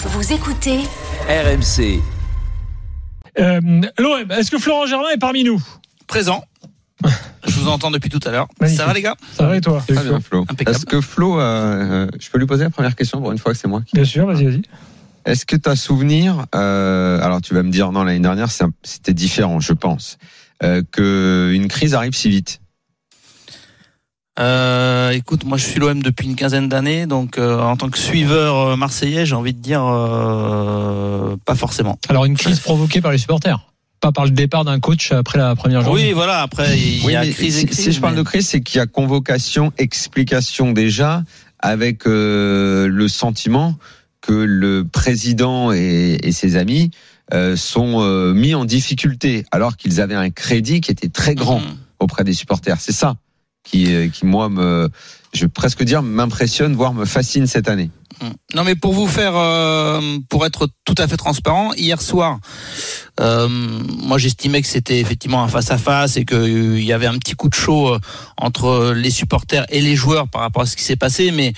Vous 0.00 0.32
écoutez 0.32 0.78
RMC. 1.28 2.00
Euh, 3.40 3.60
L'OM, 3.98 4.30
est-ce 4.30 4.50
que 4.50 4.58
Florent 4.58 4.86
Germain 4.86 5.08
est 5.12 5.18
parmi 5.18 5.42
nous? 5.42 5.60
Présent. 6.06 6.44
Je 7.44 7.52
vous 7.58 7.68
entends 7.68 7.90
depuis 7.90 8.08
tout 8.08 8.20
à 8.24 8.30
l'heure. 8.30 8.46
Ça 8.64 8.86
va 8.86 8.92
les 8.92 9.02
gars? 9.02 9.16
Ça 9.34 9.46
va 9.46 9.56
et 9.56 9.60
toi? 9.60 9.82
Très 9.86 10.04
bien, 10.04 10.20
Flo. 10.20 10.46
Est-ce 10.66 10.86
que 10.86 11.00
Flo, 11.00 11.40
euh, 11.40 11.42
euh, 11.42 12.08
je 12.20 12.30
peux 12.30 12.38
lui 12.38 12.46
poser 12.46 12.62
la 12.62 12.70
première 12.70 12.94
question 12.94 13.20
pour 13.20 13.32
une 13.32 13.38
fois 13.38 13.52
que 13.52 13.58
c'est 13.58 13.66
moi 13.66 13.82
qui... 13.84 13.96
Bien 13.96 14.04
sûr, 14.04 14.26
vas-y, 14.26 14.44
vas-y. 14.44 14.62
Est-ce 15.24 15.44
que 15.44 15.56
tu 15.56 15.68
as 15.68 15.74
souvenir, 15.74 16.46
euh, 16.54 17.20
alors 17.20 17.40
tu 17.40 17.54
vas 17.54 17.64
me 17.64 17.70
dire 17.70 17.90
non 17.90 18.04
l'année 18.04 18.20
dernière 18.20 18.48
c'était 18.82 19.12
différent 19.12 19.58
je 19.60 19.72
pense, 19.72 20.16
euh, 20.62 20.82
que 20.90 21.50
une 21.52 21.66
crise 21.66 21.94
arrive 21.94 22.14
si 22.14 22.30
vite? 22.30 22.60
Euh, 24.38 25.10
écoute, 25.10 25.44
moi 25.44 25.58
je 25.58 25.64
suis 25.64 25.80
l'OM 25.80 26.00
depuis 26.02 26.26
une 26.26 26.36
quinzaine 26.36 26.68
d'années, 26.68 27.06
donc 27.06 27.38
euh, 27.38 27.60
en 27.60 27.76
tant 27.76 27.88
que 27.90 27.98
suiveur 27.98 28.56
euh, 28.56 28.76
marseillais, 28.76 29.26
j'ai 29.26 29.34
envie 29.34 29.52
de 29.52 29.60
dire 29.60 29.82
euh, 29.84 31.36
pas 31.44 31.54
forcément. 31.54 31.98
Alors 32.08 32.24
une 32.24 32.36
crise 32.36 32.60
provoquée 32.60 33.00
par 33.00 33.10
les 33.10 33.18
supporters, 33.18 33.58
pas 34.00 34.12
par 34.12 34.24
le 34.24 34.30
départ 34.30 34.64
d'un 34.64 34.78
coach 34.78 35.10
après 35.12 35.38
la 35.38 35.56
première 35.56 35.82
journée. 35.82 36.04
Oui, 36.08 36.12
voilà. 36.12 36.40
Après, 36.42 36.78
il 36.78 37.04
Oui, 37.04 37.14
y 37.14 37.16
a 37.16 37.22
mais 37.22 37.30
crise 37.30 37.58
et 37.58 37.64
crise. 37.66 37.78
si 37.80 37.92
je 37.92 38.00
parle 38.00 38.12
mais- 38.14 38.18
de 38.20 38.22
crise, 38.24 38.46
c'est 38.46 38.60
qu'il 38.60 38.78
y 38.78 38.80
a 38.80 38.86
convocation, 38.86 39.72
explication 39.76 40.70
déjà, 40.72 41.24
avec 41.58 42.06
euh, 42.06 42.86
le 42.86 43.08
sentiment 43.08 43.74
que 44.20 44.32
le 44.32 44.84
président 44.84 45.72
et, 45.72 46.18
et 46.22 46.30
ses 46.32 46.56
amis 46.56 46.90
euh, 47.34 47.56
sont 47.56 48.00
euh, 48.02 48.32
mis 48.34 48.54
en 48.54 48.64
difficulté, 48.64 49.44
alors 49.50 49.76
qu'ils 49.76 50.00
avaient 50.00 50.14
un 50.14 50.30
crédit 50.30 50.80
qui 50.80 50.92
était 50.92 51.08
très 51.08 51.34
grand 51.34 51.58
Mhm. 51.60 51.76
auprès 51.98 52.22
des 52.24 52.32
supporters. 52.34 52.76
C'est 52.80 52.92
ça 52.92 53.16
qui, 53.64 53.94
euh, 53.94 54.08
qui 54.08 54.26
moi 54.26 54.48
me, 54.48 54.88
je 55.32 55.42
vais 55.42 55.48
presque 55.48 55.82
dire 55.82 56.02
m'impressionne, 56.02 56.74
voire 56.74 56.94
me 56.94 57.04
fascine 57.04 57.46
cette 57.46 57.68
année. 57.68 57.90
Mm. 58.22 58.26
Non, 58.54 58.64
mais 58.64 58.74
pour 58.74 58.92
vous 58.92 59.06
faire, 59.06 59.32
euh, 59.36 60.18
pour 60.28 60.46
être 60.46 60.68
tout 60.84 60.94
à 60.98 61.06
fait 61.06 61.16
transparent, 61.16 61.72
hier 61.74 62.00
soir, 62.00 62.38
euh, 63.20 63.48
moi 63.48 64.18
j'estimais 64.18 64.62
que 64.62 64.68
c'était 64.68 65.00
effectivement 65.00 65.42
un 65.42 65.48
face 65.48 65.70
à 65.70 65.78
face 65.78 66.16
et 66.16 66.24
qu'il 66.24 66.82
y 66.82 66.92
avait 66.92 67.06
un 67.06 67.18
petit 67.18 67.34
coup 67.34 67.48
de 67.48 67.54
chaud 67.54 67.94
euh, 67.94 67.98
entre 68.36 68.92
les 68.94 69.10
supporters 69.10 69.66
et 69.68 69.80
les 69.80 69.96
joueurs 69.96 70.28
par 70.28 70.40
rapport 70.42 70.62
à 70.62 70.66
ce 70.66 70.76
qui 70.76 70.84
s'est 70.84 70.96
passé, 70.96 71.30
mais 71.30 71.52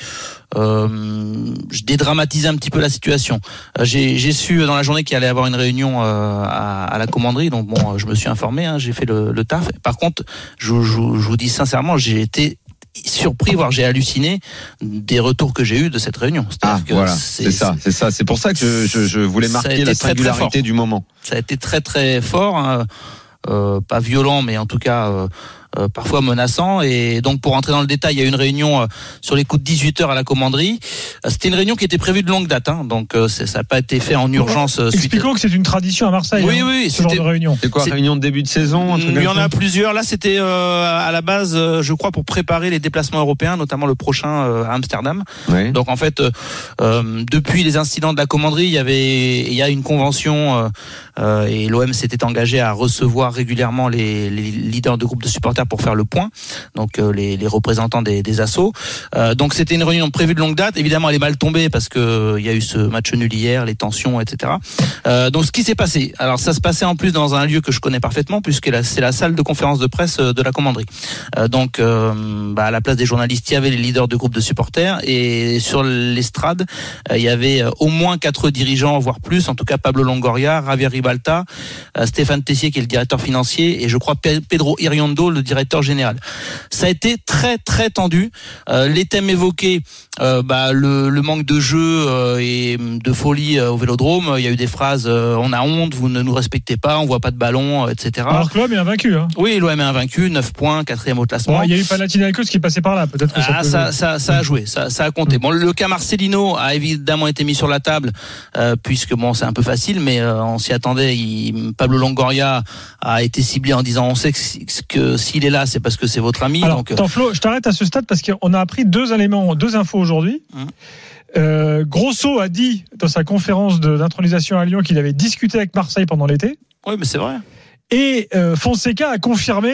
je 0.56 1.84
dédramatisais 1.84 2.48
un 2.48 2.56
petit 2.56 2.70
peu 2.70 2.80
la 2.80 2.88
situation. 2.88 3.38
J'ai 3.82 4.32
su 4.32 4.66
dans 4.66 4.74
la 4.74 4.82
journée 4.82 5.04
qu'il 5.04 5.16
allait 5.16 5.28
avoir 5.28 5.46
une 5.46 5.54
réunion 5.54 6.02
à, 6.02 6.96
la 6.98 7.06
commanderie, 7.06 7.50
donc 7.50 7.68
bon, 7.68 7.96
je 7.98 8.06
me 8.06 8.16
suis 8.16 8.28
informé, 8.28 8.66
hein, 8.66 8.76
j'ai 8.76 8.92
fait 8.92 9.06
le, 9.06 9.44
taf. 9.44 9.70
Par 9.84 9.96
contre, 9.96 10.24
je 10.58 10.72
vous 10.72 11.36
dis 11.36 11.48
sincèrement, 11.48 11.96
j'ai 11.98 12.20
été 12.20 12.58
surpris, 12.94 13.54
voire 13.54 13.70
j'ai 13.70 13.84
halluciné 13.84 14.40
des 14.82 15.20
retours 15.20 15.54
que 15.54 15.64
j'ai 15.64 15.78
eus 15.78 15.90
de 15.90 15.98
cette 15.98 16.16
réunion. 16.16 16.46
Ah, 16.62 16.80
que 16.84 16.94
voilà, 16.94 17.14
c'est 17.14 17.50
ça, 17.50 17.76
c'est 17.80 17.92
ça. 17.92 18.10
C'est 18.10 18.24
pour 18.24 18.38
ça 18.38 18.52
que 18.52 18.58
je, 18.58 18.86
je, 18.86 19.06
je 19.06 19.20
voulais 19.20 19.48
marquer 19.48 19.84
la 19.84 19.94
très, 19.94 20.14
très 20.14 20.24
singularité 20.24 20.62
du 20.62 20.72
moment. 20.72 21.04
ça 21.22 21.36
a 21.36 21.38
été 21.38 21.56
très 21.56 21.80
très 21.80 22.20
fort, 22.20 22.56
hein. 22.58 22.86
Euh, 23.48 23.80
pas 23.80 24.00
violent, 24.00 24.42
mais 24.42 24.58
en 24.58 24.66
tout 24.66 24.78
cas 24.78 25.08
euh, 25.08 25.26
euh, 25.78 25.88
parfois 25.88 26.20
menaçant. 26.20 26.80
Et 26.82 27.20
donc 27.20 27.40
pour 27.40 27.54
entrer 27.54 27.72
dans 27.72 27.80
le 27.80 27.86
détail, 27.86 28.14
il 28.14 28.18
y 28.18 28.22
a 28.22 28.24
eu 28.24 28.28
une 28.28 28.34
réunion 28.34 28.82
euh, 28.82 28.86
sur 29.20 29.36
les 29.36 29.44
coups 29.44 29.62
de 29.62 29.66
18 29.66 30.00
heures 30.00 30.10
à 30.10 30.14
la 30.14 30.24
commanderie. 30.24 30.80
Euh, 31.24 31.30
C'était 31.30 31.48
une 31.48 31.54
réunion 31.54 31.76
qui 31.76 31.84
était 31.84 31.98
prévue 31.98 32.22
de 32.22 32.28
longue 32.30 32.46
date, 32.46 32.68
hein. 32.68 32.84
donc 32.84 33.14
euh, 33.14 33.28
c'est- 33.28 33.46
ça 33.46 33.58
n'a 33.58 33.64
pas 33.64 33.78
été 33.78 34.00
fait 34.00 34.14
en 34.16 34.32
urgence. 34.32 34.74
suite- 34.80 34.94
Expliquons 34.94 35.34
que 35.34 35.40
c'est 35.40 35.48
une 35.52 35.62
tradition 35.62 36.08
à 36.08 36.10
Marseille. 36.10 36.44
Oui, 36.46 36.60
hein, 36.60 36.66
oui, 36.68 36.90
ce 36.90 37.02
genre 37.02 37.12
de 37.12 37.20
réunion. 37.20 37.56
C'est 37.62 37.70
quoi, 37.70 37.84
C'est- 37.84 37.90
réunion 37.92 38.16
de 38.16 38.20
début 38.20 38.42
de 38.42 38.48
saison 38.48 38.94
un 38.94 38.98
truc 38.98 39.12
Il 39.14 39.22
y 39.22 39.26
en 39.28 39.36
a 39.36 39.48
plusieurs. 39.48 39.92
Là, 39.92 40.02
c'était 40.02 40.36
euh, 40.38 41.08
à 41.08 41.10
la 41.12 41.22
base, 41.22 41.52
euh, 41.54 41.82
je 41.82 41.92
crois, 41.94 42.10
pour 42.10 42.24
préparer 42.24 42.70
les 42.70 42.78
déplacements 42.78 43.18
européens, 43.20 43.56
notamment 43.56 43.86
le 43.86 43.94
prochain 43.94 44.28
euh, 44.44 44.64
à 44.64 44.72
Amsterdam. 44.74 45.24
Oui. 45.48 45.72
Donc 45.72 45.88
en 45.88 45.96
fait, 45.96 46.22
depuis 46.80 47.62
les 47.64 47.76
incidents 47.76 48.12
de 48.12 48.18
la 48.18 48.26
commanderie, 48.26 48.64
il 48.64 48.70
y 48.70 48.78
avait, 48.78 49.40
il 49.40 49.54
y 49.54 49.62
a 49.62 49.68
une 49.68 49.82
convention 49.82 50.70
euh, 51.20 51.46
et 51.46 51.68
l'OM 51.68 51.92
s'était 51.92 52.24
engagé 52.24 52.60
à 52.60 52.72
recevoir 52.72 53.32
régulièrement 53.32 53.88
les, 53.88 54.30
les 54.30 54.50
leaders 54.50 54.98
de 54.98 55.04
groupes 55.04 55.22
de 55.22 55.28
supporters 55.28 55.66
pour 55.66 55.82
faire 55.82 55.94
le 55.94 56.04
point. 56.04 56.30
Donc 56.74 56.98
euh, 56.98 57.12
les, 57.12 57.36
les 57.36 57.46
représentants 57.46 58.02
des, 58.02 58.22
des 58.22 58.40
assos. 58.40 58.72
Euh, 59.14 59.34
donc 59.34 59.54
c'était 59.54 59.74
une 59.74 59.82
réunion 59.84 60.10
prévue 60.10 60.34
de 60.34 60.40
longue 60.40 60.56
date. 60.56 60.76
Évidemment, 60.76 61.08
elle 61.08 61.16
est 61.16 61.20
mal 61.20 61.36
tombée 61.36 61.68
parce 61.68 61.88
que 61.88 61.98
euh, 61.98 62.40
il 62.40 62.46
y 62.46 62.48
a 62.48 62.54
eu 62.54 62.60
ce 62.60 62.78
match 62.78 63.12
nul 63.12 63.32
hier, 63.32 63.64
les 63.64 63.74
tensions, 63.74 64.20
etc. 64.20 64.52
Euh, 65.06 65.30
donc 65.30 65.44
ce 65.44 65.52
qui 65.52 65.62
s'est 65.62 65.74
passé. 65.74 66.14
Alors 66.18 66.38
ça 66.38 66.52
se 66.52 66.60
passait 66.60 66.84
en 66.84 66.96
plus 66.96 67.12
dans 67.12 67.34
un 67.34 67.46
lieu 67.46 67.60
que 67.60 67.72
je 67.72 67.80
connais 67.80 68.00
parfaitement 68.00 68.40
puisque 68.40 68.70
c'est 68.82 69.00
la 69.00 69.12
salle 69.12 69.34
de 69.34 69.42
conférence 69.42 69.78
de 69.78 69.86
presse 69.86 70.18
euh, 70.20 70.32
de 70.32 70.42
la 70.42 70.52
commanderie. 70.52 70.86
Donc 71.48 71.80
bah, 71.80 72.64
à 72.64 72.70
la 72.70 72.80
place 72.80 72.96
des 72.96 73.06
journalistes, 73.06 73.50
il 73.50 73.54
y 73.54 73.56
avait 73.56 73.70
les 73.70 73.76
leaders 73.76 74.08
de 74.08 74.16
groupes 74.16 74.34
de 74.34 74.40
supporters 74.40 75.00
et 75.04 75.60
sur 75.60 75.82
l'estrade, 75.82 76.66
il 77.14 77.20
y 77.20 77.28
avait 77.28 77.62
au 77.78 77.88
moins 77.88 78.18
quatre 78.18 78.50
dirigeants, 78.50 78.98
voire 78.98 79.20
plus. 79.20 79.48
En 79.48 79.54
tout 79.54 79.64
cas, 79.64 79.78
Pablo 79.78 80.02
Longoria, 80.02 80.62
Javier 80.64 80.88
Ribalta, 80.88 81.09
Stéphane 82.04 82.42
Tessier 82.42 82.70
qui 82.70 82.78
est 82.78 82.82
le 82.82 82.86
directeur 82.86 83.20
financier 83.20 83.82
et 83.84 83.88
je 83.88 83.96
crois 83.96 84.14
Pe- 84.14 84.40
Pedro 84.48 84.76
Iriondo, 84.78 85.30
le 85.30 85.42
directeur 85.42 85.82
général. 85.82 86.16
Ça 86.70 86.86
a 86.86 86.88
été 86.88 87.16
très 87.26 87.58
très 87.58 87.90
tendu. 87.90 88.30
Euh, 88.68 88.88
les 88.88 89.04
thèmes 89.04 89.28
évoqués, 89.30 89.82
euh, 90.18 90.42
bah, 90.42 90.72
le, 90.72 91.08
le 91.08 91.22
manque 91.22 91.44
de 91.46 91.60
jeu 91.60 91.78
euh, 92.08 92.38
et 92.40 92.76
de 92.78 93.12
folie 93.12 93.58
euh, 93.58 93.70
au 93.70 93.76
Vélodrome. 93.76 94.34
Il 94.38 94.44
y 94.44 94.48
a 94.48 94.50
eu 94.50 94.56
des 94.56 94.66
phrases 94.66 95.04
euh, 95.06 95.36
"on 95.38 95.52
a 95.52 95.62
honte, 95.62 95.94
vous 95.94 96.08
ne 96.08 96.20
nous 96.20 96.34
respectez 96.34 96.76
pas, 96.76 96.98
on 96.98 97.06
voit 97.06 97.20
pas 97.20 97.30
de 97.30 97.36
ballon, 97.36 97.88
etc." 97.88 98.26
Alors 98.28 98.50
que 98.50 98.58
l'OM 98.58 98.72
est 98.72 98.76
invaincu. 98.76 99.14
Hein. 99.14 99.28
Oui, 99.36 99.58
l'OM 99.60 99.78
est 99.78 99.82
invaincu, 99.82 100.28
9 100.28 100.52
points, 100.52 100.82
quatrième 100.82 101.20
au 101.20 101.26
classement. 101.26 101.58
Bon, 101.58 101.62
il 101.62 101.70
y 101.70 101.74
a 101.74 101.76
eu 101.78 101.84
Panathinaikos 101.84 102.42
qui 102.42 102.58
passait 102.58 102.80
par 102.80 102.96
là. 102.96 103.06
Peut-être 103.06 103.32
que 103.32 103.40
ça 103.40 103.54
Ah, 103.58 103.62
peut 103.62 103.68
ça, 103.68 103.92
ça, 103.92 104.18
ça 104.18 104.38
a 104.38 104.42
joué, 104.42 104.66
ça, 104.66 104.90
ça 104.90 105.04
a 105.04 105.10
compté. 105.12 105.38
Bon, 105.38 105.50
le 105.52 105.72
cas 105.72 105.86
Marcelino 105.86 106.56
a 106.56 106.74
évidemment 106.74 107.28
été 107.28 107.44
mis 107.44 107.54
sur 107.54 107.68
la 107.68 107.78
table, 107.78 108.10
euh, 108.56 108.74
puisque 108.82 109.14
bon, 109.14 109.32
c'est 109.32 109.44
un 109.44 109.52
peu 109.52 109.62
facile, 109.62 110.00
mais 110.00 110.20
euh, 110.20 110.42
on 110.42 110.58
s'y 110.58 110.72
attendait. 110.72 111.16
Il- 111.16 111.72
Pablo 111.78 111.98
Longoria 111.98 112.64
a 113.00 113.22
été 113.22 113.42
ciblé 113.42 113.72
en 113.74 113.82
disant 113.84 114.08
on 114.08 114.14
sait 114.16 114.32
que, 114.32 114.38
si- 114.38 114.66
que 114.88 115.16
s'il 115.16 115.44
est 115.46 115.50
là, 115.50 115.66
c'est 115.66 115.80
parce 115.80 115.96
que 115.96 116.08
c'est 116.08 116.20
votre 116.20 116.42
ami. 116.42 116.64
Alors, 116.64 116.78
donc, 116.78 116.90
euh, 116.90 117.06
Flo, 117.06 117.32
je 117.32 117.38
t'arrête 117.38 117.66
à 117.68 117.72
ce 117.72 117.84
stade 117.84 118.06
parce 118.06 118.22
qu'on 118.22 118.52
a 118.54 118.60
appris 118.60 118.84
deux 118.84 119.12
éléments, 119.12 119.54
deux 119.54 119.76
infos 119.76 119.99
aujourd'hui. 120.00 120.42
Euh, 121.36 121.84
Grosso 121.86 122.40
a 122.40 122.48
dit 122.48 122.84
dans 122.96 123.08
sa 123.08 123.22
conférence 123.22 123.78
d'intronisation 123.80 124.58
à 124.58 124.64
Lyon 124.64 124.80
qu'il 124.80 124.98
avait 124.98 125.12
discuté 125.12 125.58
avec 125.58 125.74
Marseille 125.74 126.06
pendant 126.06 126.26
l'été. 126.26 126.58
oui, 126.86 126.94
mais 126.98 127.04
c'est 127.04 127.18
vrai. 127.18 127.34
Et 127.92 128.28
euh, 128.34 128.56
Fonseca 128.56 129.10
a 129.10 129.18
confirmé 129.18 129.72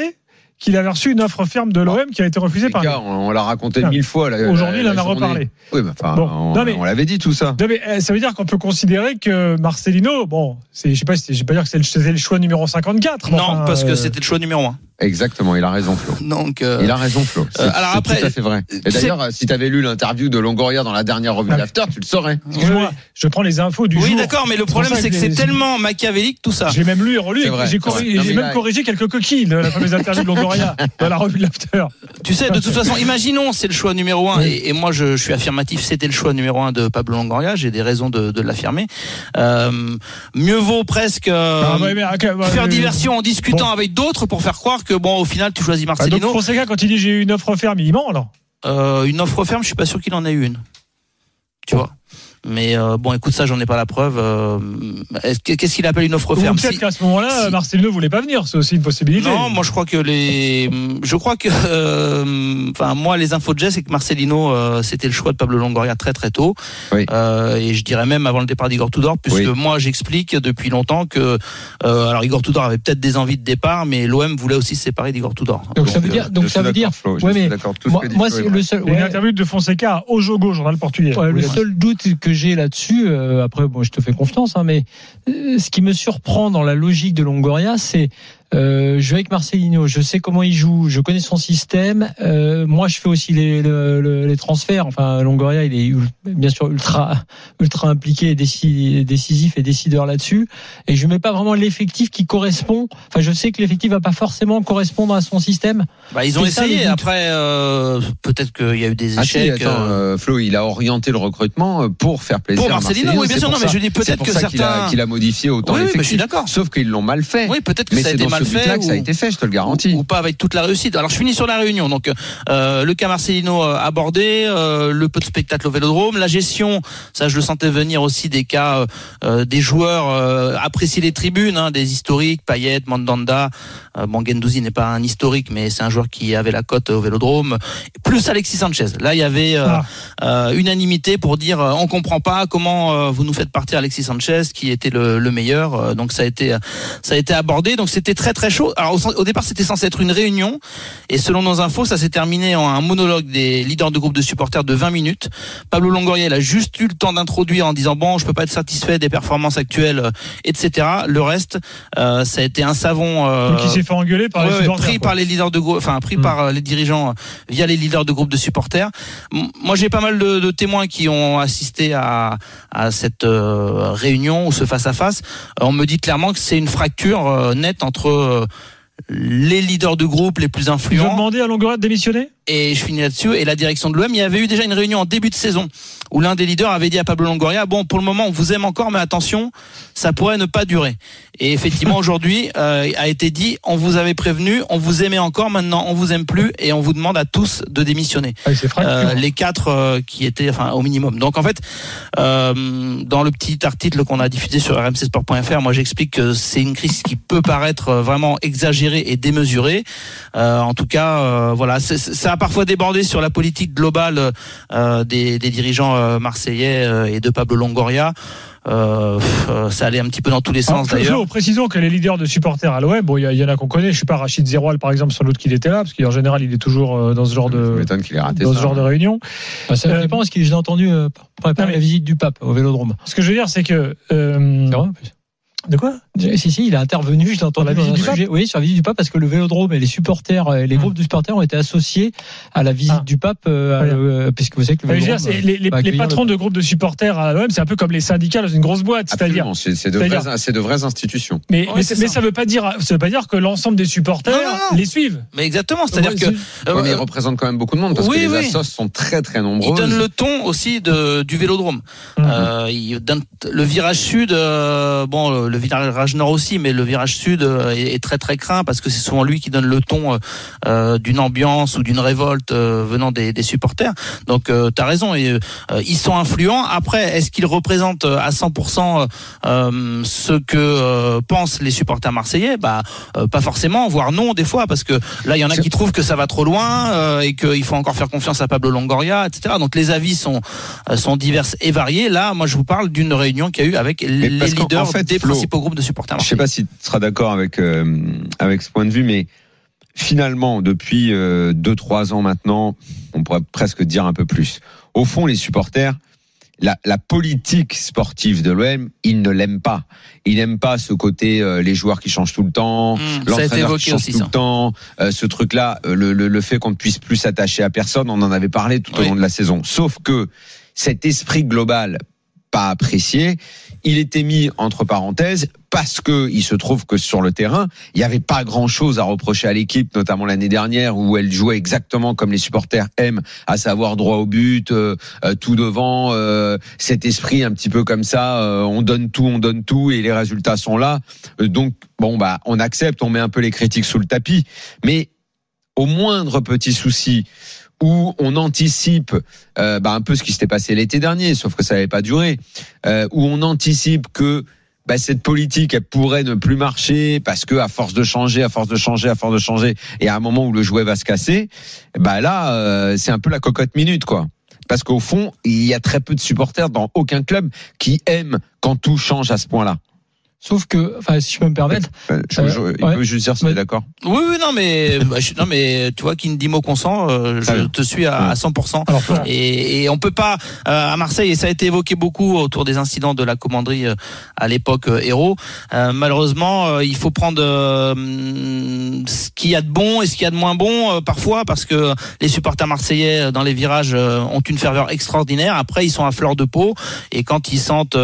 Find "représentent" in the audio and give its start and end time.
256.95-257.37, 277.47-278.05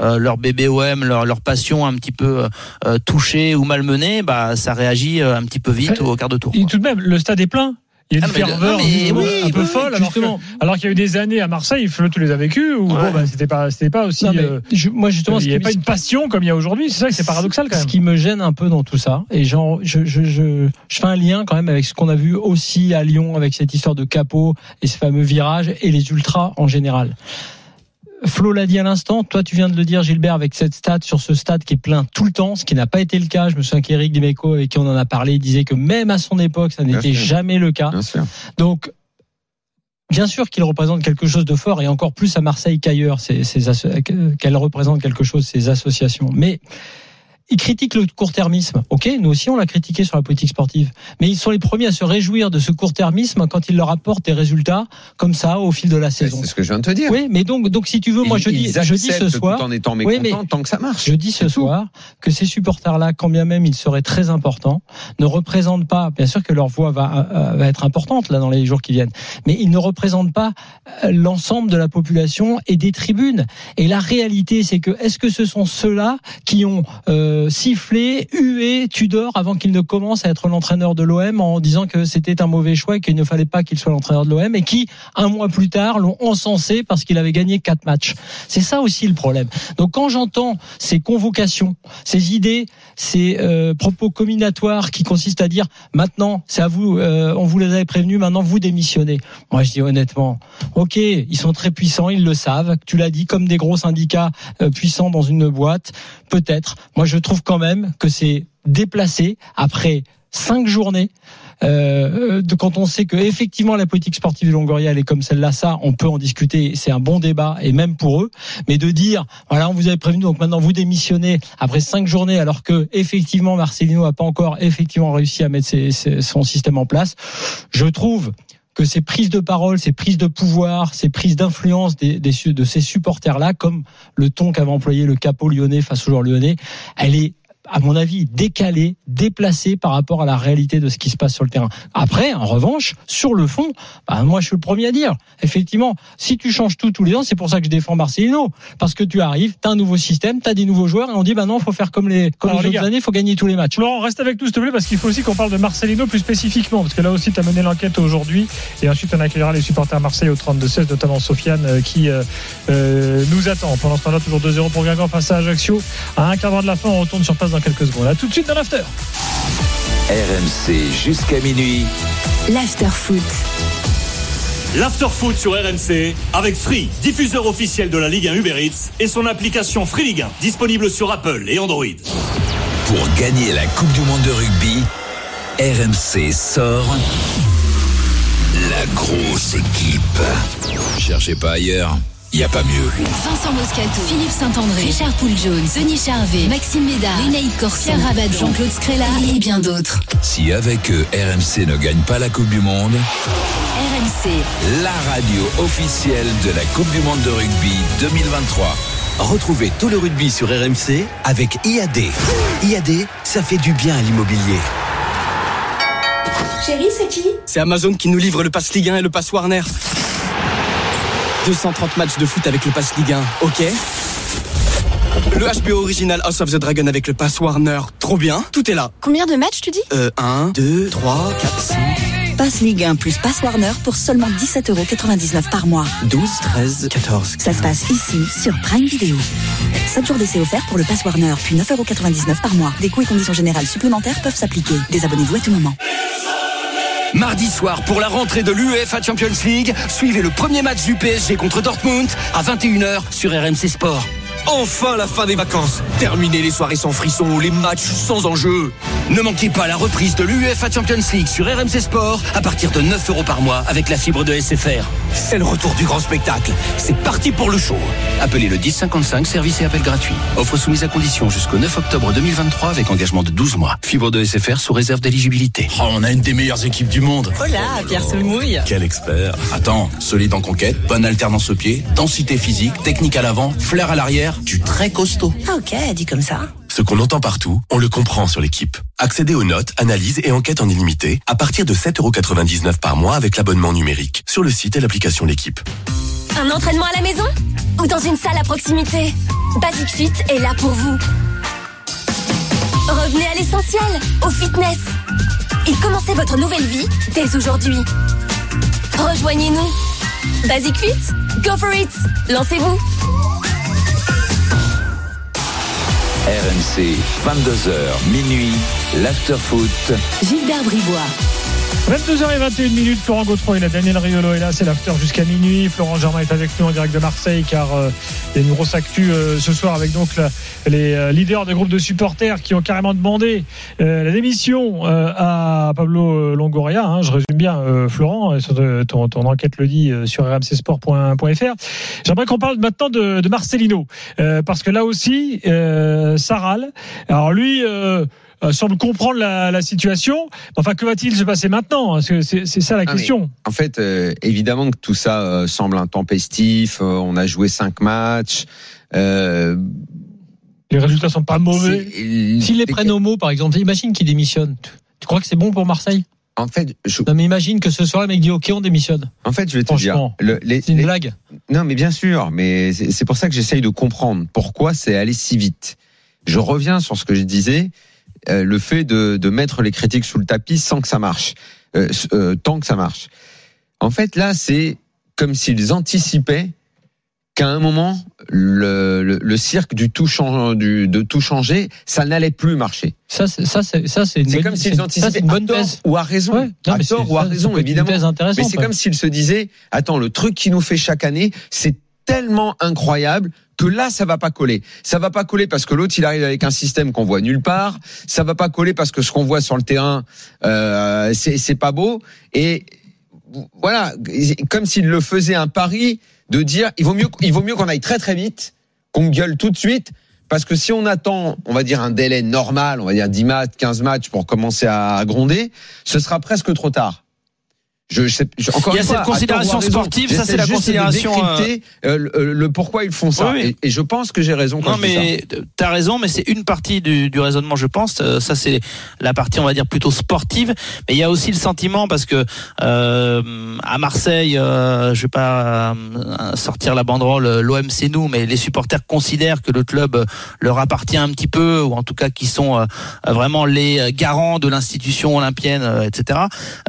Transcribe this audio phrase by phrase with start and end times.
[0.00, 2.48] leur bébé OM, leur, leur passion un petit peu euh,
[2.84, 6.36] euh, touché ou malmené, bah ça réagit euh, un petit peu vite au quart de
[6.36, 6.52] tour.
[6.54, 7.74] Et tout de même, le stade est plein.
[8.10, 9.96] Il y a une ah, ferveur un peu folle,
[10.60, 12.86] alors, qu'il y a eu des années à Marseille, Flo, tu les as vécues, ou
[12.86, 14.26] bon, bah, c'était pas, c'était pas aussi.
[14.92, 16.88] moi, justement, il n'y a pas une passion comme il y a aujourd'hui.
[16.88, 17.82] C'est ça que c'est paradoxal quand même.
[17.82, 21.00] Ce qui me gêne un peu dans tout ça, et genre, je, je, je, je
[21.00, 23.74] fais un lien quand même avec ce qu'on a vu aussi à Lyon avec cette
[23.74, 27.16] histoire de capot et ce fameux virage et les ultras en général.
[28.24, 30.98] Flo l'a dit à l'instant, toi tu viens de le dire Gilbert avec cette stat
[31.02, 33.26] sur ce stade qui est plein tout le temps, ce qui n'a pas été le
[33.26, 33.48] cas.
[33.50, 36.18] Je me souviens qu'Éric Dimeco avec qui on en a parlé disait que même à
[36.18, 37.90] son époque ça n'était jamais le cas.
[38.56, 38.90] Donc
[40.08, 43.18] Bien sûr qu'il représente quelque chose de fort et encore plus à Marseille qu'ailleurs,
[44.38, 46.30] qu'elle représente quelque chose ces associations.
[46.32, 46.60] Mais
[47.48, 48.82] ils critiquent le court-termisme.
[48.90, 51.86] Ok, nous aussi on l'a critiqué sur la politique sportive, mais ils sont les premiers
[51.86, 54.86] à se réjouir de ce court-termisme quand il leur apporte des résultats
[55.16, 56.38] comme ça au fil de la saison.
[56.40, 57.10] C'est ce que je viens de te dire.
[57.12, 59.70] Oui, mais donc, donc si tu veux, moi je dis, je dis ce soir, en
[59.70, 61.04] étant oui, mais tant que ça marche.
[61.06, 61.86] Je dis ce soir
[62.20, 64.82] que ces supporters-là, quand bien même ils seraient très importants,
[65.20, 68.50] ne représentent pas, bien sûr que leur voix va, euh, va être importante là dans
[68.50, 69.12] les jours qui viennent,
[69.46, 70.52] mais ils ne représentent pas
[71.04, 73.46] euh, l'ensemble de la population et des tribunes.
[73.76, 78.28] Et la réalité, c'est que est-ce que ce sont ceux-là qui ont euh, euh, siffler,
[78.32, 82.40] huer Tudor avant qu'il ne commence à être l'entraîneur de l'OM en disant que c'était
[82.40, 84.88] un mauvais choix et qu'il ne fallait pas qu'il soit l'entraîneur de l'OM et qui,
[85.14, 88.14] un mois plus tard, l'ont encensé parce qu'il avait gagné quatre matchs.
[88.48, 89.48] C'est ça aussi le problème.
[89.76, 92.66] Donc quand j'entends ces convocations, ces idées,
[92.96, 97.58] ces euh, propos combinatoires qui consistent à dire maintenant c'est à vous, euh, on vous
[97.58, 99.18] les avait prévenus, maintenant vous démissionnez.
[99.52, 100.38] Moi je dis honnêtement,
[100.74, 102.76] ok, ils sont très puissants, ils le savent.
[102.86, 104.30] Tu l'as dit, comme des gros syndicats
[104.74, 105.92] puissants dans une boîte,
[106.30, 106.76] peut-être.
[106.96, 111.10] Moi je trouve quand même que c'est déplacé après cinq journées.
[111.64, 115.22] Euh, de, quand on sait que effectivement la politique sportive de Longoria elle est comme
[115.22, 118.30] celle-là, ça on peut en discuter, c'est un bon débat et même pour eux.
[118.68, 122.38] Mais de dire voilà on vous avait prévenu donc maintenant vous démissionnez après cinq journées
[122.38, 125.70] alors que effectivement Marcelino a pas encore effectivement réussi à mettre
[126.20, 127.14] son système en place,
[127.70, 128.32] je trouve
[128.76, 133.54] que ces prises de parole, ces prises de pouvoir, ces prises d'influence de ces supporters-là,
[133.54, 136.56] comme le ton qu'avait employé le capot lyonnais face au joueur lyonnais,
[136.96, 137.32] elle est
[137.68, 141.34] à mon avis, décalé, déplacé par rapport à la réalité de ce qui se passe
[141.34, 141.68] sur le terrain.
[141.94, 143.72] Après, en revanche, sur le fond,
[144.08, 147.14] bah, moi je suis le premier à dire, effectivement, si tu changes tout tous les
[147.14, 149.76] ans, c'est pour ça que je défends Marcelino, parce que tu arrives, tu as un
[149.76, 152.08] nouveau système, tu as des nouveaux joueurs, et on dit, bah non, faut faire comme
[152.08, 153.78] les, comme les, autres années, faut gagner tous les matchs.
[153.78, 156.06] Laurent, reste avec nous, s'il te plaît, parce qu'il faut aussi qu'on parle de Marcelino
[156.06, 158.46] plus spécifiquement, parce que là aussi, tu as mené l'enquête aujourd'hui,
[158.82, 162.22] et ensuite on accueillera les supporters Marseille au 32-16, notamment Sofiane, euh, qui euh,
[162.70, 163.76] euh, nous attend.
[163.76, 165.80] Pendant ce temps-là, toujours 2-0 pour Guingamp face à Ajaccio.
[166.16, 168.04] À un quart d'heure de la fin, on retourne sur place dans quelques secondes.
[168.06, 168.82] On a tout de suite dans l'after.
[170.08, 171.84] RMC jusqu'à minuit.
[172.50, 173.22] L'after foot.
[174.76, 179.06] L'after foot sur RMC avec Free, diffuseur officiel de la Ligue 1 Uber Eats et
[179.06, 181.86] son application Free Ligue 1, disponible sur Apple et Android.
[182.86, 184.82] Pour gagner la Coupe du Monde de rugby,
[185.58, 186.94] RMC sort
[188.70, 190.00] la grosse équipe.
[190.98, 191.96] Cherchez pas ailleurs.
[192.36, 192.90] Il a pas mieux.
[193.24, 199.06] Vincent Moscato, Philippe Saint-André, Richard Poul-Jones, Denis Charvet, Maxime Médard, Lénaïque Corsia, Rabadon, Jean-Claude Scrella
[199.34, 200.00] et bien d'autres.
[200.20, 204.30] Si avec eux, RMC ne gagne pas la Coupe du Monde, RMC,
[204.82, 208.66] la radio officielle de la Coupe du Monde de rugby 2023.
[209.20, 212.02] Retrouvez tout le rugby sur RMC avec IAD.
[212.64, 214.60] IAD, ça fait du bien à l'immobilier.
[216.66, 217.24] Chérie, c'est qui?
[217.46, 219.62] C'est Amazon qui nous livre le pass Ligue 1 et le pass Warner.
[221.46, 223.62] 230 matchs de foot avec le Pass Ligue 1, ok
[225.34, 228.74] le HBO original House of the Dragon avec le Pass Warner, trop bien, tout est
[228.74, 228.90] là.
[229.00, 231.76] Combien de matchs tu dis Euh, 1, 2, 3, 4, 5.
[232.36, 235.86] Pass Ligue 1 plus Pass Warner pour seulement 17,99€ par mois.
[236.10, 237.36] 12, 13, 14.
[237.38, 239.16] Ça se passe ici, sur Prime Video.
[239.88, 242.72] 7 jours d'essai offerts pour le Pass Warner, puis 9,99€ par mois.
[242.80, 244.74] Des coûts et conditions générales supplémentaires peuvent s'appliquer.
[244.90, 245.74] Désabonnez-vous à tout moment.
[247.16, 251.36] Mardi soir, pour la rentrée de l'UEFA Champions League, suivez le premier match du PSG
[251.36, 254.06] contre Dortmund à 21h sur RMC Sport.
[254.46, 258.72] Enfin la fin des vacances Terminez les soirées sans frisson ou les matchs sans enjeu
[259.10, 262.80] Ne manquez pas la reprise de l'UEFA Champions League sur RMC Sport à partir de
[262.80, 264.84] 9 euros par mois avec la fibre de SFR.
[265.12, 266.52] C'est le retour du grand spectacle.
[266.76, 267.76] C'est parti pour le show.
[268.20, 270.14] Appelez le 1055, service et appel gratuit.
[270.36, 273.76] Offre soumise à condition jusqu'au 9 octobre 2023 avec engagement de 12 mois.
[273.82, 275.68] Fibre de SFR sous réserve d'éligibilité.
[275.80, 277.32] Oh, on a une des meilleures équipes du monde.
[277.40, 278.60] Oh là, Pierre se mouille.
[278.66, 279.34] Quel expert.
[279.52, 283.96] Attends, solide en conquête, bonne alternance au pied, densité physique, technique à l'avant, flair à
[283.96, 285.32] l'arrière, du très costaud.
[285.48, 286.48] Ah ok, dit comme ça.
[286.68, 288.76] Ce qu'on entend partout, on le comprend sur l'équipe.
[288.98, 293.36] Accédez aux notes, analyses et enquêtes en illimité à partir de 7,99€ par mois avec
[293.36, 295.60] l'abonnement numérique sur le site et l'application L'équipe.
[296.40, 297.24] Un entraînement à la maison
[297.80, 299.14] ou dans une salle à proximité?
[299.60, 300.98] Basic Fit est là pour vous.
[302.88, 304.78] Revenez à l'essentiel, au fitness.
[305.66, 307.78] Et commencez votre nouvelle vie dès aujourd'hui.
[308.98, 309.68] Rejoignez-nous.
[310.48, 311.90] Basic Fit, go for it.
[312.28, 313.35] Lancez-vous.
[316.26, 318.56] RMC, 22h, minuit,
[318.96, 319.94] l'afterfoot.
[320.24, 321.45] Gilbert Bribois.
[321.88, 325.68] 22h21 minutes, Florent Gautreau et la Daniel Riolo est là, c'est l'after jusqu'à minuit.
[325.68, 327.90] Florent Germain est avec nous en direct de Marseille car euh,
[328.34, 330.28] il y a une grosse actu euh, ce soir avec donc la,
[330.66, 333.44] les euh, leaders de groupes de supporters qui ont carrément demandé
[333.80, 336.84] euh, la démission euh, à Pablo Longoria.
[336.84, 341.54] Hein, je résume bien, euh, Florent, euh, ton, ton enquête le dit euh, sur rmcsport.fr.
[342.04, 343.86] J'aimerais qu'on parle maintenant de, de Marcelino
[344.18, 346.72] euh, parce que là aussi, euh, ça râle.
[347.08, 347.62] Alors lui.
[348.44, 350.28] Euh, semble comprendre la, la situation.
[350.56, 353.30] Enfin, que va-t-il se passer maintenant C'est ça la Ah, question.
[353.46, 356.78] En fait, euh, évidemment que tout ça euh, semble intempestif.
[356.82, 358.44] euh, on a joué cinq matchs.
[358.94, 359.56] Euh,
[360.70, 361.88] Les résultats sont pas mauvais.
[362.40, 364.56] S'ils les prennent au mot, par exemple, imagine qu'ils démissionnent.
[365.00, 366.04] Tu- crois que c'est bon pour Marseille
[366.36, 369.10] En fait, je, Non, mais imagine que ce soir, le mec dit OK, on démissionne.
[369.24, 369.96] en fait, je vais te dire.
[370.20, 371.14] Le- C'est une les- blague.
[371.50, 374.96] Non, mais bien sûr, mais c'est c'est pour ça que j'essaye de comprendre pourquoi c'est
[374.96, 375.76] allé si vite.
[376.26, 377.70] Je reviens sur ce que je disais,
[378.28, 381.34] euh, le fait de, de mettre les critiques sous le tapis sans que ça marche,
[381.76, 383.08] euh, euh, tant que ça marche.
[383.80, 384.78] En fait, là, c'est
[385.16, 386.50] comme s'ils anticipaient
[387.34, 387.98] qu'à un moment,
[388.30, 392.94] le, le, le cirque du tout chan- du, de tout changer, ça n'allait plus marcher.
[393.08, 395.46] Ça, c'est ça, c'est ça, c'est une C'est bonne- comme s'ils anticipaient une à bonne
[395.46, 395.80] tort thèse.
[395.84, 396.32] ou à raison.
[396.40, 396.50] Ouais.
[396.66, 397.90] Non, à tort ou à raison, évidemment.
[398.36, 401.74] Mais c'est comme s'ils se disaient, attends, le truc qui nous fait chaque année, c'est
[402.06, 404.62] tellement incroyable que là, ça va pas coller.
[404.82, 407.42] Ça va pas coller parce que l'autre, il arrive avec un système qu'on voit nulle
[407.42, 407.78] part.
[408.06, 410.04] Ça va pas coller parce que ce qu'on voit sur le terrain,
[410.44, 412.00] euh, c'est pas beau.
[412.32, 412.64] Et
[413.60, 413.92] voilà,
[414.48, 417.68] comme s'il le faisait un pari de dire, il vaut mieux, il vaut mieux qu'on
[417.68, 418.54] aille très très vite,
[418.92, 419.92] qu'on gueule tout de suite.
[420.28, 423.24] Parce que si on attend, on va dire un délai normal, on va dire 10
[423.24, 425.52] matchs, 15 matchs pour commencer à gronder,
[425.84, 427.04] ce sera presque trop tard.
[427.88, 430.24] Je, je sais, je- encore Il y a une cette fois, à considération sportive, ça,
[430.24, 433.30] c'est la de considération, décrypter, euh, le, le pourquoi ils font ça.
[433.32, 433.56] Oui, oui.
[433.62, 436.26] Et, et je pense que j'ai raison quand Non, je mais t'as raison, mais c'est
[436.28, 437.98] une partie du, du raisonnement, je pense.
[438.00, 438.58] Euh, Ça, c'est
[439.00, 440.52] la partie, on va dire, plutôt sportive.
[440.88, 442.24] Mais il y a aussi le sentiment, parce que
[442.62, 448.26] euh, à Marseille, euh, je vais pas euh, sortir la banderole, l'OM c'est nous, mais
[448.26, 450.04] les supporters considèrent que le club
[450.40, 452.64] leur appartient un petit peu, ou en tout cas qui sont euh,
[453.06, 456.18] vraiment les garants de l'institution olympienne, euh, etc.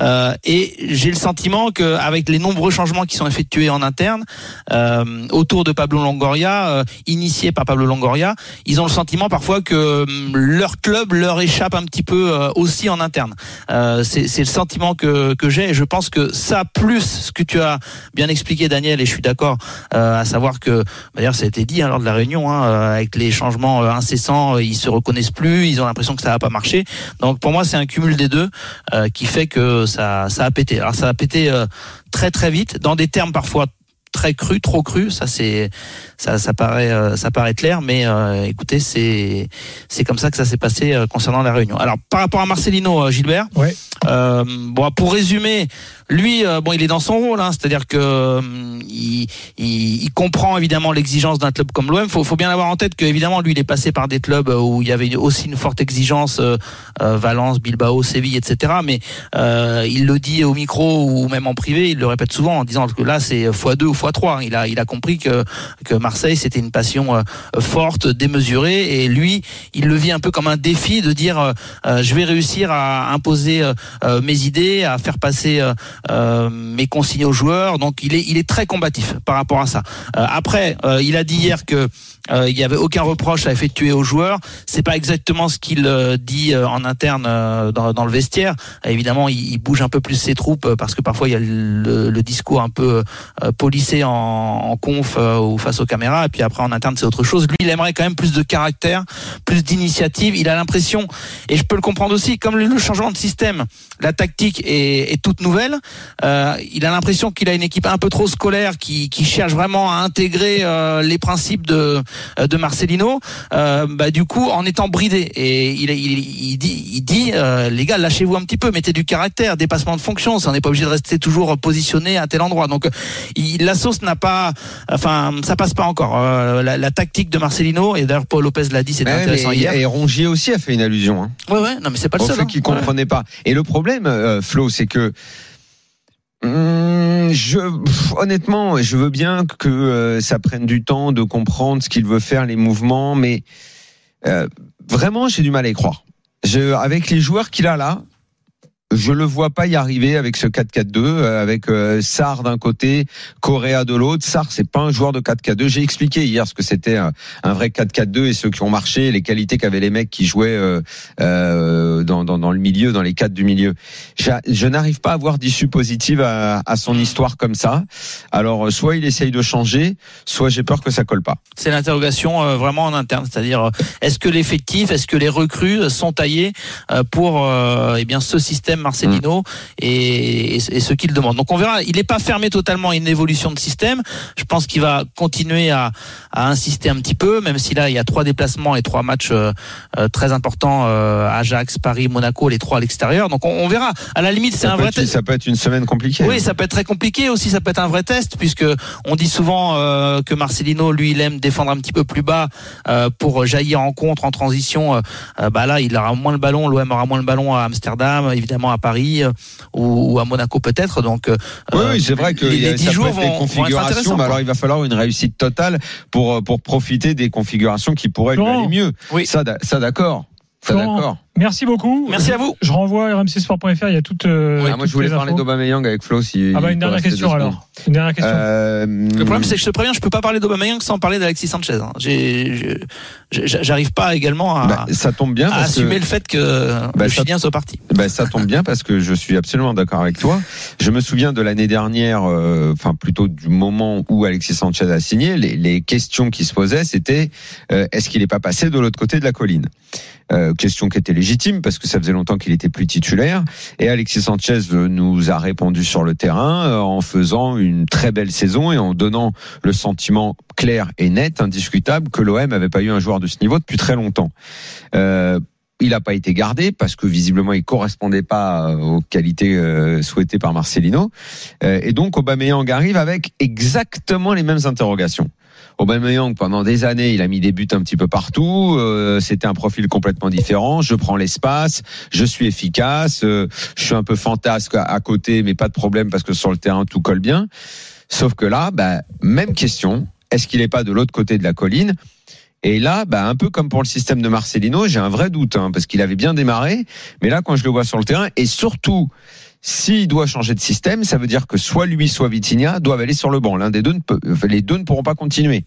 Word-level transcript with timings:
Euh, 0.02 0.34
et 0.44 0.76
j'ai 0.90 1.07
le 1.10 1.18
sentiment 1.18 1.72
que 1.72 1.96
avec 1.96 2.30
les 2.30 2.40
nombreux 2.40 2.72
changements 2.72 3.06
qui 3.06 3.16
sont 3.16 3.28
effectués 3.28 3.70
en 3.70 3.82
interne 3.82 4.24
euh, 4.72 5.28
autour 5.32 5.64
de 5.64 5.72
Pablo 5.72 6.04
Longoria, 6.04 6.70
euh, 6.70 6.84
initiés 7.06 7.52
par 7.52 7.66
Pablo 7.66 7.86
Longoria, 7.86 8.36
ils 8.66 8.82
ont 8.82 8.86
le 8.86 8.92
sentiment 8.92 9.30
parfois 9.30 9.62
que 9.62 10.04
hum, 10.04 10.36
leur 10.36 10.80
club 10.82 11.14
leur 11.14 11.40
échappe 11.42 11.76
un 11.76 11.84
petit 11.84 12.04
peu 12.04 12.32
euh, 12.32 12.50
aussi 12.56 12.90
en 12.90 13.00
interne. 13.00 13.34
Euh, 13.70 14.04
c'est 14.04 14.40
le 14.40 14.46
sentiment 14.46 14.96
que, 14.96 15.34
que 15.36 15.50
j'ai 15.50 15.70
et 15.70 15.74
je 15.74 15.84
pense 15.84 16.10
que 16.10 16.34
ça 16.34 16.64
plus 16.66 17.02
ce 17.02 17.32
que 17.32 17.44
tu 17.44 17.60
as 17.60 17.80
bien 18.14 18.28
expliqué 18.28 18.70
Daniel 18.70 19.02
et 19.02 19.06
je 19.06 19.12
suis 19.12 19.22
d'accord 19.22 19.58
euh, 19.94 20.20
à 20.20 20.26
savoir 20.26 20.60
que 20.60 20.84
d'ailleurs 21.16 21.36
ça 21.36 21.46
a 21.46 21.48
été 21.48 21.66
dit 21.66 21.82
hein, 21.82 21.90
lors 21.90 22.00
de 22.00 22.06
la 22.06 22.14
réunion 22.14 22.50
hein, 22.50 22.64
euh, 22.64 22.96
avec 22.96 23.16
les 23.16 23.32
changements 23.32 23.84
incessants 23.84 24.58
ils 24.58 24.76
se 24.76 24.90
reconnaissent 24.90 25.32
plus 25.32 25.68
ils 25.68 25.82
ont 25.82 25.86
l'impression 25.86 26.16
que 26.16 26.22
ça 26.22 26.30
va 26.30 26.40
pas 26.40 26.50
marcher 26.50 26.86
donc 27.20 27.40
pour 27.40 27.52
moi 27.52 27.64
c'est 27.64 27.78
un 27.78 27.86
cumul 27.86 28.16
des 28.16 28.30
deux 28.30 28.50
qui 29.14 29.26
fait 29.26 29.48
que 29.48 29.86
ça 29.86 30.28
ça 30.30 30.46
a 30.46 30.52
pété 30.52 30.80
ça 30.98 31.10
a 31.10 31.14
pété 31.14 31.50
euh, 31.50 31.66
très 32.12 32.32
très 32.32 32.50
vite 32.52 32.80
dans 32.80 32.96
des 32.96 33.08
termes 33.08 33.32
parfois 33.32 33.66
très 34.14 34.34
crus, 34.34 34.62
trop 34.62 34.82
crus, 34.84 35.14
ça 35.14 35.28
c'est 35.28 35.70
ça 36.18 36.40
ça 36.40 36.54
paraît 36.54 36.90
euh, 36.92 37.16
ça 37.18 37.30
paraît 37.30 37.54
clair 37.54 37.82
mais 37.82 38.06
euh, 38.08 38.46
écoutez, 38.46 38.80
c'est 38.80 39.48
c'est 39.90 40.04
comme 40.06 40.18
ça 40.18 40.32
que 40.32 40.38
ça 40.38 40.46
s'est 40.46 40.58
passé 40.58 40.94
euh, 40.94 41.06
concernant 41.08 41.44
la 41.44 41.54
réunion. 41.54 41.78
Alors 41.78 41.98
par 42.10 42.22
rapport 42.22 42.42
à 42.42 42.46
Marcelino 42.46 43.04
euh, 43.04 43.12
Gilbert, 43.12 43.46
Ouais. 43.56 43.76
euh, 44.08 44.44
bon 44.48 44.90
pour 44.92 45.14
résumer, 45.14 45.68
lui 46.10 46.46
euh, 46.46 46.62
bon 46.62 46.74
il 46.74 46.82
est 46.82 46.88
dans 46.88 47.00
son 47.00 47.18
rôle 47.18 47.42
hein, 47.42 47.52
c'est-à-dire 47.52 47.86
que 47.88 47.98
euh, 47.98 48.42
il, 48.88 49.28
il, 49.58 50.04
il 50.04 50.12
comprend 50.14 50.58
évidemment 50.58 50.92
l'exigence 50.92 51.40
d'un 51.40 51.52
club 51.52 51.72
comme 51.74 51.90
l'OM, 51.92 52.08
faut 52.08 52.24
faut 52.24 52.36
bien 52.36 52.50
avoir 52.50 52.68
en 52.68 52.76
tête 52.76 52.96
que 52.96 53.06
évidemment 53.06 53.42
lui 53.42 53.52
il 53.52 53.60
est 53.60 53.64
passé 53.64 53.92
par 53.92 54.08
des 54.08 54.20
clubs 54.20 54.50
où 54.50 54.82
il 54.82 54.88
y 54.88 54.92
avait 54.92 55.16
aussi 55.16 55.48
une 55.48 55.58
forte 55.58 55.82
exigence 55.82 56.40
euh, 56.40 56.58
euh, 57.02 57.18
Valence, 57.18 57.60
Bilbao, 57.60 58.04
Séville 58.04 58.38
etc. 58.38 58.74
mais 58.84 59.00
euh, 59.36 59.86
il 59.90 60.06
le 60.06 60.20
dit 60.20 60.44
au 60.44 60.54
micro 60.54 61.06
ou 61.06 61.28
même 61.30 61.48
en 61.48 61.54
privé, 61.54 61.92
il 61.92 62.00
le 62.00 62.08
répète 62.08 62.32
souvent 62.32 62.60
en 62.60 62.66
disant 62.66 62.88
que 62.88 63.04
là 63.04 63.20
c'est 63.20 63.50
x2 63.50 63.84
ou 63.84 63.94
x3. 63.94 64.46
Il 64.46 64.56
a, 64.56 64.68
il 64.68 64.80
a 64.80 64.86
compris 64.86 65.18
que, 65.18 65.44
que 65.86 65.96
Marseille 65.96 66.38
c'était 66.38 66.60
une 66.60 66.72
passion 66.72 67.16
euh, 67.16 67.22
forte, 67.60 68.08
démesurée 68.08 69.04
et 69.04 69.08
lui, 69.08 69.42
il 69.74 69.86
le 69.86 69.96
vit 69.96 70.12
un 70.12 70.20
peu 70.20 70.32
comme 70.32 70.48
un 70.48 70.58
défi 70.58 71.02
de 71.02 71.14
dire 71.14 71.40
euh, 71.40 71.54
euh, 71.86 72.04
je 72.04 72.16
vais 72.16 72.24
réussir 72.24 72.72
à 72.72 73.14
imposer 73.14 73.62
euh, 73.62 73.74
euh, 74.04 74.22
mes 74.22 74.46
idées, 74.46 74.84
à 74.84 74.98
faire 74.98 75.20
passer 75.20 75.62
euh, 76.10 76.50
mes 76.50 76.88
consignes 76.88 77.26
aux 77.26 77.34
joueurs. 77.34 77.80
Donc 77.80 78.04
il 78.04 78.14
est, 78.14 78.24
il 78.28 78.38
est 78.38 78.48
très 78.48 78.66
combatif 78.66 79.16
par 79.26 79.36
rapport 79.36 79.60
à 79.60 79.68
ça. 79.68 79.84
Euh, 80.16 80.26
après, 80.30 80.78
euh, 80.86 81.02
il 81.02 81.16
a 81.16 81.24
dit 81.24 81.36
hier 81.36 81.66
que 81.66 81.88
il 82.48 82.58
y 82.58 82.64
avait 82.64 82.76
aucun 82.76 83.02
reproche 83.04 83.48
à 83.48 83.52
effectuer 83.52 83.92
aux 83.92 84.04
joueurs. 84.04 84.40
C'est 84.66 84.84
pas 84.84 84.96
exactement 84.96 85.50
ce 85.50 85.58
qu'il 85.60 85.86
euh, 85.86 86.18
dit 86.18 86.54
euh, 86.54 86.68
en 86.68 86.86
interne 86.86 87.26
euh, 87.28 87.72
dans, 87.72 87.94
dans 87.94 88.06
le 88.06 88.12
vestiaire. 88.12 88.56
Euh, 88.86 88.90
évidemment, 88.90 89.30
il, 89.30 89.54
il 89.54 89.58
bouge 89.58 89.82
un 89.82 89.90
peu 89.90 90.02
plus 90.02 90.16
ses 90.16 90.36
troupes 90.36 90.66
euh, 90.66 90.76
parce 90.76 90.96
que 90.96 91.02
parfois 91.02 91.28
il 91.28 91.32
y 91.32 91.36
a 91.36 91.40
le, 91.40 92.10
le 92.10 92.24
discours 92.24 92.62
un 92.62 92.70
peu 92.70 93.04
euh, 93.44 93.52
polissé 93.58 94.04
en, 94.04 94.12
en 94.12 94.78
conf 94.78 95.16
euh, 95.18 95.40
ou 95.40 95.58
face 95.58 95.80
aux 95.80 95.86
caméras. 95.86 96.26
Et 96.26 96.30
puis 96.30 96.42
après 96.42 96.64
en 96.64 96.72
interne 96.72 96.96
c'est 96.98 97.06
autre 97.06 97.24
chose. 97.24 97.48
Lui, 97.48 97.58
il 97.60 97.70
aimerait 97.70 97.94
quand 97.94 98.04
même 98.04 98.16
plus 98.16 98.34
de 98.34 98.44
caractère, 98.44 99.04
plus 99.46 99.64
d'initiative. 99.64 100.36
Il 100.36 100.50
a 100.50 100.56
l'impression, 100.56 101.08
et 101.50 101.58
je 101.58 101.64
peux 101.64 101.76
le 101.76 101.82
comprendre 101.82 102.14
aussi, 102.14 102.38
comme 102.38 102.58
le, 102.58 102.66
le 102.66 102.78
changement 102.78 103.12
de 103.12 103.18
système, 103.18 103.66
la 104.02 104.14
tactique 104.14 104.62
est, 104.66 105.14
est 105.14 105.22
toute 105.22 105.42
nouvelle. 105.42 105.78
Euh, 106.24 106.56
il 106.74 106.86
a 106.86 106.92
l'impression 106.92 107.32
qu'il 107.32 107.50
a 107.50 107.54
une 107.54 107.64
équipe 107.64 107.86
un 107.86 107.98
peu 107.98 108.10
trop 108.10 108.28
scolaire 108.28 108.78
qui, 108.78 109.10
qui 109.10 109.26
cherche 109.26 109.54
vraiment 109.54 109.92
à 109.92 109.96
intégrer 109.96 110.60
euh, 110.62 111.02
les 111.02 111.18
principes 111.18 111.66
de, 111.66 112.02
de 112.40 112.58
Marcelino. 112.58 113.20
Euh, 113.54 113.88
bah, 113.90 114.12
du 114.12 114.26
coup, 114.26 114.50
en 114.50 114.66
étant 114.66 114.88
bridé, 114.88 115.32
et 115.36 115.72
il, 115.72 115.90
il, 115.90 116.20
il 116.20 116.58
dit, 116.58 116.86
il 116.94 117.02
dit 117.02 117.32
euh, 117.34 117.70
les 117.70 117.86
gars, 117.86 117.98
lâchez-vous 117.98 118.36
un 118.36 118.42
petit 118.42 118.58
peu, 118.58 118.72
mettez 118.72 118.94
du 118.94 119.06
caractère, 119.06 119.58
dépassement 119.58 119.96
de 119.96 120.02
fonction. 120.02 120.40
Ça, 120.40 120.50
on 120.50 120.54
n'est 120.54 120.62
pas 120.62 120.70
obligé 120.70 120.86
de 120.86 120.90
rester 120.90 121.20
toujours 121.20 121.58
positionné 121.58 122.18
à 122.18 122.28
tel 122.28 122.42
endroit. 122.42 122.68
Donc, 122.68 122.88
il, 123.36 123.64
la 123.66 123.76
sauce 123.76 124.02
n'a 124.02 124.16
pas, 124.16 124.54
enfin, 124.92 125.32
ça 125.44 125.56
passe 125.56 125.74
pas 125.74 125.86
encore. 125.86 126.18
Euh, 126.18 126.64
la, 126.64 126.78
la 126.78 126.92
tactique 126.92 127.30
de 127.30 127.38
Marcelino, 127.38 127.96
et 127.96 128.04
d'ailleurs 128.06 128.26
Paul 128.26 128.44
Lopez 128.44 128.70
l'a 128.72 128.84
dit, 128.84 128.94
c'était 128.94 129.12
Ouais, 129.12 129.22
intéressant 129.22 129.52
hier. 129.52 129.74
Et 129.74 129.86
Rongier 129.86 130.28
aussi 130.28 130.54
a 130.54 130.58
fait 130.58 130.74
une 130.74 130.82
allusion. 130.82 131.24
Hein. 131.24 131.32
Ouais, 131.50 131.60
ouais, 131.60 131.76
non, 131.82 131.90
mais 131.90 131.98
c'est 131.98 132.10
pas 132.10 132.18
le 132.18 132.24
seul. 132.26 132.36
fait 132.36 132.42
hein. 132.42 132.46
qu'il 132.46 132.60
Ouais. 132.60 132.64
comprenait 132.64 133.06
pas. 133.06 133.24
Et 133.46 133.54
le 133.54 133.64
problème, 133.64 134.06
euh, 134.08 134.42
Flo, 134.42 134.70
c'est 134.70 134.88
que 134.88 135.14
hum, 136.44 137.30
je 137.32 137.60
honnêtement, 138.18 138.82
je 138.82 138.98
veux 138.98 139.10
bien 139.10 139.46
que 139.46 139.70
euh, 139.70 140.22
ça 140.22 140.40
prenne 140.40 140.66
du 140.66 140.84
temps 140.84 141.12
de 141.12 141.24
comprendre 141.24 141.84
ce 141.84 141.90
qu'il 141.90 142.06
veut 142.06 142.20
faire, 142.20 142.46
les 142.46 142.56
mouvements, 142.56 143.16
mais 143.16 143.44
euh, 144.26 144.48
vraiment, 144.90 145.28
j'ai 145.28 145.44
du 145.44 145.52
mal 145.52 145.66
à 145.66 145.70
y 145.70 145.74
croire. 145.74 146.04
Je, 146.44 146.74
avec 146.74 147.10
les 147.10 147.20
joueurs 147.20 147.50
qu'il 147.50 147.68
a 147.68 147.78
là, 147.78 148.04
je 148.94 149.12
le 149.12 149.26
vois 149.26 149.50
pas 149.50 149.68
y 149.68 149.76
arriver 149.76 150.16
avec 150.16 150.38
ce 150.38 150.48
4-4-2, 150.48 150.98
euh, 150.98 151.42
avec 151.42 151.70
euh, 151.70 152.02
Sarr 152.02 152.44
d'un 152.44 152.58
côté, 152.58 153.06
Correa 153.42 153.84
de 153.84 153.94
l'autre. 153.94 154.26
Sarr, 154.26 154.48
c'est 154.50 154.70
pas 154.70 154.80
un 154.80 154.92
joueur 154.92 155.12
de 155.12 155.20
4-4-2. 155.20 155.68
J'ai 155.68 155.82
expliqué 155.82 156.26
hier 156.26 156.48
ce 156.48 156.54
que 156.54 156.64
c'était 156.64 156.96
un, 156.96 157.12
un 157.44 157.54
vrai 157.54 157.68
4-4-2 157.68 158.26
et 158.26 158.34
ceux 158.34 158.50
qui 158.50 158.64
ont 158.64 158.70
marché, 158.70 159.12
les 159.12 159.22
qualités 159.22 159.58
qu'avaient 159.58 159.82
les 159.82 159.90
mecs 159.90 160.10
qui 160.10 160.26
jouaient 160.26 160.48
euh, 160.48 160.82
euh, 161.20 162.04
dans, 162.04 162.24
dans, 162.24 162.38
dans 162.38 162.52
le 162.52 162.60
milieu, 162.60 162.94
dans 162.94 163.02
les 163.02 163.14
quatre 163.14 163.34
du 163.34 163.44
milieu. 163.44 163.74
Je, 164.18 164.68
n'arrive 164.68 165.02
pas 165.02 165.12
à 165.12 165.14
avoir 165.14 165.38
d'issue 165.38 165.68
positive 165.68 166.22
à, 166.22 166.62
à 166.66 166.76
son 166.76 166.98
histoire 166.98 167.38
comme 167.38 167.56
ça. 167.56 167.84
Alors, 168.32 168.68
euh, 168.68 168.72
soit 168.72 168.96
il 168.96 169.06
essaye 169.06 169.32
de 169.32 169.42
changer, 169.42 169.96
soit 170.26 170.50
j'ai 170.50 170.64
peur 170.64 170.82
que 170.82 170.92
ça 170.92 171.04
colle 171.04 171.22
pas. 171.22 171.36
C'est 171.56 171.72
l'interrogation 171.72 172.44
euh, 172.44 172.58
vraiment 172.58 172.86
en 172.86 172.94
interne, 172.94 173.26
c'est-à-dire 173.30 173.72
est-ce 174.02 174.20
que 174.20 174.30
l'effectif, 174.30 174.92
est-ce 174.92 175.08
que 175.08 175.18
les 175.18 175.30
recrues 175.30 175.90
sont 175.90 176.14
taillées 176.14 176.54
euh, 176.92 177.04
pour 177.04 177.48
eh 177.98 178.06
bien 178.06 178.20
ce 178.20 178.38
système 178.38 178.77
Marcelino 178.80 179.44
et, 179.80 180.56
et, 180.56 180.56
et 180.56 180.80
ce 180.80 180.94
qu'il 180.94 181.14
demande. 181.14 181.36
Donc 181.36 181.52
on 181.52 181.58
verra. 181.58 181.82
Il 181.84 181.96
n'est 181.96 182.04
pas 182.04 182.20
fermé 182.20 182.50
totalement 182.50 182.90
à 182.90 182.96
une 182.96 183.08
évolution 183.08 183.52
de 183.52 183.60
système. 183.60 184.02
Je 184.38 184.44
pense 184.44 184.68
qu'il 184.68 184.82
va 184.82 185.04
continuer 185.16 185.72
à, 185.72 185.92
à 186.32 186.48
insister 186.50 186.90
un 186.90 186.96
petit 186.96 187.16
peu, 187.16 187.42
même 187.42 187.58
si 187.58 187.74
là 187.74 187.90
il 187.90 187.94
y 187.94 188.00
a 188.00 188.04
trois 188.04 188.24
déplacements 188.24 188.76
et 188.76 188.82
trois 188.82 189.04
matchs 189.04 189.30
euh, 189.32 189.52
euh, 189.98 190.08
très 190.08 190.32
importants 190.32 190.84
euh, 190.86 191.30
Ajax, 191.30 191.78
Paris, 191.78 192.08
Monaco, 192.08 192.50
les 192.50 192.60
trois 192.60 192.78
à 192.78 192.82
l'extérieur. 192.82 193.30
Donc 193.30 193.46
on, 193.46 193.50
on 193.50 193.68
verra. 193.68 193.92
À 194.16 194.22
la 194.22 194.32
limite, 194.32 194.56
c'est 194.56 194.68
un 194.68 194.76
vrai 194.76 194.90
être, 194.90 194.96
test. 194.96 195.14
ça 195.14 195.22
peut 195.22 195.34
être 195.34 195.48
une 195.48 195.56
semaine 195.56 195.86
compliquée. 195.86 196.26
Oui, 196.26 196.40
ça 196.40 196.54
peut 196.54 196.64
être 196.64 196.72
très 196.72 196.84
compliqué 196.84 197.30
aussi. 197.30 197.50
Ça 197.50 197.62
peut 197.62 197.72
être 197.72 197.80
un 197.80 197.88
vrai 197.88 198.04
test 198.04 198.38
puisque 198.38 198.66
on 199.06 199.16
dit 199.16 199.30
souvent 199.30 199.76
euh, 199.76 200.22
que 200.22 200.36
Marcelino, 200.36 200.92
lui, 200.92 201.12
il 201.12 201.22
aime 201.22 201.40
défendre 201.40 201.72
un 201.72 201.78
petit 201.78 201.94
peu 201.94 202.04
plus 202.04 202.22
bas 202.22 202.48
pour 203.20 203.46
jaillir 203.46 203.82
en 203.82 203.92
contre, 203.94 204.26
en 204.26 204.32
transition. 204.32 205.02
Bah 205.52 205.66
là, 205.66 205.80
il 205.82 205.96
aura 205.96 206.14
moins 206.14 206.32
le 206.32 206.38
ballon. 206.38 206.68
L'OM 206.68 206.92
aura 206.92 207.06
moins 207.06 207.18
le 207.18 207.24
ballon 207.24 207.54
à 207.56 207.64
Amsterdam, 207.64 208.32
évidemment 208.34 208.67
à 208.70 208.78
Paris 208.78 209.24
euh, 209.24 209.32
ou, 209.74 210.14
ou 210.14 210.20
à 210.20 210.26
Monaco 210.26 210.60
peut-être. 210.60 211.02
Donc, 211.02 211.28
euh, 211.30 211.38
Oui, 211.74 211.80
oui, 211.92 212.02
c'est 212.02 212.14
vrai 212.16 212.34
que 212.34 212.46
les, 212.46 212.60
les 212.60 212.74
10 212.74 212.84
ça 212.84 212.90
peut 212.90 212.96
jours 212.96 213.06
vont, 213.08 213.12
vont 213.14 213.22
être 213.22 213.40
configurations, 213.40 213.80
intéressants. 213.80 214.18
mais 214.18 214.24
alors 214.24 214.40
il 214.40 214.46
va 214.46 214.54
falloir 214.54 214.84
une 214.84 214.94
réussite 214.94 215.38
totale 215.38 215.80
pour 216.12 216.34
euh, 216.36 216.42
pour 216.42 216.62
profiter 216.62 217.14
des 217.16 217.30
configurations 217.30 217.94
qui 217.94 218.10
pourraient 218.10 218.36
lui 218.36 218.46
aller 218.46 218.68
mieux. 218.68 218.92
Oui. 219.12 219.26
Ça, 219.26 219.44
ça 219.62 219.80
d'accord. 219.80 220.26
Florent, 220.76 220.96
d'accord. 220.96 221.18
Merci 221.38 221.66
beaucoup. 221.68 222.08
Merci 222.10 222.32
à 222.32 222.38
vous. 222.38 222.56
Je 222.64 222.72
renvoie 222.72 223.10
à 223.12 223.16
rmcsport.fr. 223.16 223.88
Il 223.90 223.94
y 223.94 223.98
a 223.98 224.02
toutes. 224.02 224.26
euh, 224.26 224.68
Ah, 224.72 224.76
moi, 224.76 224.88
je 224.88 224.94
voulais 224.94 225.08
parler 225.10 225.34
infos. 225.34 225.38
d'Aubameyang 225.38 225.86
avec 225.86 226.02
Flo. 226.04 226.22
Si 226.24 226.52
Ah 226.56 226.62
bah 226.62 226.72
une 226.72 226.80
dernière 226.80 227.02
question 227.02 227.32
alors. 227.32 227.68
Une 227.86 227.94
dernière 227.94 228.16
question. 228.16 228.34
Euh, 228.36 228.86
Le 228.88 229.24
problème, 229.24 229.44
c'est 229.44 229.54
que 229.56 229.62
je 229.62 229.66
te 229.66 229.70
préviens, 229.70 229.94
je 229.94 230.00
peux 230.00 230.10
pas 230.10 230.22
parler 230.22 230.40
d'Aubameyang 230.40 230.82
sans 230.82 230.98
parler 230.98 231.20
d'Alexis 231.20 231.48
Sanchez. 231.48 231.74
hein. 231.80 231.92
J'arrive 233.32 233.92
pas 233.92 234.16
également 234.16 234.56
à, 234.56 234.68
bah, 234.68 234.86
ça 234.92 235.12
tombe 235.12 235.34
bien 235.34 235.48
à 235.50 235.52
parce 235.52 235.76
que 235.76 235.80
assumer 235.82 236.00
le 236.00 236.06
fait 236.06 236.26
que 236.28 236.70
Bah, 236.96 237.04
le 237.06 237.10
ça- 237.10 237.22
Chilien 237.22 237.38
soit 237.38 237.52
parti. 237.52 237.80
Ben, 237.94 238.08
ça 238.10 238.26
tombe 238.26 238.46
bien 238.46 238.64
parce 238.64 238.84
que 238.84 239.00
je 239.00 239.14
suis 239.14 239.36
absolument 239.38 239.74
d'accord 239.74 240.02
avec 240.02 240.18
toi. 240.18 240.42
Je 240.80 240.92
me 240.92 241.02
souviens 241.02 241.34
de 241.34 241.42
l'année 241.42 241.68
dernière, 241.68 242.24
euh, 242.24 242.72
enfin 242.74 242.96
plutôt 242.96 243.28
du 243.28 243.50
moment 243.50 244.04
où 244.10 244.24
Alexis 244.26 244.56
Sanchez 244.56 244.90
a 244.90 245.00
signé, 245.00 245.36
les, 245.38 245.56
les 245.58 245.82
questions 245.82 246.30
qui 246.30 246.46
se 246.46 246.54
posaient, 246.54 246.84
c'était 246.86 247.30
euh, 247.72 247.86
est-ce 247.92 248.10
qu'il 248.10 248.22
n'est 248.22 248.28
pas 248.28 248.40
passé 248.40 248.70
de 248.70 248.80
l'autre 248.80 248.98
côté 248.98 249.20
de 249.20 249.26
la 249.26 249.34
colline? 249.34 249.66
Euh, 250.32 250.54
Question 250.58 250.90
qui 250.90 250.98
était 250.98 251.14
légitime 251.14 251.62
parce 251.62 251.80
que 251.80 251.88
ça 251.88 252.00
faisait 252.00 252.12
longtemps 252.12 252.38
qu'il 252.38 252.52
était 252.52 252.70
plus 252.70 252.88
titulaire. 252.88 253.44
Et 253.80 253.90
Alexis 253.90 254.22
Sanchez 254.22 254.60
euh, 254.74 254.88
nous 254.88 255.30
a 255.32 255.38
répondu 255.38 255.84
sur 255.84 256.04
le 256.04 256.16
terrain 256.16 256.68
euh, 256.68 256.80
en 256.80 257.02
faisant 257.02 257.58
une 257.58 257.86
très 257.86 258.12
belle 258.12 258.32
saison 258.32 258.72
et 258.72 258.78
en 258.78 258.94
donnant 258.94 259.34
le 259.64 259.74
sentiment 259.74 260.36
clair 260.56 260.92
et 260.98 261.10
net, 261.10 261.42
indiscutable, 261.42 262.10
que 262.10 262.22
l'OM 262.22 262.48
n'avait 262.48 262.70
pas 262.70 262.82
eu 262.82 262.90
un 262.90 263.00
joueur 263.00 263.20
de 263.20 263.28
ce 263.28 263.38
niveau 263.42 263.60
depuis 263.60 263.78
très 263.78 263.96
longtemps. 263.96 264.32
Euh, 264.96 265.40
il 265.80 265.90
n'a 265.90 266.02
pas 266.02 266.16
été 266.16 266.34
gardé 266.34 266.72
parce 266.72 266.96
que 266.96 267.06
visiblement 267.06 267.54
il 267.54 267.64
correspondait 267.64 268.24
pas 268.24 268.76
aux 268.76 269.02
qualités 269.02 270.02
souhaitées 270.02 270.40
par 270.40 270.52
Marcelino. 270.52 271.12
Et 271.62 271.94
donc 271.94 272.18
Aubameyang 272.18 272.68
arrive 272.72 272.98
avec 272.98 273.34
exactement 273.40 274.34
les 274.34 274.42
mêmes 274.42 274.66
interrogations. 274.66 275.30
Aubameyang 275.78 276.34
pendant 276.34 276.64
des 276.64 276.86
années, 276.86 277.14
il 277.14 277.22
a 277.22 277.28
mis 277.28 277.40
des 277.40 277.52
buts 277.52 277.68
un 277.72 277.82
petit 277.82 277.98
peu 277.98 278.08
partout. 278.08 278.76
euh, 278.78 279.20
C'était 279.20 279.48
un 279.48 279.54
profil 279.54 279.88
complètement 279.88 280.30
différent. 280.30 280.82
Je 280.82 280.96
prends 280.96 281.16
l'espace, 281.16 281.84
je 282.12 282.26
suis 282.26 282.48
efficace, 282.48 283.24
euh, 283.24 283.48
je 283.76 283.84
suis 283.84 283.96
un 283.96 284.04
peu 284.04 284.16
fantasque 284.16 284.76
à, 284.76 285.00
côté, 285.00 285.44
mais 285.44 285.54
pas 285.54 285.68
de 285.68 285.74
problème 285.74 286.10
parce 286.10 286.24
que 286.24 286.34
sur 286.34 286.50
le 286.50 286.58
terrain 286.58 286.86
tout 286.86 287.02
colle 287.02 287.20
bien. 287.20 287.48
Sauf 288.10 288.34
que 288.34 288.46
là, 288.46 288.72
bah, 288.72 289.02
même 289.22 289.54
question. 289.54 290.08
Est-ce 290.32 290.48
qu'il 290.48 290.60
n'est 290.60 290.68
pas 290.68 290.84
de 290.84 290.92
l'autre 290.92 291.12
côté 291.12 291.38
de 291.38 291.44
la 291.44 291.54
colline? 291.54 291.94
Et 292.64 292.80
là, 292.80 293.06
bah, 293.06 293.28
un 293.28 293.36
peu 293.36 293.50
comme 293.50 293.70
pour 293.70 293.84
le 293.84 293.88
système 293.88 294.22
de 294.22 294.28
Marcelino, 294.30 294.88
j'ai 294.88 295.00
un 295.00 295.10
vrai 295.10 295.30
doute, 295.30 295.56
hein, 295.56 295.70
parce 295.72 295.86
qu'il 295.86 296.02
avait 296.02 296.16
bien 296.16 296.34
démarré, 296.34 296.86
mais 297.22 297.30
là, 297.30 297.42
quand 297.42 297.56
je 297.56 297.64
le 297.64 297.70
vois 297.70 297.84
sur 297.84 297.98
le 297.98 298.04
terrain, 298.04 298.30
et 298.36 298.46
surtout, 298.46 299.10
s'il 299.62 300.08
doit 300.08 300.26
changer 300.26 300.56
de 300.56 300.60
système, 300.60 301.04
ça 301.04 301.18
veut 301.18 301.28
dire 301.28 301.48
que 301.48 301.58
soit 301.58 301.86
lui, 301.86 302.08
soit 302.08 302.30
Vitinha 302.30 302.80
doivent 302.80 303.02
aller 303.02 303.14
sur 303.14 303.30
le 303.30 303.40
banc. 303.40 303.58
L'un 303.58 303.70
des 303.70 303.82
deux, 303.82 303.94
ne 303.94 304.00
peut, 304.00 304.20
les 304.48 304.62
deux 304.62 304.78
ne 304.78 304.84
pourront 304.84 305.04
pas 305.04 305.16
continuer. 305.16 305.66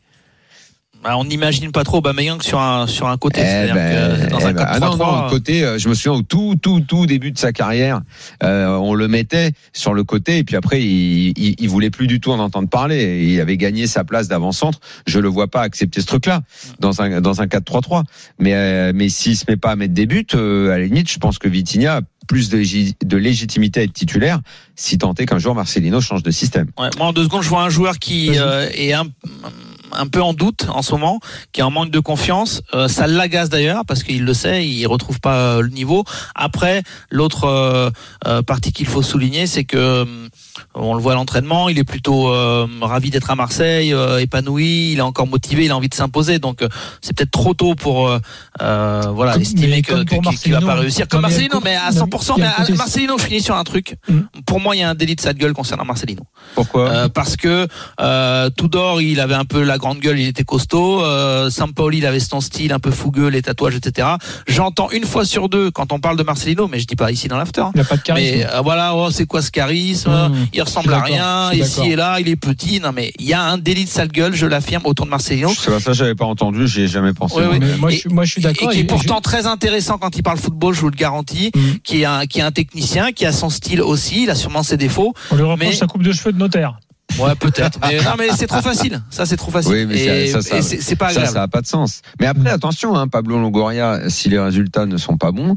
Bah, 1.02 1.16
on 1.16 1.24
n'imagine 1.24 1.72
pas 1.72 1.82
trop 1.82 1.98
Aubameyang 1.98 2.42
sur 2.42 2.60
un 2.60 2.86
sur 2.86 3.08
un 3.08 3.16
côté. 3.16 3.40
Eh 3.40 3.72
ben, 3.72 4.26
que 4.26 4.30
dans 4.30 4.38
eh 4.40 4.44
un 4.44 4.52
ben, 4.52 4.64
ah 4.68 4.80
non, 4.80 4.96
4-3-3, 4.96 4.98
non, 4.98 5.30
côté, 5.30 5.64
euh, 5.64 5.78
je 5.78 5.88
me 5.88 5.94
souviens 5.94 6.12
au 6.12 6.22
tout, 6.22 6.56
tout, 6.60 6.80
tout 6.80 7.06
début 7.06 7.32
de 7.32 7.38
sa 7.38 7.52
carrière, 7.52 8.02
euh, 8.42 8.76
on 8.76 8.92
le 8.92 9.08
mettait 9.08 9.52
sur 9.72 9.94
le 9.94 10.04
côté 10.04 10.38
et 10.38 10.44
puis 10.44 10.56
après, 10.56 10.82
il, 10.82 11.32
il, 11.38 11.54
il 11.58 11.68
voulait 11.70 11.88
plus 11.88 12.06
du 12.06 12.20
tout 12.20 12.32
en 12.32 12.38
entendre 12.38 12.68
parler. 12.68 13.24
Il 13.24 13.40
avait 13.40 13.56
gagné 13.56 13.86
sa 13.86 14.04
place 14.04 14.28
d'avant-centre. 14.28 14.80
Je 15.06 15.20
le 15.20 15.28
vois 15.28 15.48
pas 15.48 15.62
accepter 15.62 16.02
ce 16.02 16.06
truc-là 16.06 16.42
dans 16.80 17.00
un 17.00 17.22
dans 17.22 17.40
un 17.40 17.46
4-3-3. 17.46 18.02
Mais 18.38 18.52
euh, 18.54 18.92
mais 18.94 19.08
s'il 19.08 19.38
se 19.38 19.46
met 19.48 19.56
pas 19.56 19.70
à 19.70 19.76
mettre 19.76 19.94
des 19.94 20.04
buts, 20.04 20.26
euh, 20.34 20.70
à 20.70 20.78
la 20.78 20.84
limite, 20.84 21.10
je 21.10 21.18
pense 21.18 21.38
que 21.38 21.48
Vitinha 21.48 22.02
plus 22.30 22.48
de, 22.48 22.58
légi- 22.58 22.94
de 23.04 23.16
légitimité 23.16 23.80
à 23.80 23.82
être 23.82 23.92
titulaire 23.92 24.38
si 24.76 24.98
tant 24.98 25.12
est 25.14 25.26
qu'un 25.26 25.40
jour 25.40 25.56
Marcelino 25.56 26.00
change 26.00 26.22
de 26.22 26.30
système. 26.30 26.68
Ouais, 26.78 26.88
moi, 26.96 27.08
en 27.08 27.12
deux 27.12 27.24
secondes, 27.24 27.42
je 27.42 27.48
vois 27.48 27.64
un 27.64 27.70
joueur 27.70 27.98
qui 27.98 28.38
euh, 28.38 28.68
est 28.72 28.92
un, 28.92 29.06
un 29.90 30.06
peu 30.06 30.22
en 30.22 30.32
doute 30.32 30.66
en 30.68 30.82
ce 30.82 30.92
moment, 30.92 31.18
qui 31.50 31.58
est 31.60 31.64
en 31.64 31.72
manque 31.72 31.90
de 31.90 31.98
confiance. 31.98 32.62
Euh, 32.72 32.86
ça 32.86 33.08
l'agace 33.08 33.48
d'ailleurs 33.48 33.84
parce 33.84 34.04
qu'il 34.04 34.24
le 34.24 34.32
sait, 34.32 34.64
il 34.64 34.86
retrouve 34.86 35.18
pas 35.18 35.38
euh, 35.56 35.60
le 35.62 35.70
niveau. 35.70 36.04
Après, 36.36 36.84
l'autre 37.10 37.44
euh, 37.44 37.90
euh, 38.28 38.42
partie 38.42 38.72
qu'il 38.72 38.86
faut 38.86 39.02
souligner, 39.02 39.48
c'est 39.48 39.64
que 39.64 39.76
euh, 39.76 40.04
on 40.74 40.94
le 40.94 41.00
voit 41.00 41.12
à 41.12 41.14
l'entraînement, 41.14 41.68
il 41.68 41.78
est 41.78 41.84
plutôt 41.84 42.28
euh, 42.32 42.66
ravi 42.80 43.10
d'être 43.10 43.30
à 43.30 43.34
Marseille, 43.36 43.92
euh, 43.92 44.18
épanoui, 44.20 44.92
il 44.92 44.98
est 44.98 45.02
encore 45.02 45.26
motivé, 45.26 45.64
il 45.64 45.70
a 45.70 45.76
envie 45.76 45.88
de 45.88 45.94
s'imposer. 45.94 46.38
Donc, 46.38 46.62
euh, 46.62 46.68
c'est 47.00 47.16
peut-être 47.16 47.30
trop 47.30 47.54
tôt 47.54 47.74
pour 47.74 48.08
euh, 48.08 48.18
euh, 48.62 49.02
voilà 49.14 49.32
Comme- 49.32 49.42
estimer 49.42 49.82
qu'il 49.82 50.04
qu'il 50.04 50.52
va 50.52 50.60
pas 50.60 50.74
réussir. 50.74 51.06
Comme 51.08 51.22
Marcelino, 51.22 51.60
mais 51.62 51.76
à 51.76 51.90
non, 51.92 52.06
100%. 52.06 52.34
il 52.36 52.40
y 52.40 52.40
Mais 52.42 52.46
à- 52.46 52.76
Marcelino, 52.76 53.18
je 53.18 53.24
finis 53.24 53.40
sur 53.42 53.56
un 53.56 53.64
truc. 53.64 53.96
Mm. 54.08 54.20
Pour 54.46 54.60
moi, 54.60 54.76
il 54.76 54.80
y 54.80 54.82
a 54.82 54.90
un 54.90 54.94
délit 54.94 55.16
de 55.16 55.20
sale 55.20 55.34
gueule 55.36 55.52
concernant 55.52 55.84
Marcelino. 55.84 56.22
Pourquoi? 56.54 56.88
Euh, 56.90 57.08
parce 57.08 57.36
que 57.36 57.66
euh, 58.00 58.50
Tudor, 58.56 59.00
il 59.00 59.20
avait 59.20 59.34
un 59.34 59.44
peu 59.44 59.62
la 59.62 59.78
grande 59.78 59.98
gueule, 60.00 60.18
il 60.18 60.26
était 60.26 60.44
costaud. 60.44 61.02
Euh, 61.02 61.50
Sampaoli, 61.50 61.98
il 61.98 62.06
avait 62.06 62.20
son 62.20 62.40
style 62.40 62.72
un 62.72 62.78
peu 62.78 62.90
fougueux, 62.90 63.28
les 63.28 63.42
tatouages, 63.42 63.76
etc. 63.76 64.08
J'entends 64.46 64.90
une 64.90 65.04
fois 65.04 65.24
sur 65.24 65.48
deux 65.48 65.70
quand 65.70 65.92
on 65.92 66.00
parle 66.00 66.16
de 66.16 66.22
Marcelino, 66.22 66.68
mais 66.68 66.78
je 66.78 66.86
dis 66.86 66.96
pas 66.96 67.10
ici 67.10 67.28
dans 67.28 67.36
l'after. 67.36 67.60
hein. 67.62 67.70
Il 67.74 67.78
n'y 67.78 67.86
a 67.86 67.88
pas 67.88 67.96
de 67.96 68.02
charisme. 68.02 68.36
Mais 68.38 68.46
euh, 68.46 68.60
voilà, 68.60 68.94
oh, 68.94 69.10
c'est 69.10 69.26
quoi 69.26 69.42
ce 69.42 69.50
charisme? 69.50 70.10
Mmh. 70.10 70.46
Il 70.52 70.62
ressemble 70.62 70.88
à 70.92 71.00
d'accord, 71.00 71.06
rien, 71.08 71.52
ici 71.52 71.76
d'accord. 71.76 71.84
et 71.92 71.96
là, 71.96 72.20
il 72.20 72.28
est 72.28 72.36
petit. 72.36 72.80
Non, 72.80 72.92
mais 72.94 73.12
il 73.18 73.26
y 73.26 73.32
a 73.34 73.42
un 73.42 73.58
délit 73.58 73.84
de 73.84 73.88
sale 73.90 74.08
gueule, 74.08 74.34
je 74.34 74.46
l'affirme, 74.46 74.82
autour 74.86 75.06
de 75.06 75.10
Marcelino. 75.10 75.50
C'est 75.56 75.70
pas 75.70 75.80
ça, 75.80 75.92
j'avais 75.92 76.14
pas 76.14 76.24
entendu, 76.26 76.66
j'y 76.66 76.82
ai 76.82 76.88
jamais 76.88 77.12
pensé. 77.12 77.36
Oui, 77.38 77.44
oui. 77.52 77.58
Mais 77.60 77.76
moi, 77.76 77.90
Et- 77.90 77.94
je, 77.94 78.00
suis- 78.00 78.08
moi, 78.10 78.24
je 78.24 78.32
suis 78.32 78.40
Et 78.40 78.44
d'accord. 78.44 78.70
qui 78.70 78.80
est 78.80 78.84
pourtant 78.84 79.20
très 79.20 79.46
intéressant 79.46 79.98
quand 79.98 80.16
il 80.16 80.22
parle 80.22 80.38
football, 80.38 80.74
je 80.74 80.80
vous 80.80 80.90
le 80.90 80.96
garantis. 80.96 81.50
Mm. 81.54 81.60
Qui 81.84 82.02
est 82.02 82.04
un, 82.04 82.26
qui 82.26 82.38
est 82.40 82.42
un 82.42 82.52
technicien, 82.52 83.12
qui 83.12 83.26
a 83.26 83.32
son 83.32 83.50
style 83.50 83.80
aussi, 83.82 84.24
il 84.24 84.30
a 84.30 84.34
sûrement 84.34 84.62
ses 84.62 84.76
défauts. 84.76 85.14
On 85.30 85.36
lui 85.36 85.42
reproche 85.42 85.58
Mais- 85.68 85.72
sa 85.72 85.86
coupe 85.86 86.02
de 86.02 86.12
cheveux 86.12 86.32
de 86.32 86.38
notaire. 86.38 86.78
Ouais, 87.18 87.34
peut-être. 87.34 87.80
mais 87.82 87.96
non, 88.02 88.12
mais 88.16 88.28
c'est 88.36 88.46
trop 88.46 88.60
facile. 88.62 89.02
Ça, 89.10 89.26
c'est 89.26 89.36
trop 89.36 89.50
facile. 89.50 89.72
Oui, 89.72 89.84
mais 89.86 89.98
et 90.26 90.26
ça, 90.28 90.42
ça, 90.42 90.58
et 90.58 90.62
ça, 90.62 90.68
c'est 90.68 90.80
c'est 90.80 90.94
pas 90.94 91.06
ça, 91.06 91.10
agréable. 91.22 91.32
ça 91.34 91.42
a 91.42 91.48
pas 91.48 91.60
de 91.60 91.66
sens. 91.66 92.02
Mais 92.20 92.26
après, 92.26 92.50
attention, 92.50 92.94
hein, 92.96 93.08
Pablo 93.08 93.36
Longoria, 93.40 94.08
si 94.08 94.28
les 94.28 94.38
résultats 94.38 94.86
ne 94.86 94.96
sont 94.96 95.16
pas 95.16 95.32
bons, 95.32 95.56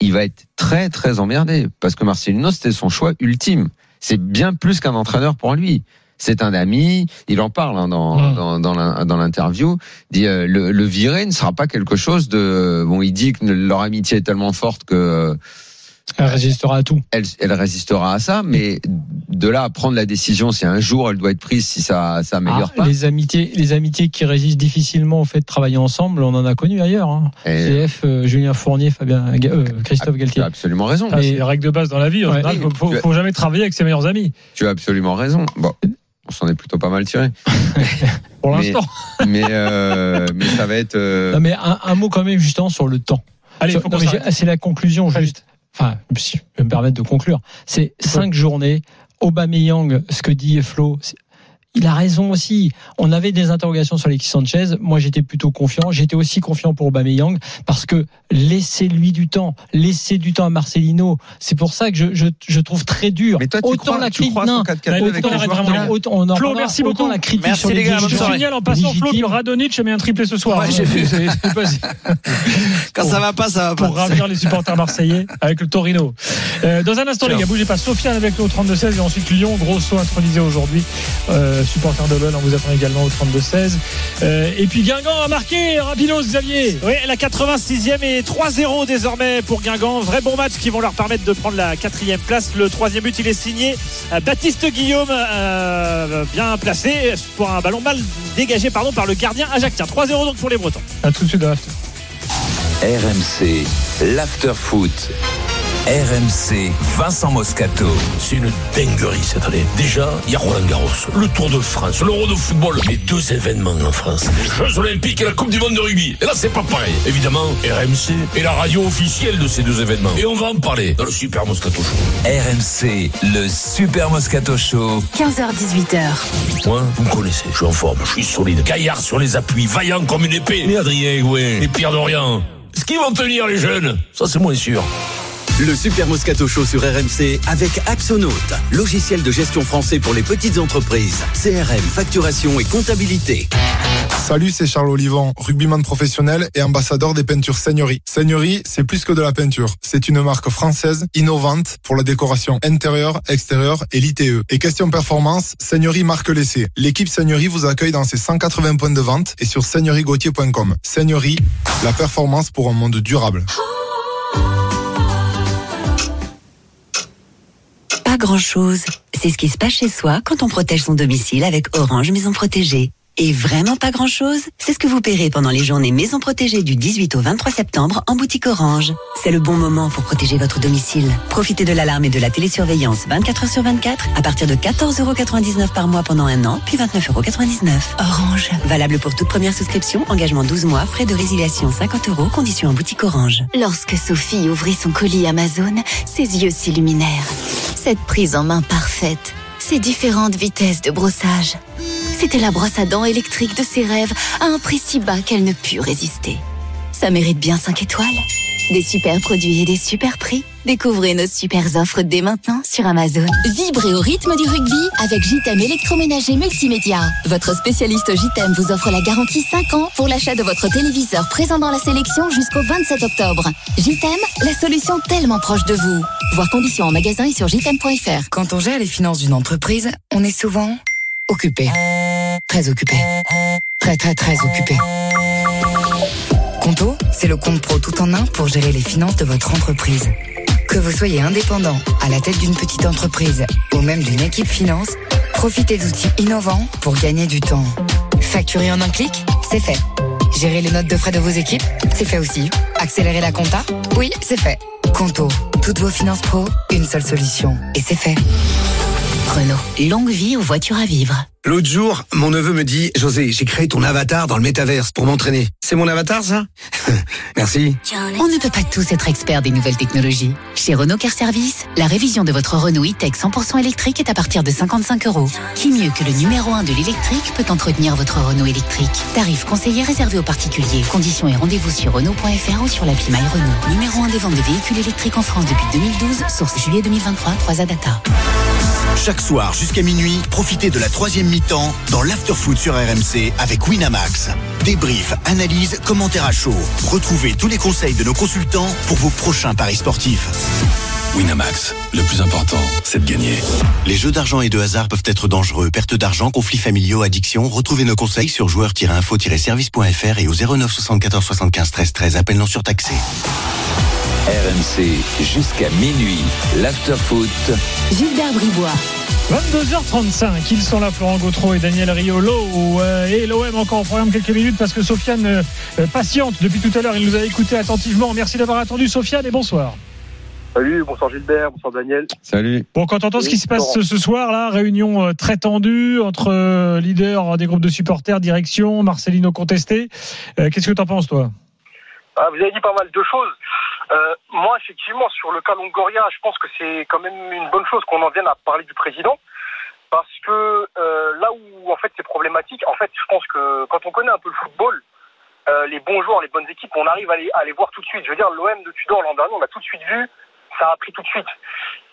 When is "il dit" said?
13.02-13.32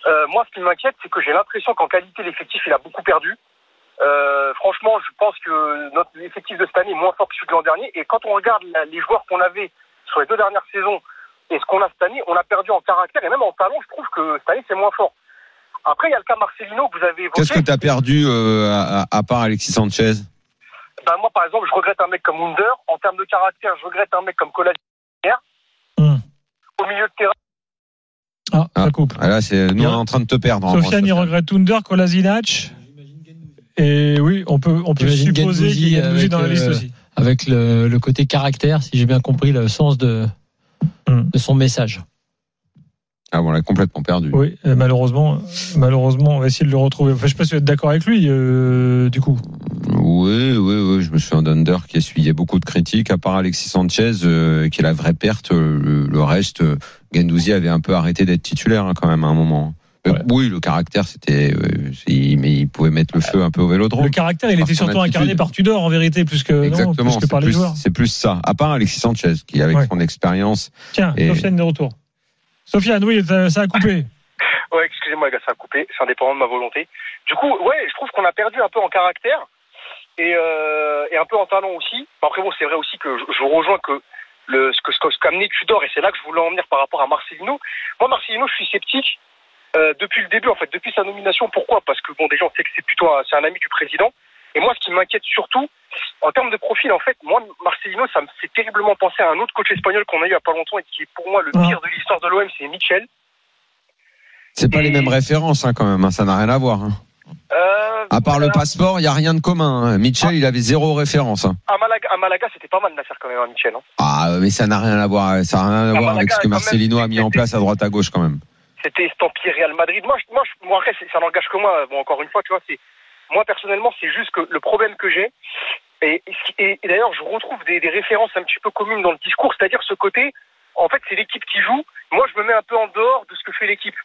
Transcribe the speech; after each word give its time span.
Euh, 0.07 0.27
moi, 0.27 0.45
ce 0.47 0.53
qui 0.53 0.59
m'inquiète, 0.61 0.95
c'est 1.01 1.09
que 1.09 1.21
j'ai 1.21 1.33
l'impression 1.33 1.73
qu'en 1.73 1.87
qualité, 1.87 2.23
l'effectif, 2.23 2.61
il 2.65 2.73
a 2.73 2.77
beaucoup 2.77 3.03
perdu. 3.03 3.35
Euh, 4.01 4.53
franchement, 4.55 4.97
je 4.99 5.11
pense 5.17 5.37
que 5.39 5.93
notre 5.93 6.11
effectif 6.21 6.57
de 6.57 6.65
cette 6.65 6.77
année 6.77 6.91
est 6.91 6.95
moins 6.95 7.13
fort 7.17 7.27
que 7.27 7.35
celui 7.35 7.47
de 7.47 7.51
l'an 7.51 7.61
dernier. 7.61 7.91
Et 7.95 8.05
quand 8.05 8.25
on 8.25 8.33
regarde 8.33 8.63
la- 8.73 8.85
les 8.85 9.01
joueurs 9.01 9.25
qu'on 9.27 9.41
avait 9.41 9.71
sur 10.05 10.21
les 10.21 10.25
deux 10.25 10.37
dernières 10.37 10.63
saisons 10.71 11.01
et 11.49 11.59
ce 11.59 11.65
qu'on 11.65 11.81
a 11.81 11.89
cette 11.89 12.03
année, 12.03 12.21
on 12.27 12.35
a 12.35 12.43
perdu 12.43 12.71
en 12.71 12.79
caractère 12.81 13.23
et 13.23 13.29
même 13.29 13.41
en 13.41 13.51
talent. 13.51 13.75
Je 13.83 13.87
trouve 13.89 14.07
que 14.15 14.37
cette 14.39 14.49
année, 14.49 14.63
c'est 14.67 14.75
moins 14.75 14.91
fort. 14.95 15.13
Après, 15.83 16.07
il 16.07 16.11
y 16.11 16.15
a 16.15 16.17
le 16.19 16.23
cas 16.23 16.35
Marcelino 16.37 16.87
que 16.89 16.97
vous 16.99 17.03
avez 17.05 17.23
évoqué. 17.23 17.41
Qu'est-ce 17.41 17.53
que 17.53 17.65
tu 17.65 17.71
as 17.71 17.77
perdu 17.77 18.23
euh, 18.25 18.69
à, 18.71 19.05
à 19.11 19.23
part 19.23 19.41
Alexis 19.41 19.71
Sanchez? 19.73 20.13
Ben, 21.05 21.15
moi, 21.17 21.29
par 21.33 21.45
exemple, 21.45 21.67
je 21.69 21.73
regrette 21.75 21.99
un 22.01 22.07
mec 22.07 22.21
comme 22.21 22.39
Wunder. 22.39 22.71
En 22.87 22.97
termes 22.99 23.17
de 23.17 23.23
caractère, 23.25 23.75
je 23.79 23.85
regrette 23.85 24.13
un 24.13 24.21
mec 24.21 24.35
comme 24.37 24.51
Kolasinac. 24.51 24.79
Au 25.97 26.85
milieu 26.85 27.07
de 27.07 27.13
terrain, 27.17 27.31
Ah, 28.51 28.67
ça 28.75 28.89
coupe. 28.91 29.13
Ah, 29.19 29.27
Là, 29.27 29.41
c'est 29.41 29.71
nous 29.73 29.83
on 29.83 29.91
est 29.91 29.95
en 29.95 30.05
train 30.05 30.19
de 30.19 30.25
te 30.25 30.35
perdre. 30.35 30.67
hein, 30.67 30.81
Sofiane, 30.81 31.05
il 31.05 31.13
regrette 31.13 31.51
Under, 31.53 31.83
Kolasinac. 31.83 32.71
Et 33.77 34.19
oui, 34.19 34.43
on 34.47 34.59
peut, 34.59 34.81
on 34.85 34.93
peut 34.93 35.09
supposer 35.09 35.41
Gendouzi 35.69 35.75
qu'il 35.77 35.89
y 35.89 35.97
a 35.99 36.27
dans 36.27 36.41
la 36.41 36.47
liste 36.49 36.63
euh, 36.67 36.71
aussi. 36.71 36.91
Avec 37.15 37.47
le, 37.47 37.87
le 37.87 37.99
côté 37.99 38.25
caractère, 38.25 38.83
si 38.83 38.91
j'ai 38.93 39.05
bien 39.05 39.19
compris 39.21 39.51
le 39.51 39.67
sens 39.67 39.97
de, 39.97 40.25
Hmm. 41.09 41.29
de 41.33 41.37
son 41.37 41.55
message. 41.55 42.01
Ah, 43.31 43.41
bon, 43.41 43.49
on 43.49 43.51
l'a 43.51 43.61
complètement 43.61 44.01
perdu. 44.01 44.31
Oui, 44.33 44.55
euh, 44.65 44.75
malheureusement, 44.75 45.37
malheureusement, 45.75 46.37
on 46.37 46.39
va 46.39 46.47
essayer 46.47 46.65
de 46.65 46.71
le 46.71 46.77
retrouver. 46.77 47.13
Enfin, 47.13 47.27
je 47.27 47.31
sais 47.31 47.37
pas 47.37 47.43
si 47.45 47.51
vous 47.51 47.57
êtes 47.57 47.63
d'accord 47.63 47.91
avec 47.91 48.05
lui, 48.05 48.25
euh, 48.27 49.09
du 49.09 49.21
coup. 49.21 49.37
Oui, 49.93 50.55
oui, 50.57 50.75
oui, 50.81 51.01
je 51.03 51.11
me 51.11 51.17
souviens 51.19 51.43
d'Under 51.43 51.77
qui 51.87 51.97
essuyait 51.97 52.33
beaucoup 52.33 52.59
de 52.59 52.65
critiques, 52.65 53.11
à 53.11 53.17
part 53.17 53.35
Alexis 53.35 53.69
Sanchez, 53.69 54.11
euh, 54.23 54.69
qui 54.69 54.79
est 54.79 54.83
la 54.83 54.93
vraie 54.93 55.13
perte. 55.13 55.51
Le, 55.51 56.07
le 56.07 56.23
reste, 56.23 56.63
Gendouzi 57.13 57.53
avait 57.53 57.69
un 57.69 57.79
peu 57.79 57.93
arrêté 57.95 58.25
d'être 58.25 58.41
titulaire 58.41 58.85
hein, 58.85 58.93
quand 58.99 59.07
même 59.07 59.23
à 59.23 59.27
un 59.27 59.33
moment. 59.35 59.75
Oui, 60.31 60.49
le 60.49 60.59
caractère, 60.59 61.05
c'était, 61.07 61.53
mais 62.07 62.53
il 62.55 62.67
pouvait 62.67 62.89
mettre 62.89 63.13
le 63.13 63.21
feu 63.21 63.43
un 63.43 63.51
peu 63.51 63.61
au 63.61 63.67
vélodrome. 63.67 64.05
Le 64.05 64.09
caractère, 64.09 64.49
il 64.49 64.59
était 64.59 64.73
surtout 64.73 64.99
incarné 64.99 65.35
par 65.35 65.51
Tudor, 65.51 65.83
en 65.83 65.89
vérité, 65.89 66.25
plus 66.25 66.41
que, 66.43 66.53
non, 66.69 66.93
plus 66.95 67.17
que 67.17 67.25
par 67.27 67.41
les 67.41 67.47
plus, 67.47 67.53
joueurs. 67.53 67.73
c'est 67.75 67.91
plus 67.91 68.07
ça. 68.07 68.39
À 68.43 68.55
part 68.55 68.71
Alexis 68.71 68.99
Sanchez, 68.99 69.33
qui 69.45 69.61
avec 69.61 69.77
Ouais. 69.77 69.87
son 69.91 69.99
expérience. 69.99 70.71
Tiens, 70.93 71.13
Sofiane 71.15 71.57
de 71.57 71.61
retour. 71.61 71.89
Sofiane, 72.69 73.03
oui, 73.03 73.23
ça, 73.23 73.61
a 73.61 73.67
coupé. 73.67 74.03
Ouais, 74.71 74.85
excusez-moi, 74.85 75.31
ça 75.31 75.51
a 75.51 75.55
coupé. 75.55 75.87
C'est 75.97 76.03
indépendant 76.03 76.35
de 76.35 76.39
ma 76.39 76.45
volonté. 76.45 76.87
Du 77.25 77.33
coup, 77.33 77.49
ouais, 77.65 77.87
je 77.87 77.93
trouve 77.95 78.07
qu'on 78.11 78.23
a 78.23 78.31
perdu 78.31 78.61
un 78.61 78.69
peu 78.69 78.79
en 78.79 78.87
caractère 78.87 79.47
et, 80.19 80.35
euh, 80.35 81.07
un 81.19 81.25
peu 81.25 81.37
en 81.37 81.47
talent 81.47 81.71
aussi. 81.71 82.07
Après, 82.21 82.43
bon, 82.43 82.51
c'est 82.59 82.65
vrai 82.65 82.75
aussi 82.75 82.99
que 82.99 83.17
je, 83.17 83.43
rejoins 83.43 83.79
que 83.79 83.99
le, 84.45 84.71
ce 84.71 85.17
qu'a 85.17 85.29
amené 85.29 85.49
Tudor, 85.49 85.83
et 85.83 85.89
c'est 85.91 86.01
là 86.01 86.11
que 86.11 86.17
je 86.19 86.23
voulais 86.23 86.41
en 86.41 86.51
venir 86.51 86.67
par 86.69 86.79
rapport 86.79 87.01
à 87.01 87.07
Marcelino. 87.07 87.59
Moi, 87.99 88.09
Marcelino, 88.09 88.47
je 88.47 88.53
suis 88.53 88.67
sceptique 88.67 89.19
euh, 89.75 89.95
depuis 89.99 90.21
le 90.21 90.27
début, 90.27 90.49
en 90.49 90.55
fait, 90.55 90.71
depuis 90.71 90.93
sa 90.95 91.03
nomination. 91.03 91.49
Pourquoi? 91.49 91.81
Parce 91.81 91.99
que 92.01 92.11
bon, 92.13 92.27
déjà, 92.27 92.45
on 92.45 92.51
sait 92.51 92.63
que 92.63 92.69
c'est 92.75 92.85
plutôt 92.85 93.09
un 93.11 93.43
ami 93.43 93.57
du 93.57 93.69
président. 93.69 94.13
Et 94.53 94.59
moi, 94.59 94.75
ce 94.75 94.79
qui 94.81 94.91
m'inquiète 94.91 95.23
surtout, 95.23 95.67
en 96.21 96.31
termes 96.31 96.51
de 96.51 96.57
profil, 96.57 96.91
en 96.91 96.99
fait, 96.99 97.17
moi, 97.23 97.41
Marcelino, 97.63 98.05
ça 98.13 98.21
me 98.21 98.27
fait 98.41 98.49
terriblement 98.55 98.95
penser 98.95 99.23
à 99.23 99.31
un 99.31 99.39
autre 99.39 99.53
coach 99.53 99.71
espagnol 99.71 100.03
qu'on 100.05 100.21
a 100.21 100.25
eu 100.25 100.29
il 100.29 100.31
y 100.31 100.35
a 100.35 100.39
pas 100.39 100.53
longtemps 100.53 100.77
et 100.79 100.83
qui 100.83 101.03
est 101.03 101.09
pour 101.15 101.29
moi 101.29 101.41
le 101.41 101.51
pire 101.51 101.79
de 101.81 101.87
l'histoire 101.95 102.19
de 102.19 102.27
l'OM, 102.27 102.47
c'est 102.57 102.67
Michel. 102.67 103.05
C'est 104.53 104.71
pas 104.71 104.81
les 104.81 104.91
mêmes 104.91 105.07
références 105.07 105.65
hein, 105.65 105.73
quand 105.73 105.85
même. 105.85 106.03
hein, 106.03 106.11
ça 106.11 106.25
n'a 106.25 106.37
rien 106.37 106.49
à 106.49 106.57
voir. 106.57 106.81
hein. 106.83 106.91
Euh, 107.53 108.05
À 108.09 108.21
part 108.21 108.39
le 108.39 108.49
passeport, 108.51 108.99
il 108.99 109.03
y 109.03 109.07
a 109.07 109.13
rien 109.13 109.33
de 109.33 109.39
commun. 109.39 109.83
hein. 109.85 109.97
Mitchell, 109.97 110.33
il 110.33 110.45
avait 110.45 110.59
zéro 110.59 110.93
référence. 110.95 111.45
À 111.45 111.77
Malaga, 111.77 112.09
à 112.11 112.17
Malaga 112.17 112.47
c'était 112.53 112.67
pas 112.67 112.79
mal 112.79 112.93
Nasser 112.95 113.13
quand 113.19 113.29
même, 113.29 113.37
hein, 113.37 113.47
Michel. 113.47 113.73
hein. 113.75 113.81
Ah, 113.99 114.37
mais 114.41 114.49
ça 114.49 114.67
n'a 114.67 114.79
rien 114.79 114.99
à 114.99 115.07
voir. 115.07 115.43
Ça 115.45 115.57
n'a 115.57 115.63
rien 115.69 115.93
à 115.93 115.97
Ah, 115.97 116.01
voir 116.01 116.15
avec 116.17 116.31
ce 116.31 116.39
que 116.39 116.47
Marcelino 116.47 116.99
a 116.99 117.07
mis 117.07 117.19
en 117.21 117.29
place 117.29 117.53
à 117.53 117.57
droite 117.59 117.81
à 117.83 117.89
gauche 117.89 118.09
quand 118.09 118.21
même. 118.21 118.39
C'était 118.83 119.05
estampillé 119.05 119.51
Real 119.53 119.73
Madrid. 119.75 120.03
Moi, 120.05 120.17
je- 120.19 120.33
moi, 120.33 120.43
je- 120.45 120.67
moi 120.67 120.77
après, 120.79 120.93
ça 121.11 121.19
n'engage 121.19 121.45
que 121.51 121.57
moi. 121.57 121.85
Bon, 121.89 121.99
encore 121.99 122.21
une 122.21 122.29
fois, 122.29 122.41
tu 122.43 122.49
vois, 122.53 122.61
c'est 122.67 122.79
moi 123.31 123.45
personnellement, 123.45 123.93
c'est 123.99 124.11
juste 124.11 124.31
que 124.31 124.47
le 124.49 124.59
problème 124.59 124.95
que 124.95 125.09
j'ai, 125.09 125.31
et, 126.01 126.79
d'ailleurs, 126.83 127.13
je 127.13 127.23
retrouve 127.23 127.63
des, 127.65 127.79
références 127.79 128.31
un 128.35 128.43
petit 128.43 128.59
peu 128.61 128.69
communes 128.71 129.01
dans 129.01 129.11
le 129.11 129.17
discours, 129.17 129.53
c'est-à-dire 129.53 129.83
ce 129.83 129.93
côté, 129.93 130.33
en 130.75 130.87
fait, 130.87 131.01
c'est 131.09 131.15
l'équipe 131.15 131.43
qui 131.45 131.59
joue. 131.61 131.83
Moi, 132.11 132.25
je 132.33 132.39
me 132.39 132.45
mets 132.45 132.53
un 132.53 132.61
peu 132.61 132.77
en 132.77 132.87
dehors 132.87 133.25
de 133.29 133.35
ce 133.35 133.43
que 133.43 133.51
fait 133.51 133.67
l'équipe. 133.67 133.97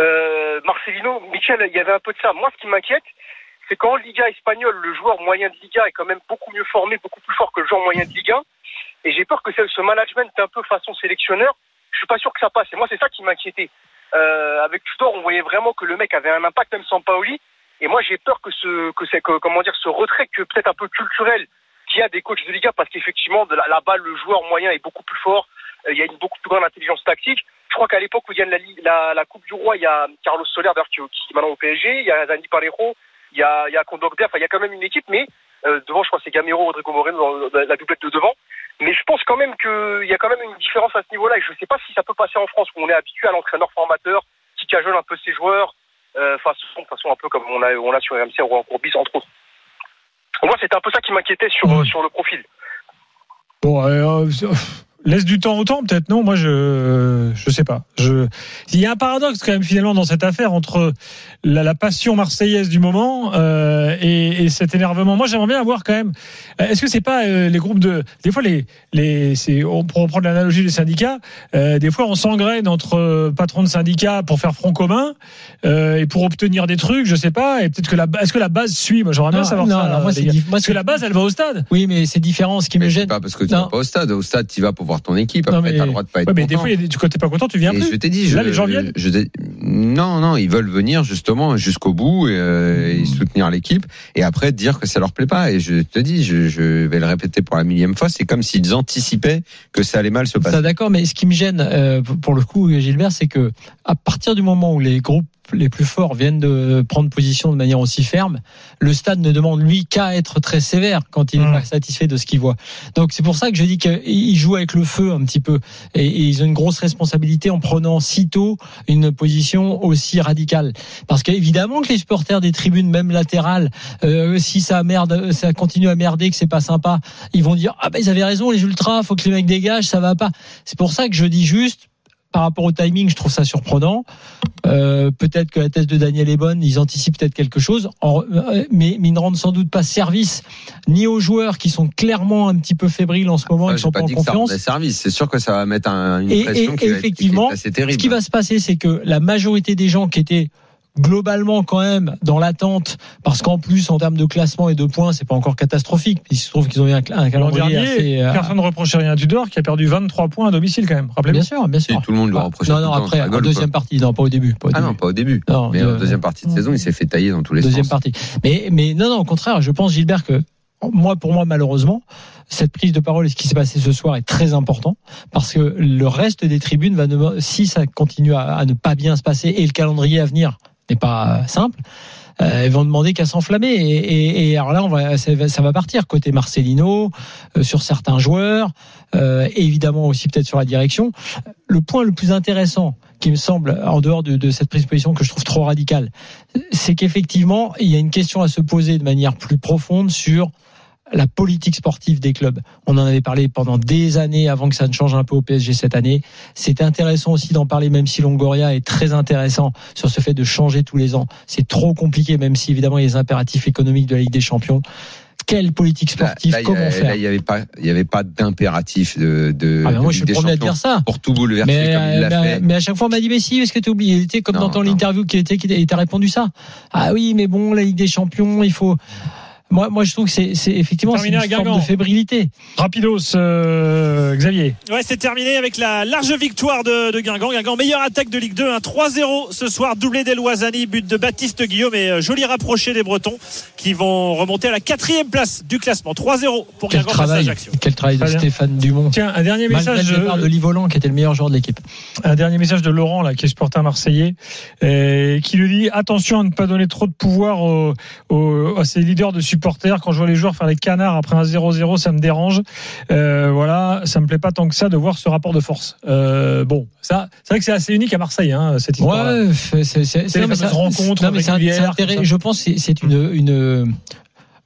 Euh, 0.00 0.60
Marcelino, 0.64 1.20
Michel, 1.32 1.64
il 1.68 1.76
y 1.76 1.80
avait 1.80 1.92
un 1.92 2.00
peu 2.00 2.12
de 2.12 2.18
ça. 2.18 2.32
Moi, 2.32 2.50
ce 2.52 2.60
qui 2.60 2.66
m'inquiète, 2.66 3.04
c'est 3.68 3.76
qu'en 3.76 3.96
Liga 3.96 4.28
espagnole, 4.28 4.76
le 4.76 4.94
joueur 4.94 5.20
moyen 5.20 5.48
de 5.48 5.56
Liga 5.62 5.86
est 5.86 5.92
quand 5.92 6.06
même 6.06 6.20
beaucoup 6.28 6.52
mieux 6.52 6.64
formé, 6.64 6.96
beaucoup 6.98 7.20
plus 7.20 7.34
fort 7.36 7.52
que 7.52 7.60
le 7.60 7.66
joueur 7.66 7.82
moyen 7.82 8.04
de 8.04 8.12
Liga. 8.12 8.40
Et 9.04 9.12
j'ai 9.12 9.24
peur 9.24 9.42
que 9.42 9.52
ce 9.52 9.66
ce 9.68 9.80
management 9.80 10.30
un 10.38 10.48
peu 10.48 10.62
façon 10.64 10.92
sélectionneur, 10.94 11.56
je 11.92 11.98
suis 11.98 12.06
pas 12.06 12.18
sûr 12.18 12.32
que 12.32 12.40
ça 12.40 12.50
passe. 12.50 12.68
Et 12.72 12.76
moi, 12.76 12.86
c'est 12.88 12.98
ça 12.98 13.08
qui 13.08 13.22
m'inquiétait. 13.22 13.70
Euh, 14.14 14.64
avec 14.64 14.82
Tudor, 14.84 15.14
on 15.14 15.20
voyait 15.20 15.42
vraiment 15.42 15.72
que 15.72 15.84
le 15.84 15.96
mec 15.96 16.14
avait 16.14 16.30
un 16.30 16.42
impact, 16.42 16.72
même 16.72 16.84
sans 16.84 17.00
Paoli. 17.00 17.40
Et 17.80 17.88
moi, 17.88 18.02
j'ai 18.02 18.18
peur 18.18 18.40
que 18.40 18.50
ce, 18.50 18.90
que 18.92 19.06
c'est, 19.06 19.20
que, 19.20 19.38
comment 19.38 19.62
dire, 19.62 19.74
ce 19.76 19.88
retrait, 19.88 20.26
que 20.26 20.42
peut-être 20.42 20.68
un 20.68 20.74
peu 20.74 20.88
culturel, 20.88 21.46
qu'il 21.90 22.00
y 22.00 22.02
a 22.02 22.08
des 22.08 22.22
coachs 22.22 22.44
de 22.46 22.52
Liga, 22.52 22.72
parce 22.72 22.88
qu'effectivement, 22.90 23.46
là-bas, 23.50 23.96
le 23.96 24.14
joueur 24.16 24.42
moyen 24.44 24.70
est 24.70 24.82
beaucoup 24.82 25.02
plus 25.04 25.18
fort. 25.18 25.48
Euh, 25.86 25.92
Il 25.92 25.98
y 25.98 26.02
a 26.02 26.06
une 26.06 26.18
beaucoup 26.18 26.38
plus 26.40 26.50
grande 26.50 26.64
intelligence 26.64 27.02
tactique. 27.04 27.44
Je 27.68 27.74
crois 27.74 27.88
qu'à 27.88 28.00
l'époque 28.00 28.24
où 28.28 28.32
il 28.32 28.38
y 28.38 28.42
a 28.42 28.46
la, 28.46 28.58
la, 28.82 29.14
la 29.14 29.24
Coupe 29.24 29.44
du 29.46 29.54
Roi, 29.54 29.76
il 29.76 29.82
y 29.82 29.86
a 29.86 30.06
Carlos 30.24 30.44
Soler, 30.46 30.70
d'ailleurs, 30.74 30.88
qui, 30.88 30.96
qui 30.96 31.32
est 31.32 31.34
maintenant 31.34 31.50
au 31.50 31.56
PSG. 31.56 32.00
Il 32.00 32.06
y 32.06 32.10
a 32.10 32.26
Dani 32.26 32.46
Parejo. 32.48 32.94
Il 33.32 33.38
y 33.38 33.42
a, 33.42 33.68
il 33.68 33.74
y 33.74 33.76
a. 33.76 33.84
Enfin, 33.86 34.38
il 34.38 34.40
y 34.40 34.44
a 34.44 34.48
quand 34.48 34.60
même 34.60 34.72
une 34.72 34.82
équipe, 34.82 35.04
mais 35.08 35.26
euh, 35.66 35.80
devant, 35.86 36.02
je 36.02 36.08
crois 36.08 36.20
c'est 36.24 36.30
Gamero, 36.30 36.64
Rodrigo 36.64 36.92
Moreno, 36.92 37.50
la 37.52 37.76
doublette 37.76 38.02
de 38.02 38.10
devant. 38.10 38.32
Mais 38.80 38.94
je 38.94 39.02
pense 39.06 39.22
quand 39.24 39.36
même 39.36 39.54
qu'il 39.56 40.08
y 40.08 40.14
a 40.14 40.18
quand 40.18 40.28
même 40.28 40.42
une 40.42 40.56
différence 40.56 40.94
à 40.94 41.02
ce 41.02 41.08
niveau-là. 41.12 41.36
Et 41.36 41.42
je 41.42 41.52
ne 41.52 41.56
sais 41.56 41.66
pas 41.66 41.78
si 41.86 41.92
ça 41.92 42.02
peut 42.02 42.14
passer 42.14 42.38
en 42.38 42.46
France, 42.46 42.68
où 42.74 42.82
on 42.82 42.88
est 42.88 42.94
habitué 42.94 43.28
à 43.28 43.32
l'entraîneur 43.32 43.70
formateur, 43.72 44.22
qui 44.56 44.66
cajole 44.66 44.96
un 44.96 45.02
peu 45.02 45.16
ses 45.24 45.32
joueurs, 45.32 45.74
façon, 46.42 46.84
façon 46.88 47.10
un 47.10 47.16
peu 47.16 47.28
comme 47.28 47.44
on 47.50 47.62
a, 47.62 47.74
on 47.74 47.92
a 47.92 48.00
sur 48.00 48.16
RMC 48.16 48.40
ou 48.40 48.54
en 48.54 48.62
Courbis, 48.62 48.92
entre 48.94 49.16
autres. 49.16 49.26
Moi, 50.42 50.54
c'était 50.60 50.76
un 50.76 50.80
peu 50.80 50.90
ça 50.92 51.00
qui 51.00 51.12
m'inquiétait 51.12 51.48
sur, 51.48 51.68
sur 51.86 52.02
le 52.02 52.08
profil. 52.08 52.44
Bon, 53.62 53.84
euh, 53.84 54.26
laisse 55.04 55.24
du 55.24 55.38
temps 55.38 55.56
au 55.58 55.64
temps, 55.64 55.82
peut-être 55.86 56.08
non? 56.08 56.22
Moi, 56.24 56.34
je 56.36 57.30
je 57.34 57.50
sais 57.50 57.64
pas. 57.64 57.84
Je 57.98 58.26
il 58.72 58.80
y 58.80 58.86
a 58.86 58.92
un 58.92 58.96
paradoxe 58.96 59.38
quand 59.38 59.52
même 59.52 59.62
finalement 59.62 59.94
dans 59.94 60.04
cette 60.04 60.24
affaire 60.24 60.52
entre 60.52 60.92
la, 61.44 61.62
la 61.62 61.74
passion 61.74 62.16
marseillaise 62.16 62.68
du 62.68 62.78
moment 62.78 63.32
euh, 63.34 63.96
et, 64.00 64.44
et 64.44 64.48
cet 64.48 64.74
énervement. 64.74 65.16
Moi, 65.16 65.26
j'aimerais 65.26 65.46
bien 65.46 65.60
avoir 65.60 65.84
quand 65.84 65.92
même. 65.94 66.12
Est-ce 66.58 66.80
que 66.80 66.88
c'est 66.88 67.00
pas 67.00 67.24
euh, 67.24 67.48
les 67.48 67.58
groupes 67.58 67.78
de 67.78 68.02
des 68.24 68.32
fois 68.32 68.42
les 68.42 68.66
les 68.92 69.34
c'est 69.36 69.64
on 69.64 69.84
pour 69.84 70.02
reprendre 70.02 70.24
l'analogie 70.24 70.64
des 70.64 70.70
syndicats. 70.70 71.18
euh, 71.54 71.78
des 71.78 71.90
fois, 71.90 72.06
on 72.08 72.14
s'engraine 72.14 72.66
entre 72.68 72.94
euh, 72.98 73.30
patrons 73.30 73.62
de 73.62 73.68
syndicats 73.68 74.22
pour 74.24 74.40
faire 74.40 74.52
front 74.54 74.72
commun 74.72 75.14
euh, 75.64 75.96
et 75.96 76.06
pour 76.06 76.22
obtenir 76.24 76.66
des 76.66 76.76
trucs. 76.76 77.06
Je 77.06 77.16
sais 77.16 77.30
pas. 77.30 77.62
Et 77.62 77.68
peut-être 77.70 77.88
que 77.88 77.96
la 77.96 78.06
est-ce 78.20 78.32
que 78.32 78.38
la 78.38 78.48
base 78.48 78.72
suit? 78.72 79.04
Moi, 79.04 79.12
j'aimerais 79.12 79.30
bien 79.32 79.44
savoir 79.44 79.66
non, 79.66 79.76
ça. 79.76 79.82
alors 79.82 80.00
moi, 80.02 80.12
Parce 80.50 80.66
que 80.66 80.72
la 80.72 80.82
base, 80.82 81.02
elle 81.04 81.12
va 81.12 81.20
au 81.20 81.30
stade. 81.30 81.64
Oui, 81.70 81.86
mais 81.86 82.04
c'est 82.06 82.20
différent. 82.20 82.60
Ce 82.60 82.68
qui 82.68 82.78
me 82.78 82.84
C'est 82.84 82.90
gêne. 82.90 83.06
pas 83.08 83.20
parce 83.20 83.36
que 83.36 83.44
tu 83.44 83.52
Non. 83.54 83.62
vas 83.62 83.68
pas 83.68 83.76
au 83.78 83.82
stade. 83.84 84.10
Au 84.10 84.22
stade, 84.22 84.48
tu 84.48 84.60
vas 84.60 84.72
pour 84.72 84.86
voir 84.88 85.00
ton 85.02 85.14
équipe. 85.16 85.48
Non, 85.48 85.58
Après, 85.58 85.70
mais- 85.72 85.78
t'as 85.78 85.84
le 85.84 85.90
droit 85.92 86.02
de 86.02 86.08
pas 86.08 86.22
être 86.22 86.28
Ouais, 86.28 86.34
mais 86.34 86.42
des 86.46 86.54
content. 86.54 86.60
fois, 86.60 86.68
il 86.70 86.80
y 86.80 86.84
a 86.84 86.88
des- 86.88 86.96
quand 86.96 87.08
t'es 87.08 87.18
pas 87.18 87.28
content, 87.28 87.46
tu 87.46 87.58
viens 87.58 87.72
Et 87.72 87.78
plus. 87.78 87.90
je 87.92 87.96
t'ai 87.96 88.10
dit, 88.10 88.28
Là, 88.30 88.42
je- 88.42 88.48
les 88.48 88.52
gens 88.52 88.66
viennent. 88.66 88.90
je 88.96 89.10
non, 89.60 90.20
non, 90.20 90.36
ils 90.36 90.48
veulent 90.50 90.68
venir 90.70 91.04
justement 91.04 91.56
jusqu'au 91.56 91.92
bout 91.94 92.28
et, 92.28 92.32
euh, 92.36 92.98
et 93.00 93.04
soutenir 93.04 93.50
l'équipe 93.50 93.84
et 94.14 94.22
après 94.22 94.50
dire 94.52 94.78
que 94.80 94.86
ça 94.88 94.98
leur 95.00 95.12
plaît 95.12 95.26
pas. 95.26 95.52
Et 95.52 95.60
je 95.60 95.82
te 95.82 95.98
dis, 95.98 96.24
je, 96.24 96.48
je 96.48 96.86
vais 96.86 96.98
le 96.98 97.06
répéter 97.06 97.42
pour 97.42 97.56
la 97.56 97.64
millième 97.64 97.94
fois, 97.94 98.08
c'est 98.08 98.24
comme 98.24 98.42
s'ils 98.42 98.74
anticipaient 98.74 99.42
que 99.72 99.82
ça 99.82 99.98
allait 99.98 100.10
mal 100.10 100.26
se 100.26 100.38
passer. 100.38 100.56
Ça 100.56 100.62
d'accord, 100.62 100.90
mais 100.90 101.04
ce 101.04 101.14
qui 101.14 101.26
me 101.26 101.32
gêne 101.32 101.60
euh, 101.60 102.00
pour 102.02 102.34
le 102.34 102.42
coup, 102.42 102.70
Gilbert, 102.70 103.12
c'est 103.12 103.26
que 103.28 103.52
à 103.84 103.94
partir 103.94 104.34
du 104.34 104.42
moment 104.42 104.74
où 104.74 104.80
les 104.80 105.00
groupes 105.00 105.26
les 105.52 105.68
plus 105.68 105.84
forts 105.84 106.14
viennent 106.14 106.38
de 106.38 106.84
prendre 106.88 107.10
position 107.10 107.50
de 107.50 107.56
manière 107.56 107.80
aussi 107.80 108.04
ferme, 108.04 108.38
le 108.78 108.92
stade 108.92 109.18
ne 109.18 109.32
demande 109.32 109.60
lui 109.60 109.86
qu'à 109.86 110.14
être 110.14 110.40
très 110.40 110.60
sévère 110.60 111.00
quand 111.10 111.32
il 111.32 111.40
n'est 111.40 111.48
Mmh. 111.48 111.52
pas 111.52 111.64
satisfait 111.64 112.06
de 112.06 112.16
ce 112.16 112.26
qu'il 112.26 112.40
voit. 112.40 112.56
Donc 112.94 113.12
c'est 113.12 113.22
pour 113.22 113.36
ça 113.36 113.50
que 113.50 113.56
je 113.56 113.64
dis 113.64 113.78
qu'ils 113.78 114.36
jouent 114.36 114.56
avec 114.56 114.74
le 114.74 114.84
feu 114.84 115.12
un 115.12 115.24
petit 115.24 115.40
peu 115.40 115.60
et, 115.94 116.06
et 116.06 116.22
ils 116.22 116.42
ont 116.42 116.46
une 116.46 116.54
grosse 116.54 116.78
responsabilité 116.78 117.50
en 117.50 117.60
prenant 117.60 118.00
si 118.00 118.28
tôt 118.28 118.56
une 118.86 119.12
position 119.12 119.82
aussi 119.84 120.20
radicale. 120.20 120.72
Parce 121.06 121.22
qu'évidemment 121.22 121.80
que 121.80 121.88
les 121.88 121.98
supporters 121.98 122.40
des 122.40 122.52
tribunes, 122.52 122.90
même 122.90 123.10
latérales, 123.10 123.70
euh, 124.04 124.38
si 124.38 124.60
ça 124.60 124.82
merde, 124.82 125.32
ça 125.32 125.52
continue 125.52 125.88
à 125.88 125.94
merder, 125.94 126.30
que 126.30 126.36
c'est 126.36 126.46
pas 126.46 126.60
sympa, 126.60 127.00
ils 127.32 127.42
vont 127.42 127.54
dire 127.54 127.74
ah 127.80 127.90
ben 127.90 127.98
ils 128.00 128.10
avaient 128.10 128.24
raison 128.24 128.50
les 128.50 128.62
ultras, 128.62 129.02
faut 129.02 129.16
que 129.16 129.24
les 129.24 129.30
mecs 129.30 129.46
dégagent, 129.46 129.86
ça 129.86 130.00
va 130.00 130.14
pas. 130.14 130.30
C'est 130.64 130.78
pour 130.78 130.92
ça 130.92 131.08
que 131.08 131.14
je 131.14 131.24
dis 131.26 131.46
juste 131.46 131.88
par 132.32 132.42
rapport 132.42 132.64
au 132.64 132.72
timing, 132.72 133.08
je 133.08 133.14
trouve 133.16 133.32
ça 133.32 133.44
surprenant. 133.44 134.04
Euh, 134.66 135.10
peut-être 135.10 135.50
que 135.50 135.60
la 135.60 135.68
thèse 135.70 135.86
de 135.86 135.96
Daniel 135.96 136.28
est 136.28 136.36
bonne, 136.36 136.62
ils 136.62 136.78
anticipent 136.78 137.16
peut-être 137.18 137.32
quelque 137.34 137.58
chose, 137.60 137.88
En- 138.00 138.22
euh, 138.22 138.64
mais, 138.70 138.96
mais 139.00 139.08
ils 139.08 139.12
ne 139.12 139.18
rendent 139.18 139.36
sans 139.36 139.52
doute 139.52 139.70
pas 139.70 139.82
service 139.82 140.42
ni 140.88 141.06
aux 141.06 141.20
joueurs 141.20 141.58
qui 141.58 141.70
sont 141.70 141.88
clairement 141.88 142.48
un 142.48 142.56
petit 142.56 142.74
peu 142.74 142.88
fébriles 142.88 143.30
en 143.30 143.38
ce 143.38 143.46
moment, 143.50 143.66
Enfin, 143.66 143.72
qui 143.74 143.78
j'ai 143.78 143.82
sont 143.82 143.92
pas 143.92 144.00
pas 144.00 144.04
en 144.06 144.08
confiance. 144.14 144.56
service. 144.56 144.98
C'est 144.98 145.10
sûr 145.10 145.28
que 145.28 145.38
ça 145.38 145.52
va 145.52 145.64
mettre 145.66 145.88
un- 145.88 146.20
une 146.20 146.30
Et, 146.30 146.44
pression 146.44 146.74
et- 146.74 146.76
qui 146.76 146.84
et 146.84 146.88
va 146.88 146.94
être- 146.96 147.00
qui 147.02 147.06
effectivement, 147.06 147.50
est 147.50 147.54
assez 147.54 147.70
terrible. 147.72 147.92
ce 147.92 147.98
qui 147.98 148.08
va 148.08 148.20
se 148.20 148.30
passer, 148.30 148.58
c'est 148.58 148.76
que 148.76 149.00
la 149.04 149.20
majorité 149.20 149.74
des 149.74 149.88
gens 149.88 150.08
qui 150.08 150.20
étaient 150.20 150.50
globalement 151.00 151.62
quand 151.62 151.80
même 151.80 152.16
dans 152.22 152.38
l'attente, 152.38 152.96
parce 153.22 153.42
qu'en 153.42 153.58
plus 153.58 153.90
en 153.90 153.98
termes 153.98 154.16
de 154.16 154.24
classement 154.24 154.68
et 154.68 154.74
de 154.74 154.84
points, 154.84 155.12
c'est 155.12 155.24
pas 155.26 155.34
encore 155.34 155.56
catastrophique. 155.56 156.18
Il 156.30 156.36
se 156.36 156.50
trouve 156.50 156.68
qu'ils 156.68 156.80
ont 156.82 156.88
eu 156.88 156.92
un, 156.92 157.02
calendrier 157.02 157.56
dernier, 157.74 157.76
assez. 157.88 158.20
euh, 158.22 158.32
personne 158.32 158.56
ne 158.56 158.62
reprochait 158.62 158.98
rien 158.98 159.12
à 159.12 159.16
Tudor 159.16 159.48
qui 159.50 159.58
a 159.58 159.62
perdu 159.62 159.86
23 159.86 160.28
points 160.28 160.48
à 160.48 160.50
domicile 160.50 160.86
quand 160.86 160.94
même. 160.94 161.10
Rappelez-vous. 161.16 161.34
Bien 161.38 161.42
sûr, 161.42 161.68
bien 161.68 161.80
sûr. 161.80 162.00
tout 162.02 162.10
le 162.12 162.16
monde 162.18 162.30
lui 162.30 162.38
reprochait 162.38 162.72
Non, 162.72 162.80
non, 162.80 162.92
après, 162.92 163.20
en 163.22 163.40
deuxième 163.40 163.70
quoi. 163.70 163.80
partie, 163.80 163.98
non, 163.98 164.12
pas 164.12 164.22
au 164.24 164.28
début. 164.28 164.54
Pas 164.54 164.68
au 164.68 164.70
Ah 164.74 164.78
début. 164.78 164.86
non, 164.88 164.94
pas 164.94 165.06
au 165.06 165.12
début. 165.12 165.42
Non, 165.48 165.70
mais 165.70 165.82
euh, 165.82 165.96
en 165.96 165.98
deuxième 165.98 166.20
partie 166.20 166.46
de 166.46 166.52
saison, 166.52 166.72
il 166.72 166.78
s'est 166.78 166.92
fait 166.92 167.06
tailler 167.06 167.30
dans 167.30 167.42
tous 167.42 167.54
les 167.54 167.62
Deuxième 167.62 167.84
sens. 167.84 167.90
partie. 167.90 168.12
Mais, 168.44 168.68
mais 168.72 168.94
non, 168.94 169.08
non, 169.08 169.16
au 169.18 169.24
contraire, 169.24 169.60
je 169.62 169.70
pense, 169.70 169.92
Gilbert, 169.92 170.24
que 170.24 170.42
moi, 170.92 171.16
pour 171.16 171.32
moi, 171.32 171.44
malheureusement, 171.44 172.02
cette 172.48 172.72
prise 172.72 172.92
de 172.92 173.00
parole 173.00 173.26
et 173.26 173.28
ce 173.28 173.36
qui 173.36 173.46
s'est 173.48 173.54
passé 173.54 173.78
ce 173.80 173.92
soir 173.92 174.16
est 174.16 174.22
très 174.22 174.54
important 174.54 174.96
parce 175.32 175.52
que 175.52 175.74
le 175.76 176.06
reste 176.06 176.44
des 176.46 176.58
tribunes 176.60 176.94
va, 176.94 177.06
ne- 177.06 177.40
si 177.40 177.66
ça 177.66 177.84
continue 177.86 178.32
à, 178.32 178.56
à 178.56 178.64
ne 178.64 178.72
pas 178.74 178.94
bien 178.94 179.16
se 179.16 179.22
passer 179.22 179.48
et 179.50 179.66
le 179.66 179.72
calendrier 179.72 180.20
à 180.20 180.24
venir 180.24 180.56
n'est 180.90 180.96
pas 180.96 181.46
simple, 181.46 181.80
euh, 182.40 182.64
ils 182.66 182.70
vont 182.70 182.84
demander 182.84 183.12
qu'à 183.14 183.26
s'enflammer. 183.26 183.68
Et, 183.68 183.96
et, 183.96 184.50
et 184.50 184.56
alors 184.56 184.72
là, 184.72 184.84
on 184.84 184.88
va, 184.88 185.18
ça, 185.18 185.34
va, 185.34 185.48
ça 185.48 185.62
va 185.62 185.72
partir 185.72 186.06
côté 186.06 186.32
Marcelino, 186.32 187.10
euh, 187.56 187.62
sur 187.62 187.82
certains 187.82 188.18
joueurs, 188.18 188.70
euh, 189.14 189.48
et 189.54 189.64
évidemment 189.64 190.06
aussi 190.06 190.28
peut-être 190.28 190.46
sur 190.46 190.58
la 190.58 190.64
direction. 190.64 191.12
Le 191.66 191.80
point 191.80 192.04
le 192.04 192.12
plus 192.12 192.30
intéressant 192.32 192.94
qui 193.20 193.30
me 193.30 193.36
semble, 193.36 193.82
en 193.84 194.00
dehors 194.00 194.22
de, 194.22 194.36
de 194.36 194.50
cette 194.50 194.68
prise 194.68 194.84
de 194.84 194.88
position 194.88 195.12
que 195.14 195.24
je 195.24 195.30
trouve 195.30 195.42
trop 195.42 195.64
radicale, 195.64 196.10
c'est 196.70 196.94
qu'effectivement, 196.94 197.74
il 197.80 197.88
y 197.88 197.96
a 197.96 197.98
une 197.98 198.10
question 198.10 198.42
à 198.42 198.48
se 198.48 198.60
poser 198.60 198.98
de 198.98 199.04
manière 199.04 199.34
plus 199.34 199.58
profonde 199.58 200.10
sur 200.10 200.50
la 201.12 201.26
politique 201.26 201.74
sportive 201.76 202.20
des 202.20 202.32
clubs. 202.32 202.60
On 202.86 202.98
en 202.98 203.06
avait 203.06 203.20
parlé 203.20 203.48
pendant 203.48 203.78
des 203.78 204.18
années 204.18 204.48
avant 204.48 204.68
que 204.68 204.74
ça 204.74 204.86
ne 204.86 204.92
change 204.92 205.14
un 205.14 205.24
peu 205.24 205.34
au 205.36 205.42
PSG 205.42 205.72
cette 205.72 205.94
année. 205.96 206.22
C'est 206.54 206.82
intéressant 206.82 207.32
aussi 207.32 207.52
d'en 207.52 207.66
parler, 207.66 207.88
même 207.90 208.06
si 208.06 208.20
Longoria 208.22 208.74
est 208.74 208.84
très 208.84 209.12
intéressant 209.12 209.72
sur 209.94 210.10
ce 210.10 210.20
fait 210.20 210.34
de 210.34 210.44
changer 210.44 210.82
tous 210.82 210.96
les 210.96 211.14
ans. 211.14 211.26
C'est 211.46 211.66
trop 211.66 211.94
compliqué, 211.94 212.36
même 212.38 212.56
si 212.56 212.70
évidemment 212.72 212.98
il 212.98 213.02
y 213.02 213.04
a 213.04 213.08
les 213.08 213.16
impératifs 213.16 213.66
économiques 213.68 214.06
de 214.06 214.16
la 214.16 214.20
Ligue 214.20 214.30
des 214.32 214.40
Champions. 214.40 214.82
Quelle 215.46 215.72
politique 215.72 216.10
sportive 216.10 216.52
Là, 216.52 216.58
a- 216.58 216.62
Comment 216.62 216.90
faire 216.90 217.04
là, 217.04 217.16
il 217.16 217.20
n'y 217.20 217.26
avait 217.26 217.38
pas, 217.38 217.60
il 217.78 217.86
y 217.86 217.90
avait 217.90 218.04
pas 218.04 218.22
d'impératif 218.22 219.18
de, 219.18 219.50
de. 219.56 219.82
Ah, 219.86 219.90
mais 219.92 219.96
de 219.96 220.02
moi, 220.02 220.12
je 220.12 220.18
suis 220.18 220.26
le 220.26 220.34
premier 220.34 220.52
à 220.52 220.56
dire 220.56 220.76
ça. 220.76 221.00
Pour 221.06 221.20
tout 221.20 221.32
bouleverser 221.32 221.72
mais, 221.72 221.92
comme 221.94 222.02
il 222.12 222.20
l'a 222.20 222.28
mais- 222.42 222.48
fait. 222.54 222.60
mais 222.60 222.74
à 222.74 222.80
chaque 222.80 222.96
fois, 222.96 223.06
on 223.06 223.10
m'a 223.10 223.18
dit, 223.20 223.30
mais 223.30 223.38
si, 223.40 223.58
est-ce 223.60 223.72
que 223.72 223.78
tu 223.78 223.88
oublié 223.88 224.16
Il 224.16 224.22
était 224.24 224.42
comme 224.42 224.56
Non, 224.56 224.62
dans 224.62 224.70
ton 224.70 224.82
interview 224.84 225.24
qui 225.24 225.38
était, 225.38 225.56
qui 225.56 225.86
t'a 225.86 225.96
répondu 225.96 226.28
ça. 226.28 226.48
Ah 226.92 227.14
oui, 227.14 227.32
mais 227.34 227.46
bon, 227.46 227.72
la 227.72 227.82
Ligue 227.82 227.96
des 227.96 228.08
Champions, 228.08 228.62
il 228.62 228.72
faut. 228.72 228.96
Moi, 229.70 229.88
moi, 229.90 230.04
je 230.04 230.12
trouve 230.12 230.24
que 230.26 230.30
c'est, 230.30 230.54
c'est 230.54 230.72
effectivement 230.72 231.16
c'est 231.18 231.28
Terminé 231.30 231.44
une 231.44 231.64
forme 231.64 231.78
de 231.78 231.84
fébrilité. 231.84 232.48
Rapidos, 232.78 233.34
euh, 233.36 234.34
Xavier. 234.36 234.74
Ouais, 234.90 235.00
c'est 235.04 235.16
terminé 235.18 235.56
avec 235.56 235.76
la 235.76 236.04
large 236.06 236.32
victoire 236.32 236.84
de, 236.84 237.10
de 237.12 237.20
Guingamp. 237.20 237.50
Guingamp, 237.50 237.76
meilleure 237.76 238.00
attaque 238.00 238.30
de 238.30 238.38
Ligue 238.38 238.54
2, 238.54 238.72
un 238.72 238.78
3-0 238.78 239.52
ce 239.52 239.68
soir, 239.68 239.94
doublé 239.96 240.24
d'Eloisani, 240.24 240.86
but 240.86 241.06
de 241.06 241.16
Baptiste 241.18 241.62
Guillaume 241.62 241.94
et 241.94 242.08
euh, 242.10 242.20
joli 242.22 242.44
rapproché 242.46 242.94
des 242.94 243.02
Bretons 243.02 243.36
qui 243.76 243.92
vont 243.92 244.34
remonter 244.36 244.68
à 244.68 244.70
la 244.72 244.80
quatrième 244.80 245.28
place 245.28 245.62
du 245.68 245.78
classement. 245.78 246.12
3-0 246.12 246.64
pour 246.78 246.88
Quel 246.88 247.00
Guingamp 247.00 247.10
face 247.10 247.20
à 247.20 247.24
travail, 247.24 247.40
Ajaccio. 247.40 247.72
quel 247.80 247.94
travail 247.94 248.16
de. 248.16 248.26
Stéphane 248.26 248.78
Dumont. 248.78 249.10
Tiens, 249.10 249.32
un 249.34 249.42
dernier 249.42 249.68
message. 249.68 250.06
de 250.08 250.46
Livolan, 250.46 250.88
qui 250.88 250.96
était 250.96 251.08
le 251.08 251.14
meilleur 251.14 251.34
joueur 251.34 251.50
de 251.50 251.54
l'équipe. 251.54 251.78
un 252.24 252.34
dernier 252.36 252.56
message 252.58 252.80
de 252.82 252.90
Laurent 252.90 253.22
là 253.22 253.34
qui 253.34 253.44
est 253.44 253.48
supporter 253.48 253.82
marseillais 253.82 254.34
euh, 254.82 255.40
qui 255.40 255.56
lui 255.56 255.68
dit 255.68 255.88
attention 255.92 256.40
à 256.40 256.44
ne 256.44 256.50
pas 256.50 256.66
donner 256.66 256.86
trop 256.86 257.06
de 257.06 257.12
pouvoir 257.12 257.62
aux, 257.62 257.94
aux- 258.30 258.78
à 258.78 258.84
ses 258.84 259.00
leaders 259.00 259.32
de 259.32 259.40
quand 259.60 260.12
je 260.12 260.18
vois 260.18 260.26
les 260.26 260.34
joueurs 260.36 260.54
faire 260.56 260.66
les 260.66 260.76
canards 260.76 261.16
après 261.16 261.36
un 261.36 261.42
0-0 261.42 261.96
ça 261.98 262.12
me 262.12 262.18
dérange. 262.18 262.62
Euh, 263.10 263.50
voilà 263.52 264.02
ça 264.04 264.20
me 264.20 264.26
plaît 264.26 264.38
pas 264.38 264.52
tant 264.52 264.68
que 264.68 264.74
ça 264.74 264.88
de 264.88 264.96
voir 264.96 265.18
ce 265.18 265.28
rapport 265.28 265.52
de 265.52 265.60
force. 265.60 265.96
Euh, 266.06 266.64
bon 266.64 266.86
ça 267.02 267.28
c'est 267.44 267.54
vrai 267.54 267.58
que 267.58 267.64
c'est 267.64 267.72
assez 267.72 267.94
unique 267.94 268.12
à 268.14 268.18
Marseille 268.18 268.52
hein, 268.52 268.78
cette 268.78 268.98
histoire 268.98 269.26
Ouais, 269.26 269.48
c'est, 269.52 269.84
c'est, 269.84 270.04
c'est, 270.04 270.28
C'est 270.28 270.38
les 270.40 270.46
non, 270.46 270.48
mais 270.48 270.56
fameuses 270.56 270.58
ça- 270.72 270.76
rencontres 270.76 271.22
non, 271.24 271.30
mais 271.32 271.42
c'est 271.42 271.50
un- 271.50 271.54
régulières, 271.54 271.74
c'est 271.76 272.02
intérêt- 272.02 272.14
comme 272.16 272.24
ça. 272.24 272.28
je 272.30 272.36
pense 272.36 272.58
que 272.58 272.70
c'est, 272.72 272.78
c'est 272.78 273.02
une, 273.02 273.30
une, 273.32 273.94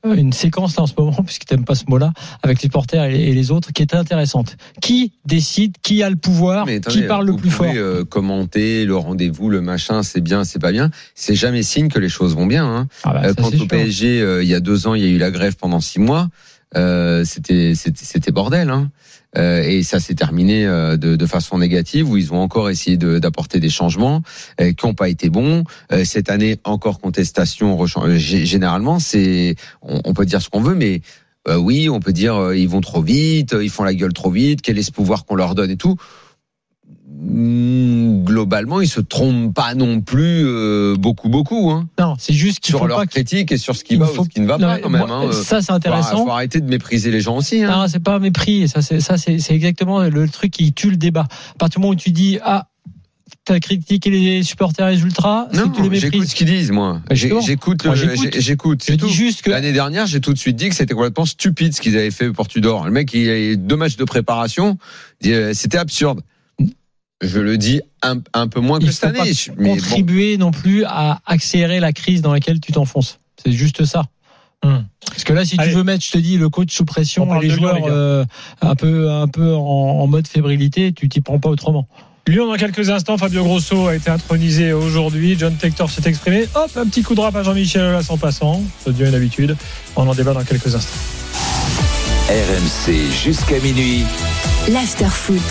une 0.04 0.32
séquence 0.32 0.76
là 0.76 0.82
en 0.82 0.86
ce 0.86 0.94
moment, 0.96 1.22
puisque 1.26 1.44
t'aimes 1.44 1.64
pas 1.64 1.74
ce 1.74 1.84
mot-là, 1.88 2.12
avec 2.42 2.58
les 2.58 2.62
supporters 2.62 3.04
et, 3.04 3.32
les 3.32 3.50
autres, 3.50 3.72
qui 3.72 3.82
est 3.82 3.94
intéressante. 3.94 4.56
Qui 4.80 5.12
décide, 5.24 5.76
qui 5.82 6.02
a 6.02 6.10
le 6.10 6.16
pouvoir, 6.16 6.66
Mais 6.66 6.80
qui 6.80 7.02
parle 7.02 7.26
le 7.26 7.36
plus 7.36 7.50
fort 7.50 7.66
euh, 7.74 8.04
commenter 8.04 8.84
le 8.84 8.96
rendez-vous, 8.96 9.48
le 9.48 9.60
machin, 9.60 10.02
c'est 10.02 10.20
bien, 10.20 10.44
c'est 10.44 10.58
pas 10.58 10.72
bien. 10.72 10.90
C'est 11.14 11.34
jamais 11.34 11.62
signe 11.62 11.88
que 11.88 11.98
les 11.98 12.08
choses 12.08 12.34
vont 12.34 12.46
bien. 12.46 12.66
Hein. 12.66 12.88
Ah 13.04 13.12
bah, 13.12 13.22
Euh, 13.24 13.34
quand 13.34 13.48
au 13.48 13.56
sûr. 13.56 13.68
PSG, 13.68 14.20
euh, 14.20 14.42
il 14.42 14.48
y 14.48 14.54
a 14.54 14.60
deux 14.60 14.86
ans, 14.86 14.94
il 14.94 15.02
y 15.02 15.06
a 15.06 15.10
eu 15.10 15.18
la 15.18 15.30
grève 15.30 15.56
pendant 15.56 15.80
six 15.80 15.98
mois. 15.98 16.28
Euh, 16.74 17.22
c'était 17.24 17.74
c'était 17.74 18.04
c'était 18.04 18.32
bordel 18.32 18.70
hein. 18.70 18.90
Euh, 19.38 19.62
et 19.62 19.82
ça 19.82 19.98
s'est 19.98 20.14
terminé 20.14 20.66
euh, 20.66 20.96
de, 20.98 21.16
de 21.16 21.26
façon 21.26 21.56
négative 21.58 22.10
où 22.10 22.16
ils 22.18 22.32
ont 22.34 22.40
encore 22.40 22.68
essayé 22.68 22.98
d'apporter 22.98 23.60
des 23.60 23.70
changements 23.70 24.22
euh, 24.60 24.72
qui 24.72 24.86
n'ont 24.86 24.94
pas 24.94 25.08
été 25.08 25.30
bons. 25.30 25.64
Euh, 25.90 26.04
cette 26.04 26.28
année 26.28 26.58
encore 26.64 27.00
contestation 27.00 27.80
euh, 27.82 28.16
gé- 28.18 28.44
généralement 28.44 28.98
c'est 28.98 29.54
on, 29.80 30.00
on 30.04 30.12
peut 30.12 30.26
dire 30.26 30.42
ce 30.42 30.50
qu'on 30.50 30.60
veut 30.60 30.74
mais 30.74 31.00
euh, 31.48 31.56
oui 31.56 31.88
on 31.88 31.98
peut 31.98 32.12
dire 32.12 32.52
ils 32.52 32.68
vont 32.68 32.82
trop 32.82 33.00
vite 33.02 33.56
ils 33.58 33.70
font 33.70 33.84
la 33.84 33.94
gueule 33.94 34.12
trop 34.12 34.30
vite 34.30 34.60
quel 34.60 34.78
est 34.78 34.82
ce 34.82 34.92
pouvoir 34.92 35.24
qu'on 35.24 35.34
leur 35.34 35.54
donne 35.54 35.70
et 35.70 35.76
tout 35.76 35.96
globalement 38.24 38.80
ils 38.80 38.88
se 38.88 39.00
trompent 39.00 39.54
pas 39.54 39.74
non 39.74 40.00
plus 40.00 40.42
euh, 40.44 40.96
beaucoup 40.96 41.28
beaucoup 41.28 41.70
hein 41.70 41.88
Non, 41.98 42.14
c'est 42.18 42.32
juste 42.32 42.60
qu'il 42.60 42.72
sur 42.72 42.80
faut 42.80 42.86
leur 42.86 42.98
pas 42.98 43.06
critique 43.06 43.52
et 43.52 43.58
sur 43.58 43.76
ce 43.76 43.84
qui 43.84 43.96
va 43.96 44.06
faut- 44.06 44.22
ou 44.22 44.24
ce 44.24 44.30
qui 44.30 44.40
ne 44.40 44.46
va 44.46 44.58
Non, 44.58 44.66
pas 44.68 44.78
quand 44.78 44.90
même. 44.90 45.06
moi, 45.06 45.26
hein. 45.28 45.32
ça, 45.32 45.60
c'est 45.60 45.66
Faut- 45.68 45.72
intéressant. 45.72 46.24
Faut, 46.24 46.30
arrêter 46.30 46.60
de 46.60 46.68
mépriser 46.68 47.10
les 47.10 47.20
gens 47.20 47.36
aussi. 47.36 47.62
Hein. 47.62 47.70
Non, 47.70 47.86
c'est 47.88 48.02
pas 48.02 48.16
un 48.16 48.18
mépris. 48.18 48.68
Ça, 48.68 48.82
c'est 48.82 49.00
ça, 49.00 49.16
c'est 49.18 49.38
c'est 49.38 49.54
exactement 49.54 50.02
le 50.02 50.28
truc 50.28 50.50
qui 50.52 50.72
tue 50.72 50.90
le 50.90 50.96
débat. 50.96 51.26
À 51.54 51.58
partir 51.58 51.78
du 51.80 51.82
moment 51.82 51.92
où 51.92 51.96
tu 51.96 52.10
dis 52.10 52.38
ah, 52.44 52.66
t'as 53.44 53.58
critiqué 53.60 54.10
les 54.10 54.42
supporters 54.42 54.88
et 54.88 54.96
les 54.96 55.02
ultras, 55.02 55.48
Non, 55.54 55.68
que 55.68 55.76
tu 55.82 55.88
les 55.88 55.98
j'écoute 56.00 56.26
ce 56.26 56.34
qu'ils 56.34 56.46
disent, 56.46 56.70
moi. 56.70 57.00
Bah. 57.08 57.14
J'écoute, 57.14 57.84
Moi, 57.84 57.94
j'écoute. 57.94 58.36
j'écoute. 58.38 58.84
Je 58.86 58.94
dis 58.94 59.10
juste 59.12 59.42
que 59.42 59.50
L'année 59.50 59.72
dernière, 59.72 60.06
j'ai 60.06 60.20
tout 60.20 60.32
de 60.32 60.38
suite 60.38 60.56
dit 60.56 60.68
que 60.68 60.74
c'était 60.74 60.94
complètement 60.94 61.24
stupide 61.26 61.74
ce 61.74 61.80
qu'ils 61.80 61.96
avaient 61.96 62.10
fait 62.10 62.30
pour 62.30 62.46
Tudor. 62.48 62.84
Le 62.84 62.90
mec, 62.92 63.12
il 63.14 63.28
a 63.28 63.38
eu 63.38 63.56
deux 63.56 63.76
matchs 63.76 63.96
de 63.96 64.04
préparation. 64.04 64.78
euh, 65.26 65.52
C'était 65.54 65.78
absurde. 65.78 66.20
Je 67.22 67.38
le 67.38 67.56
dis 67.56 67.80
un, 68.02 68.16
un 68.34 68.48
peu 68.48 68.60
moins 68.60 68.78
que 68.78 68.84
il 68.84 68.92
cette 68.92 69.10
faut 69.10 69.16
pas 69.16 69.22
année. 69.22 69.32
Mais 69.56 69.68
bon, 69.70 69.76
contribuer 69.76 70.36
non 70.36 70.50
plus 70.50 70.84
à 70.84 71.20
accélérer 71.24 71.80
la 71.80 71.92
crise 71.92 72.20
dans 72.20 72.32
laquelle 72.32 72.60
tu 72.60 72.72
t'enfonces. 72.72 73.20
C'est 73.42 73.52
juste 73.52 73.84
ça. 73.84 74.04
Parce 74.62 75.24
que 75.24 75.32
là, 75.32 75.44
si 75.44 75.56
tu 75.56 75.68
veux 75.70 75.82
mettre, 75.82 76.04
je 76.04 76.10
te 76.12 76.18
dis, 76.18 76.36
le 76.38 76.48
coach 76.48 76.72
sous 76.72 76.84
pression 76.84 77.40
et 77.40 77.44
les 77.44 77.50
joueurs 77.50 77.78
euh, 77.86 78.24
un 78.60 78.74
peu, 78.76 79.10
un 79.10 79.26
peu 79.26 79.54
en, 79.54 79.58
en 79.60 80.06
mode 80.06 80.28
fébrilité, 80.28 80.92
tu 80.92 81.08
t'y 81.08 81.20
prends 81.20 81.38
pas 81.38 81.48
autrement. 81.48 81.86
Lyon 82.28 82.46
dans 82.46 82.54
quelques 82.54 82.88
instants, 82.88 83.18
Fabio 83.18 83.42
Grosso 83.42 83.88
a 83.88 83.96
été 83.96 84.08
intronisé 84.08 84.72
aujourd'hui, 84.72 85.36
John 85.36 85.56
Tector 85.56 85.90
s'est 85.90 86.08
exprimé, 86.08 86.46
hop, 86.54 86.70
un 86.76 86.86
petit 86.86 87.02
coup 87.02 87.16
de 87.16 87.20
rap 87.20 87.34
à 87.34 87.42
Jean-Michel 87.42 87.82
Aulas 87.82 88.06
en 88.10 88.16
passant, 88.16 88.62
ça 88.84 88.92
devient 88.92 89.08
une 89.08 89.16
habitude, 89.16 89.56
on 89.96 90.06
en 90.06 90.14
débat 90.14 90.32
dans 90.32 90.44
quelques 90.44 90.72
instants. 90.72 91.00
RMC 92.28 92.94
jusqu'à 93.24 93.58
minuit. 93.58 94.04
L'after 94.68 95.08
foot. 95.10 95.42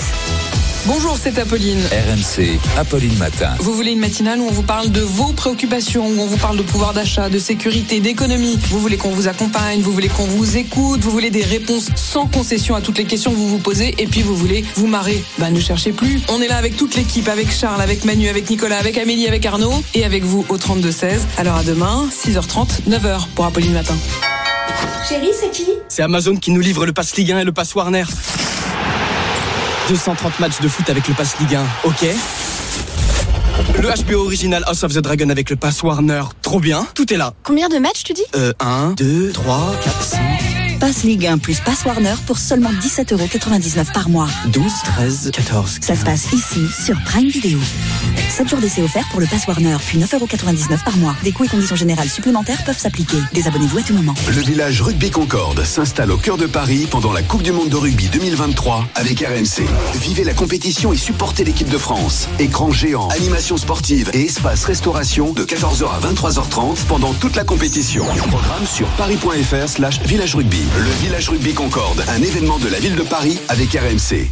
Bonjour, 0.88 1.15
c'est 1.15 1.38
Apolline. 1.38 1.79
RMC, 1.79 2.59
Apolline 2.75 3.15
Matin. 3.19 3.53
Vous 3.59 3.73
voulez 3.73 3.91
une 3.91 3.99
matinale 3.99 4.39
où 4.39 4.47
on 4.47 4.51
vous 4.51 4.63
parle 4.63 4.89
de 4.89 5.01
vos 5.01 5.32
préoccupations, 5.32 6.07
où 6.07 6.19
on 6.19 6.25
vous 6.25 6.38
parle 6.38 6.57
de 6.57 6.63
pouvoir 6.63 6.93
d'achat, 6.93 7.29
de 7.29 7.38
sécurité, 7.38 7.99
d'économie. 7.99 8.57
Vous 8.71 8.79
voulez 8.79 8.97
qu'on 8.97 9.11
vous 9.11 9.27
accompagne, 9.27 9.82
vous 9.82 9.91
voulez 9.91 10.07
qu'on 10.07 10.25
vous 10.25 10.57
écoute, 10.57 11.01
vous 11.01 11.11
voulez 11.11 11.29
des 11.29 11.43
réponses 11.43 11.89
sans 11.95 12.25
concession 12.25 12.73
à 12.73 12.82
toutes 12.82 12.97
les 12.97 13.05
questions 13.05 13.29
que 13.29 13.36
vous 13.36 13.47
vous 13.47 13.59
posez, 13.59 13.93
et 14.01 14.07
puis 14.07 14.23
vous 14.23 14.36
voulez 14.36 14.65
vous 14.75 14.88
marrer. 14.88 15.23
Bah 15.38 15.51
ne 15.51 15.59
cherchez 15.59 15.91
plus. 15.91 16.19
On 16.29 16.41
est 16.41 16.47
là 16.47 16.57
avec 16.57 16.77
toute 16.77 16.95
l'équipe, 16.95 17.27
avec 17.27 17.51
Charles, 17.51 17.82
avec 17.82 18.03
Manu, 18.03 18.27
avec 18.27 18.49
Nicolas, 18.49 18.79
avec 18.79 18.97
Amélie, 18.97 19.27
avec 19.27 19.45
Arnaud, 19.45 19.84
et 19.93 20.03
avec 20.03 20.23
vous 20.23 20.45
au 20.49 20.57
32-16. 20.57 21.19
Alors 21.38 21.57
à 21.57 21.63
demain, 21.63 22.09
6h30, 22.25 22.89
9h 22.89 23.27
pour 23.36 23.45
Apolline 23.45 23.73
Matin. 23.73 23.95
Chérie, 25.07 25.32
c'est 25.39 25.51
qui? 25.51 25.67
C'est 25.89 26.01
Amazon 26.01 26.36
qui 26.38 26.51
nous 26.51 26.61
livre 26.61 26.86
le 26.86 26.93
pass 26.93 27.15
Ligue 27.15 27.34
1 27.34 27.39
et 27.39 27.43
le 27.43 27.51
pass 27.51 27.75
Warner. 27.75 28.05
230 29.91 30.39
matchs 30.39 30.61
de 30.61 30.69
foot 30.69 30.89
avec 30.89 31.05
le 31.09 31.13
pass 31.13 31.37
Ligue 31.41 31.55
1, 31.55 31.65
ok? 31.83 32.05
Le 33.81 33.89
HBO 34.05 34.23
original 34.23 34.63
House 34.65 34.83
of 34.83 34.93
the 34.93 34.99
Dragon 34.99 35.29
avec 35.29 35.49
le 35.49 35.57
pass 35.57 35.83
Warner, 35.83 36.23
trop 36.41 36.61
bien, 36.61 36.87
tout 36.95 37.13
est 37.13 37.17
là. 37.17 37.33
Combien 37.43 37.67
de 37.67 37.77
matchs 37.77 38.03
tu 38.03 38.13
dis? 38.13 38.23
Euh, 38.33 38.53
1, 38.61 38.93
2, 38.93 39.33
3, 39.33 39.75
4, 39.83 40.01
5... 40.01 40.61
Passe 40.82 41.03
Ligue 41.03 41.27
1 41.27 41.38
plus 41.38 41.59
Passe 41.59 41.86
Warner 41.86 42.15
pour 42.25 42.39
seulement 42.39 42.71
17,99€ 42.71 43.93
par 43.93 44.09
mois. 44.09 44.27
12, 44.47 44.63
13, 44.84 45.29
14. 45.32 45.77
Ça 45.79 45.95
se 45.95 46.03
passe 46.03 46.34
ici, 46.34 46.65
sur 46.84 46.99
Prime 47.05 47.29
Video. 47.29 47.59
7 48.32 48.49
jours 48.49 48.59
d'essai 48.59 48.82
offerts 48.82 49.07
pour 49.11 49.19
le 49.19 49.27
Pass 49.27 49.45
Warner, 49.45 49.77
puis 49.86 49.99
9,99€ 49.99 50.84
par 50.84 50.97
mois. 50.97 51.15
Des 51.23 51.34
coûts 51.34 51.43
et 51.43 51.47
conditions 51.47 51.75
générales 51.75 52.09
supplémentaires 52.09 52.63
peuvent 52.63 52.79
s'appliquer. 52.79 53.17
Désabonnez-vous 53.32 53.77
à 53.77 53.82
tout 53.84 53.93
moment. 53.93 54.15
Le 54.27 54.41
village 54.41 54.82
Rugby 54.82 55.11
Concorde 55.11 55.63
s'installe 55.63 56.11
au 56.11 56.17
cœur 56.17 56.38
de 56.38 56.47
Paris 56.47 56.88
pendant 56.89 57.13
la 57.13 57.21
Coupe 57.21 57.43
du 57.43 57.51
Monde 57.51 57.69
de 57.69 57.75
Rugby 57.75 58.09
2023 58.09 58.88
avec 58.95 59.19
RMC. 59.19 59.67
Vivez 60.01 60.23
la 60.23 60.34
compétition 60.34 60.93
et 60.93 60.97
supportez 60.97 61.43
l'équipe 61.43 61.69
de 61.69 61.77
France. 61.77 62.27
Écran 62.39 62.71
géant, 62.71 63.07
animation 63.09 63.57
sportive 63.57 64.09
et 64.13 64.23
espace 64.23 64.65
restauration 64.65 65.32
de 65.32 65.43
14h 65.43 65.86
à 65.91 65.99
23h30 66.11 66.86
pendant 66.88 67.13
toute 67.13 67.36
la 67.36 67.43
compétition. 67.43 68.03
Programme 68.29 68.65
sur 68.65 68.88
paris.fr 68.97 69.69
slash 69.69 70.01
village 70.01 70.34
rugby. 70.34 70.70
Le 70.78 70.89
village 71.01 71.30
Rugby 71.30 71.53
Concorde, 71.53 72.03
un 72.07 72.22
événement 72.22 72.57
de 72.57 72.69
la 72.69 72.80
ville 72.80 72.95
de 72.95 73.03
Paris 73.03 73.39
avec 73.49 73.74
RMC. 73.74 74.28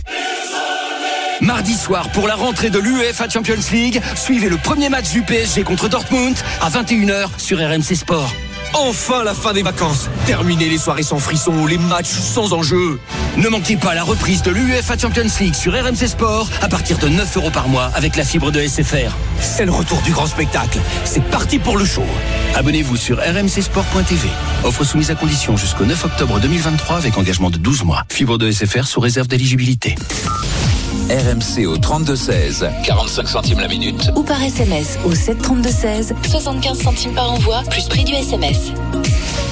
Mardi 1.41 1.73
soir, 1.75 2.09
pour 2.11 2.27
la 2.27 2.35
rentrée 2.35 2.69
de 2.69 2.79
l'UEFA 2.79 3.29
Champions 3.29 3.55
League, 3.71 4.01
suivez 4.15 4.49
le 4.49 4.57
premier 4.57 4.89
match 4.89 5.11
du 5.11 5.21
PSG 5.21 5.63
contre 5.63 5.89
Dortmund 5.89 6.37
à 6.61 6.69
21h 6.69 7.29
sur 7.37 7.59
RMC 7.59 7.95
Sport. 7.95 8.33
Enfin 8.73 9.23
la 9.23 9.33
fin 9.33 9.53
des 9.53 9.63
vacances. 9.63 10.09
Terminez 10.25 10.69
les 10.69 10.77
soirées 10.77 11.03
sans 11.03 11.19
frisson, 11.19 11.65
les 11.65 11.77
matchs 11.77 12.07
sans 12.07 12.53
enjeu. 12.53 12.99
Ne 13.37 13.49
manquez 13.49 13.77
pas 13.77 13.95
la 13.95 14.03
reprise 14.03 14.41
de 14.41 14.51
l'UEFA 14.51 14.97
Champions 14.97 15.27
League 15.39 15.55
sur 15.55 15.73
RMC 15.73 16.07
Sport 16.07 16.49
à 16.61 16.67
partir 16.67 16.97
de 16.97 17.07
9 17.07 17.37
euros 17.37 17.49
par 17.49 17.67
mois 17.67 17.91
avec 17.95 18.15
la 18.15 18.23
fibre 18.23 18.51
de 18.51 18.59
SFR. 18.61 19.15
C'est 19.41 19.65
le 19.65 19.71
retour 19.71 20.01
du 20.01 20.11
grand 20.11 20.27
spectacle. 20.27 20.79
C'est 21.03 21.23
parti 21.23 21.59
pour 21.59 21.77
le 21.77 21.85
show. 21.85 22.05
Abonnez-vous 22.55 22.97
sur 22.97 23.17
rmcsport.tv. 23.17 24.29
Offre 24.63 24.83
soumise 24.83 25.11
à 25.11 25.15
condition 25.15 25.57
jusqu'au 25.57 25.85
9 25.85 26.05
octobre 26.05 26.39
2023 26.39 26.97
avec 26.97 27.17
engagement 27.17 27.49
de 27.49 27.57
12 27.57 27.83
mois. 27.83 28.03
Fibre 28.09 28.37
de 28.37 28.51
SFR 28.51 28.85
sous 28.85 28.99
réserve 28.99 29.27
d'éligibilité. 29.27 29.95
RMC 31.09 31.65
au 31.65 31.77
32-16, 31.77 32.69
45 32.83 33.27
centimes 33.27 33.59
la 33.59 33.67
minute. 33.67 34.11
Ou 34.15 34.23
par 34.23 34.41
SMS 34.41 34.97
au 35.05 35.13
732-16, 35.13 36.13
75 36.27 36.81
centimes 36.81 37.13
par 37.13 37.31
envoi, 37.31 37.61
plus 37.69 37.87
prix 37.87 38.03
du 38.03 38.13
SMS. 38.13 38.71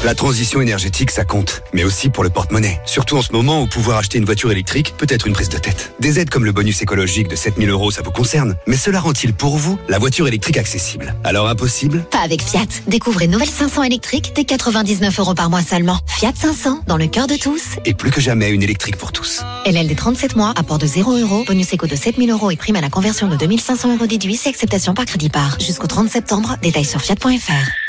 La 0.03 0.13
transition 0.13 0.61
énergétique, 0.61 1.09
ça 1.09 1.23
compte, 1.25 1.63
mais 1.73 1.83
aussi 1.83 2.09
pour 2.09 2.23
le 2.23 2.29
porte-monnaie. 2.29 2.79
Surtout 2.85 3.17
en 3.17 3.23
ce 3.23 3.31
moment 3.31 3.63
où 3.63 3.67
pouvoir 3.67 3.97
acheter 3.97 4.19
une 4.19 4.25
voiture 4.25 4.51
électrique 4.51 4.93
peut 4.95 5.07
être 5.09 5.25
une 5.25 5.33
prise 5.33 5.49
de 5.49 5.57
tête. 5.57 5.91
Des 5.99 6.19
aides 6.19 6.29
comme 6.29 6.45
le 6.45 6.51
bonus 6.51 6.83
écologique 6.83 7.27
de 7.27 7.35
7000 7.35 7.67
euros, 7.71 7.89
ça 7.89 8.03
vous 8.03 8.11
concerne, 8.11 8.55
mais 8.67 8.77
cela 8.77 8.99
rend-il 8.99 9.33
pour 9.33 9.57
vous 9.57 9.79
la 9.89 9.97
voiture 9.97 10.27
électrique 10.27 10.57
accessible? 10.57 11.15
Alors 11.23 11.47
impossible? 11.47 12.05
Pas 12.11 12.19
avec 12.19 12.43
Fiat. 12.43 12.67
Découvrez 12.87 13.27
nouvelle 13.27 13.49
500 13.49 13.83
électrique 13.83 14.33
dès 14.35 14.45
99 14.45 15.19
euros 15.19 15.33
par 15.33 15.49
mois 15.49 15.63
seulement. 15.63 15.97
Fiat 16.05 16.33
500, 16.35 16.81
dans 16.85 16.97
le 16.97 17.07
cœur 17.07 17.25
de 17.25 17.35
tous. 17.35 17.63
Et 17.85 17.95
plus 17.95 18.11
que 18.11 18.21
jamais, 18.21 18.51
une 18.51 18.61
électrique 18.61 18.97
pour 18.97 19.11
tous. 19.11 19.41
LL 19.65 19.87
des 19.87 19.95
37 19.95 20.35
mois, 20.35 20.53
apport 20.55 20.77
de 20.77 20.85
0 20.85 21.17
euros, 21.17 21.26
bonus 21.27 21.73
éco 21.73 21.87
de 21.87 21.95
7000 21.95 22.31
euros 22.31 22.51
et 22.51 22.55
prime 22.55 22.75
à 22.75 22.81
la 22.81 22.89
conversion 22.89 23.27
de 23.27 23.35
2500 23.35 23.95
euros 23.95 24.07
déduits, 24.07 24.35
c'est 24.35 24.49
acceptation 24.49 24.93
par 24.93 25.05
crédit 25.05 25.29
par. 25.29 25.59
Jusqu'au 25.59 25.87
30 25.87 26.09
septembre, 26.09 26.55
détails 26.61 26.85
sur 26.85 27.01
fiat.fr. 27.01 27.27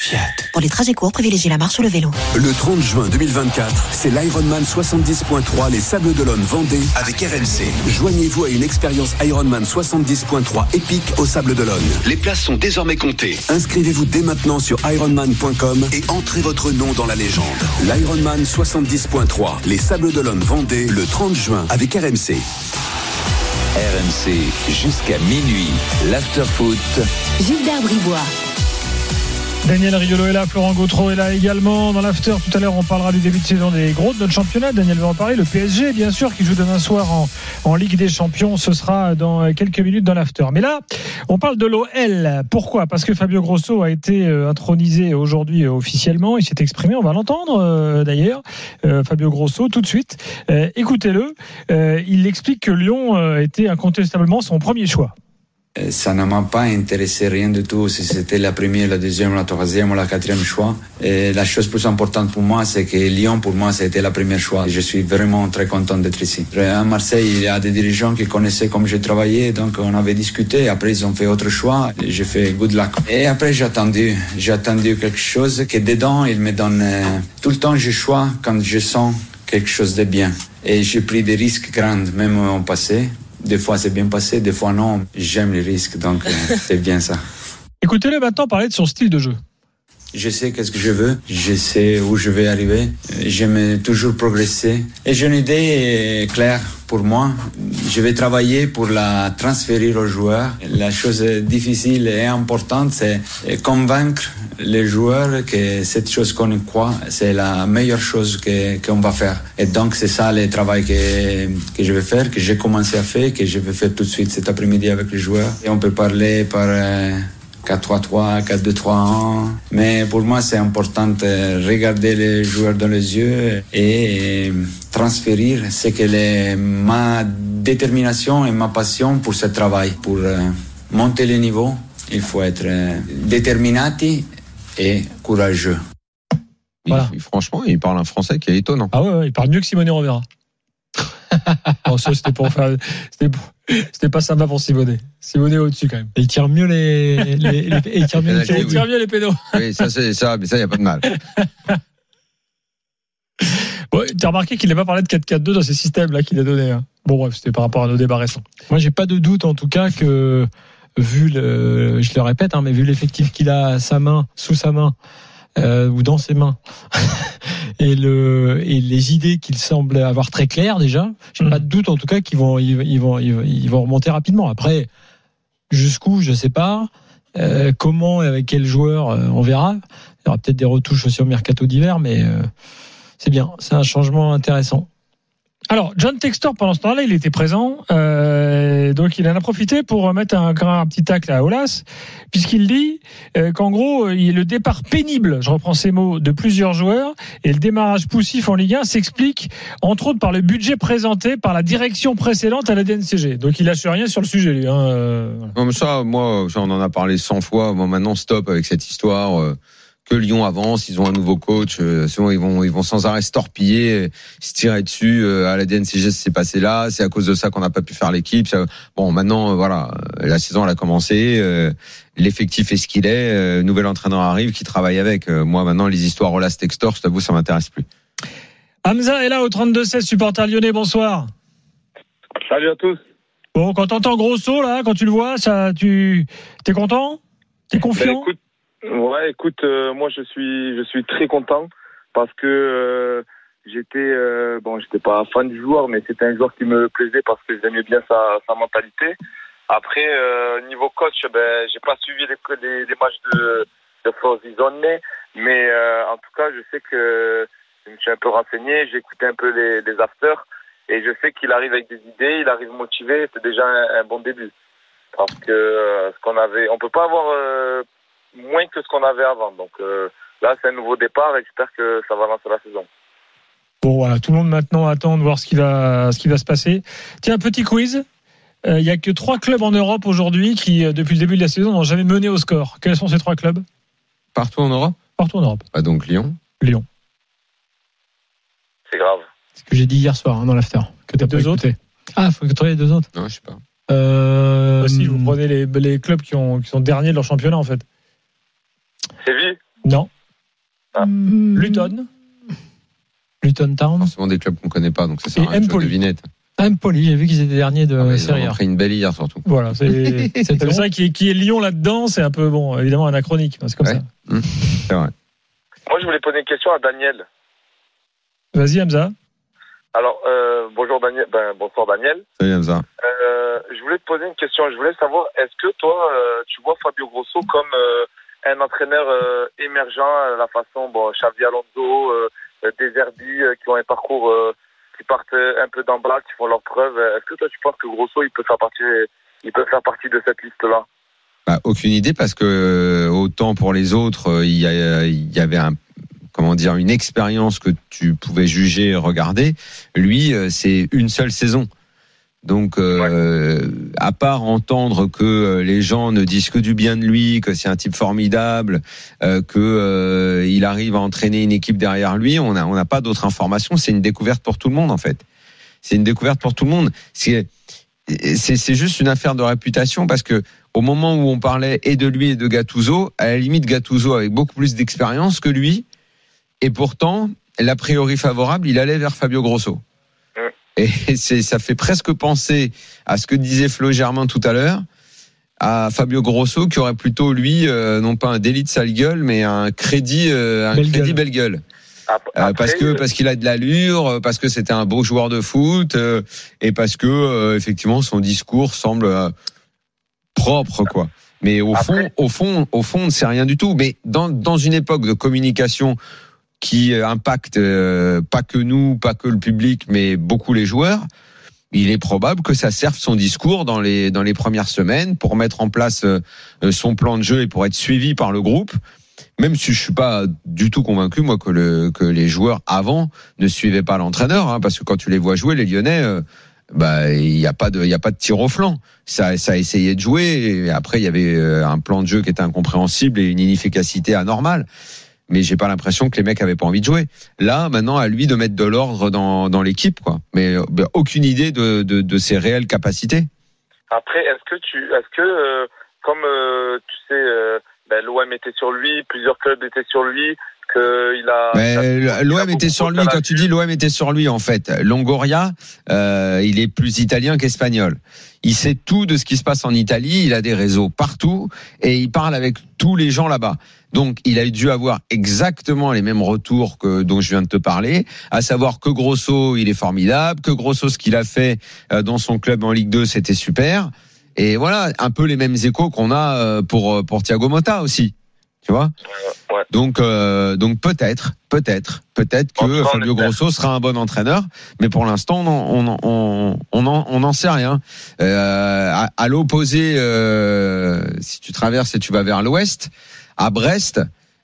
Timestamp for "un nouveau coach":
211.07-211.79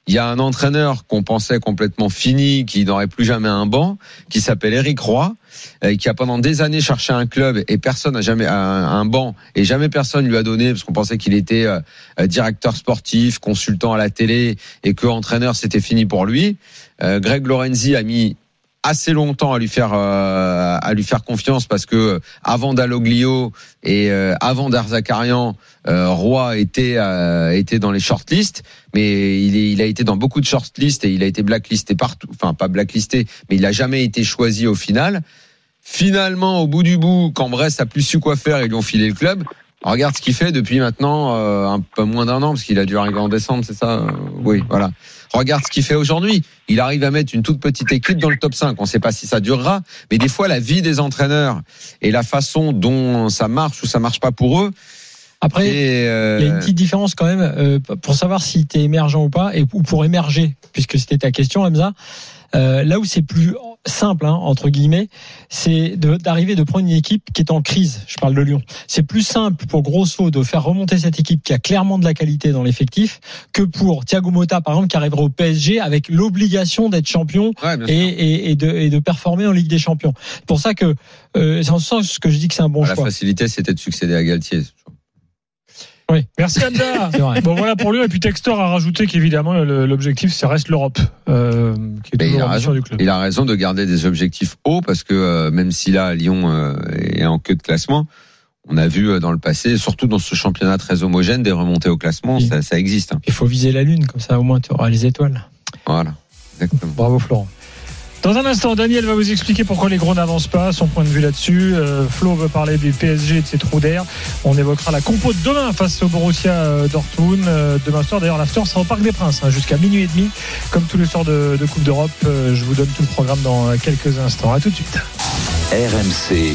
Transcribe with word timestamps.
il 0.07 0.15
y 0.15 0.19
a 0.19 0.27
un 0.27 0.39
entraîneur 0.39 1.07
qu'on 1.07 1.23
pensait 1.23 1.61
complètement 1.61 2.11
fini, 2.11 2.67
qui 2.67 2.85
n'aurait 2.85 3.07
plus 3.07 3.25
jamais 3.25 3.49
un 3.49 3.65
banc, 3.65 3.97
qui 4.29 4.41
s'appelle 4.41 4.75
Eric 4.75 5.01
Roy, 5.01 5.35
euh, 5.83 5.97
qui 5.97 6.09
a 6.11 6.15
pendant 6.15 6.39
des 6.39 6.61
années 6.61 6.83
cherché 6.83 7.13
un 7.13 7.27
club 7.27 7.63
et 7.69 7.79
personne 7.79 8.13
n'a 8.13 8.21
jamais 8.21 8.47
un, 8.47 9.05
banc 9.07 9.35
et 9.55 9.65
jamais 9.65 9.89
personne 9.89 10.27
lui 10.27 10.37
a 10.37 10.43
donné 10.43 10.73
parce 10.73 10.85
qu'on 10.85 10.93
pensait 10.93 11.17
qu'il 11.17 11.33
était 11.33 11.65
euh, 11.65 11.81
euh, 12.21 12.27
directeur 12.27 12.77
sportif, 12.77 13.39
consultant 13.39 13.95
à 13.95 13.99
la 13.99 14.11
télé 14.11 14.57
et 14.83 14.95
que 14.95 15.07
entraîneur 15.07 15.57
c'était 15.57 15.81
fini 15.81 16.07
pour 16.07 16.27
lui. 16.27 16.57
Greg 17.01 17.47
Lorenzi 17.47 17.97
a 17.97 18.03
mis 18.03 18.37
assez 18.85 19.13
longtemps 19.13 19.55
à 19.55 19.59
lui 19.59 19.67
faire 19.67 19.93
euh, 19.95 20.79
à 20.81 20.93
lui 20.95 21.03
faire 21.03 21.25
confiance 21.25 21.67
parce 21.67 21.87
que 21.87 22.21
avant 22.45 22.75
Dalloglio 22.75 23.51
et 23.83 24.11
euh, 24.11 24.35
avant 24.41 24.69
Darzakarian, 24.69 25.57
euh, 25.89 26.11
Roy 26.11 26.59
était 26.59 26.97
euh, 26.99 27.51
était 27.51 27.79
dans 27.79 27.91
les 27.91 27.99
shortlists, 27.99 28.63
mais 28.95 29.43
il, 29.43 29.57
est, 29.57 29.73
il 29.73 29.81
a 29.81 29.87
été 29.87 30.05
dans 30.05 30.17
beaucoup 30.17 30.41
de 30.41 30.47
shortlists 30.47 31.05
et 31.05 31.13
il 31.13 31.23
a 31.23 31.27
été 31.27 31.43
blacklisté 31.43 31.95
partout, 31.95 32.29
enfin 32.31 32.53
pas 32.53 32.69
blacklisté, 32.69 33.27
mais 33.49 33.57
il 33.57 33.65
a 33.65 33.73
jamais 33.73 34.05
été 34.05 34.23
choisi 34.23 34.67
au 34.67 34.75
final. 34.75 35.23
Finalement, 35.81 36.61
au 36.61 36.67
bout 36.67 36.83
du 36.83 36.97
bout, 36.97 37.33
quand 37.35 37.49
Brest 37.49 37.81
a 37.81 37.87
plus 37.87 38.03
su 38.03 38.19
quoi 38.19 38.37
faire, 38.37 38.63
ils 38.63 38.69
lui 38.69 38.75
ont 38.75 38.83
filé 38.83 39.09
le 39.09 39.15
club. 39.15 39.45
Regarde 39.83 40.17
ce 40.17 40.23
qu'il 40.23 40.33
fait 40.33 40.51
depuis 40.51 40.81
maintenant 40.81 41.37
euh, 41.37 41.67
un 41.67 41.81
peu 41.81 42.05
moins 42.05 42.25
d'un 42.25 42.43
an, 42.43 42.53
parce 42.55 42.63
qu'il 42.63 42.79
a 42.79 42.87
dû 42.87 42.97
arriver 42.97 43.19
en 43.19 43.29
décembre, 43.29 43.65
c'est 43.67 43.75
ça 43.75 44.07
Oui, 44.43 44.63
voilà. 44.71 44.91
Regarde 45.35 45.65
ce 45.65 45.71
qu'il 45.71 45.83
fait 45.83 45.97
aujourd'hui. 45.97 46.43
Il 46.69 46.79
arrive 46.79 47.03
à 47.03 47.11
mettre 47.11 47.35
une 47.35 47.43
toute 47.43 47.61
petite 47.61 47.91
équipe 47.91 48.19
dans 48.19 48.31
le 48.31 48.37
top 48.37 48.55
5. 48.55 48.77
On 48.79 48.85
ne 48.85 48.89
sait 48.89 49.01
pas 49.01 49.11
si 49.11 49.27
ça 49.27 49.41
durera, 49.41 49.83
mais 50.11 50.19
des 50.19 50.29
fois, 50.29 50.47
la 50.47 50.61
vie 50.61 50.81
des 50.81 51.01
entraîneurs 51.01 51.61
et 52.01 52.13
la 52.13 52.23
façon 52.23 52.73
dont 52.73 53.29
ça 53.29 53.49
marche 53.49 53.83
ou 53.83 53.87
ça 53.87 53.99
marche 53.99 54.21
pas 54.21 54.31
pour 54.31 54.63
eux. 54.63 54.71
Après, 55.41 55.67
euh, 56.07 56.39
il 56.41 56.47
y 56.47 56.51
a 56.51 56.55
une 56.55 56.61
petite 56.61 56.77
différence 56.77 57.15
quand 57.15 57.27
même 57.27 57.41
euh, 57.43 57.79
pour 57.79 58.15
savoir 58.15 58.43
si 58.43 58.67
tu 58.67 58.79
es 58.79 58.85
émergent 58.85 59.17
ou 59.17 59.29
pas, 59.29 59.55
et 59.55 59.67
ou 59.73 59.83
pour 59.83 60.05
émerger, 60.05 60.57
puisque 60.73 60.99
c'était 60.99 61.19
ta 61.19 61.33
question, 61.33 61.65
Hamza. 61.65 61.93
Euh, 62.55 62.85
là 62.85 62.99
où 62.99 63.05
c'est 63.05 63.23
plus 63.23 63.55
simple, 63.87 64.27
hein, 64.27 64.33
entre 64.33 64.69
guillemets, 64.71 65.09
c'est 65.49 65.97
d'arriver 65.97 66.55
de, 66.55 66.63
prendre 66.63 66.87
une 66.87 66.95
équipe 66.95 67.25
qui 67.33 67.43
est 67.43 67.51
en 67.51 67.61
crise. 67.61 68.03
Je 68.07 68.17
parle 68.17 68.35
de 68.35 68.41
Lyon. 68.41 68.63
C'est 68.87 69.03
plus 69.03 69.23
simple 69.23 69.67
pour 69.67 69.83
Grosso 69.83 70.31
de 70.31 70.43
faire 70.43 70.63
remonter 70.63 70.99
cette 70.99 71.21
équipe 71.21 71.43
qui 71.43 71.53
a 71.53 71.59
clairement 71.59 71.99
de 71.99 72.05
la 72.05 72.15
qualité 72.15 72.51
dans 72.53 72.63
l'effectif 72.63 73.21
que 73.53 73.63
pour 73.63 74.05
Thiago 74.05 74.31
Motta, 74.31 74.61
par 74.61 74.75
exemple, 74.75 74.89
qui 74.89 74.97
arrivera 74.97 75.23
au 75.23 75.29
PSG 75.29 75.81
avec 75.81 76.09
l'obligation 76.09 76.89
d'être 76.89 77.09
champion 77.09 77.53
et, 77.87 77.93
et, 77.93 78.51
et 78.51 78.57
de, 78.57 78.71
et 78.71 78.91
de 78.91 78.99
performer 78.99 79.47
en 79.47 79.53
Ligue 79.53 79.69
des 79.69 79.79
Champions. 79.79 80.15
C'est 80.37 80.47
pour 80.47 80.61
ça 80.61 80.75
que 80.75 80.95
euh, 81.37 81.63
c'est 81.63 81.71
en 81.71 81.79
ce 81.79 81.87
sens 81.87 82.19
que 82.19 82.31
je 82.31 82.39
dis 82.39 82.49
que 82.49 82.55
c'est 82.55 82.63
un 82.63 82.69
bon 82.69 82.85
la 82.85 82.95
choix. 82.95 83.05
facilité, 83.05 83.49
c'était 83.49 83.75
de 83.75 83.79
succéder 83.79 84.15
à 84.15 84.25
Galtier. 84.25 84.63
Oui. 86.13 86.27
Merci 86.39 86.61
Hamza. 86.65 87.11
Bon 87.43 87.55
voilà 87.55 87.77
pour 87.77 87.93
lui 87.93 88.03
et 88.03 88.09
puis 88.09 88.21
Textor 88.21 88.61
a 88.61 88.69
rajouté 88.69 89.07
qu'évidemment 89.07 89.55
l'objectif 89.55 90.33
ça 90.35 90.49
reste 90.49 90.69
l'Europe 90.69 90.99
euh, 91.29 91.75
qui 92.05 92.11
est 92.15 92.19
Mais 92.19 92.27
il 92.27 92.33
toujours 92.33 92.49
a 92.49 92.53
raison. 92.53 92.73
du 92.73 92.83
club. 92.83 93.01
Il 93.01 93.09
a 93.09 93.19
raison 93.19 93.45
de 93.47 93.55
garder 93.55 93.87
des 93.87 94.05
objectifs 94.05 94.57
hauts 94.65 94.83
parce 94.83 95.03
que 95.03 95.15
euh, 95.15 95.51
même 95.51 95.73
si 95.73 95.93
là 95.93 96.15
Lyon 96.15 96.43
euh, 96.51 96.75
est 96.99 97.25
en 97.25 97.39
queue 97.39 97.55
de 97.55 97.63
classement, 97.63 98.07
on 98.69 98.77
a 98.77 98.87
vu 98.87 99.09
euh, 99.11 99.19
dans 99.19 99.33
le 99.33 99.39
passé, 99.39 99.77
surtout 99.79 100.07
dans 100.07 100.19
ce 100.19 100.35
championnat 100.35 100.77
très 100.79 101.03
homogène, 101.03 101.43
des 101.43 101.53
remontées 101.53 101.89
au 101.89 101.97
classement, 101.97 102.39
ça, 102.41 102.61
ça 102.63 102.79
existe. 102.79 103.15
hein. 103.15 103.21
Il 103.27 103.33
faut 103.33 103.47
viser 103.47 103.73
la 103.73 103.83
lune, 103.83 104.07
comme 104.07 104.21
ça 104.21 104.39
au 104.39 104.43
moins 104.43 104.61
tu 104.61 104.73
auras 104.73 104.91
les 104.91 105.07
étoiles. 105.07 105.43
Voilà. 105.87 106.15
Exactement. 106.61 106.93
Bravo 106.97 107.19
Florent. 107.19 107.49
Dans 108.25 108.39
un 108.39 108.47
instant, 108.47 108.75
Daniel 108.75 109.05
va 109.05 109.13
vous 109.13 109.31
expliquer 109.31 109.65
pourquoi 109.65 109.91
les 109.91 109.99
gros 109.99 110.15
n'avancent 110.15 110.47
pas, 110.47 110.73
son 110.73 110.87
point 110.87 111.05
de 111.05 111.11
vue 111.11 111.21
là-dessus. 111.21 111.75
Euh, 111.75 112.09
Flo 112.09 112.35
veut 112.35 112.49
parler 112.49 112.79
du 112.79 112.91
PSG 112.91 113.37
et 113.37 113.41
de 113.43 113.47
ses 113.47 113.59
trous 113.59 113.81
d'air. 113.81 114.07
On 114.45 114.57
évoquera 114.57 114.93
la 114.93 115.03
compo 115.03 115.35
de 115.35 115.39
demain 115.45 115.75
face 115.75 116.03
au 116.03 116.09
Borussia 116.09 116.53
euh, 116.53 116.89
Dortmund. 116.89 117.47
Euh, 117.47 117.77
demain 117.85 118.03
soir, 118.03 118.23
d'ailleurs, 118.23 118.39
l'after 118.39 118.65
sera 118.65 118.81
au 118.81 118.85
Parc 118.85 119.03
des 119.03 119.13
Princes 119.13 119.43
hein, 119.45 119.51
jusqu'à 119.51 119.77
minuit 119.77 120.05
et 120.05 120.07
demi, 120.07 120.31
comme 120.71 120.85
tous 120.85 120.97
les 120.97 121.05
soirs 121.05 121.27
de, 121.27 121.59
Coupe 121.71 121.83
d'Europe. 121.83 122.11
Je 122.25 122.65
vous 122.65 122.75
donne 122.75 122.89
tout 122.89 123.03
le 123.03 123.09
programme 123.09 123.41
dans 123.43 123.77
quelques 123.77 124.19
instants. 124.19 124.55
À 124.55 124.59
tout 124.59 124.71
de 124.71 124.75
suite. 124.75 124.99
RMC, 125.71 126.55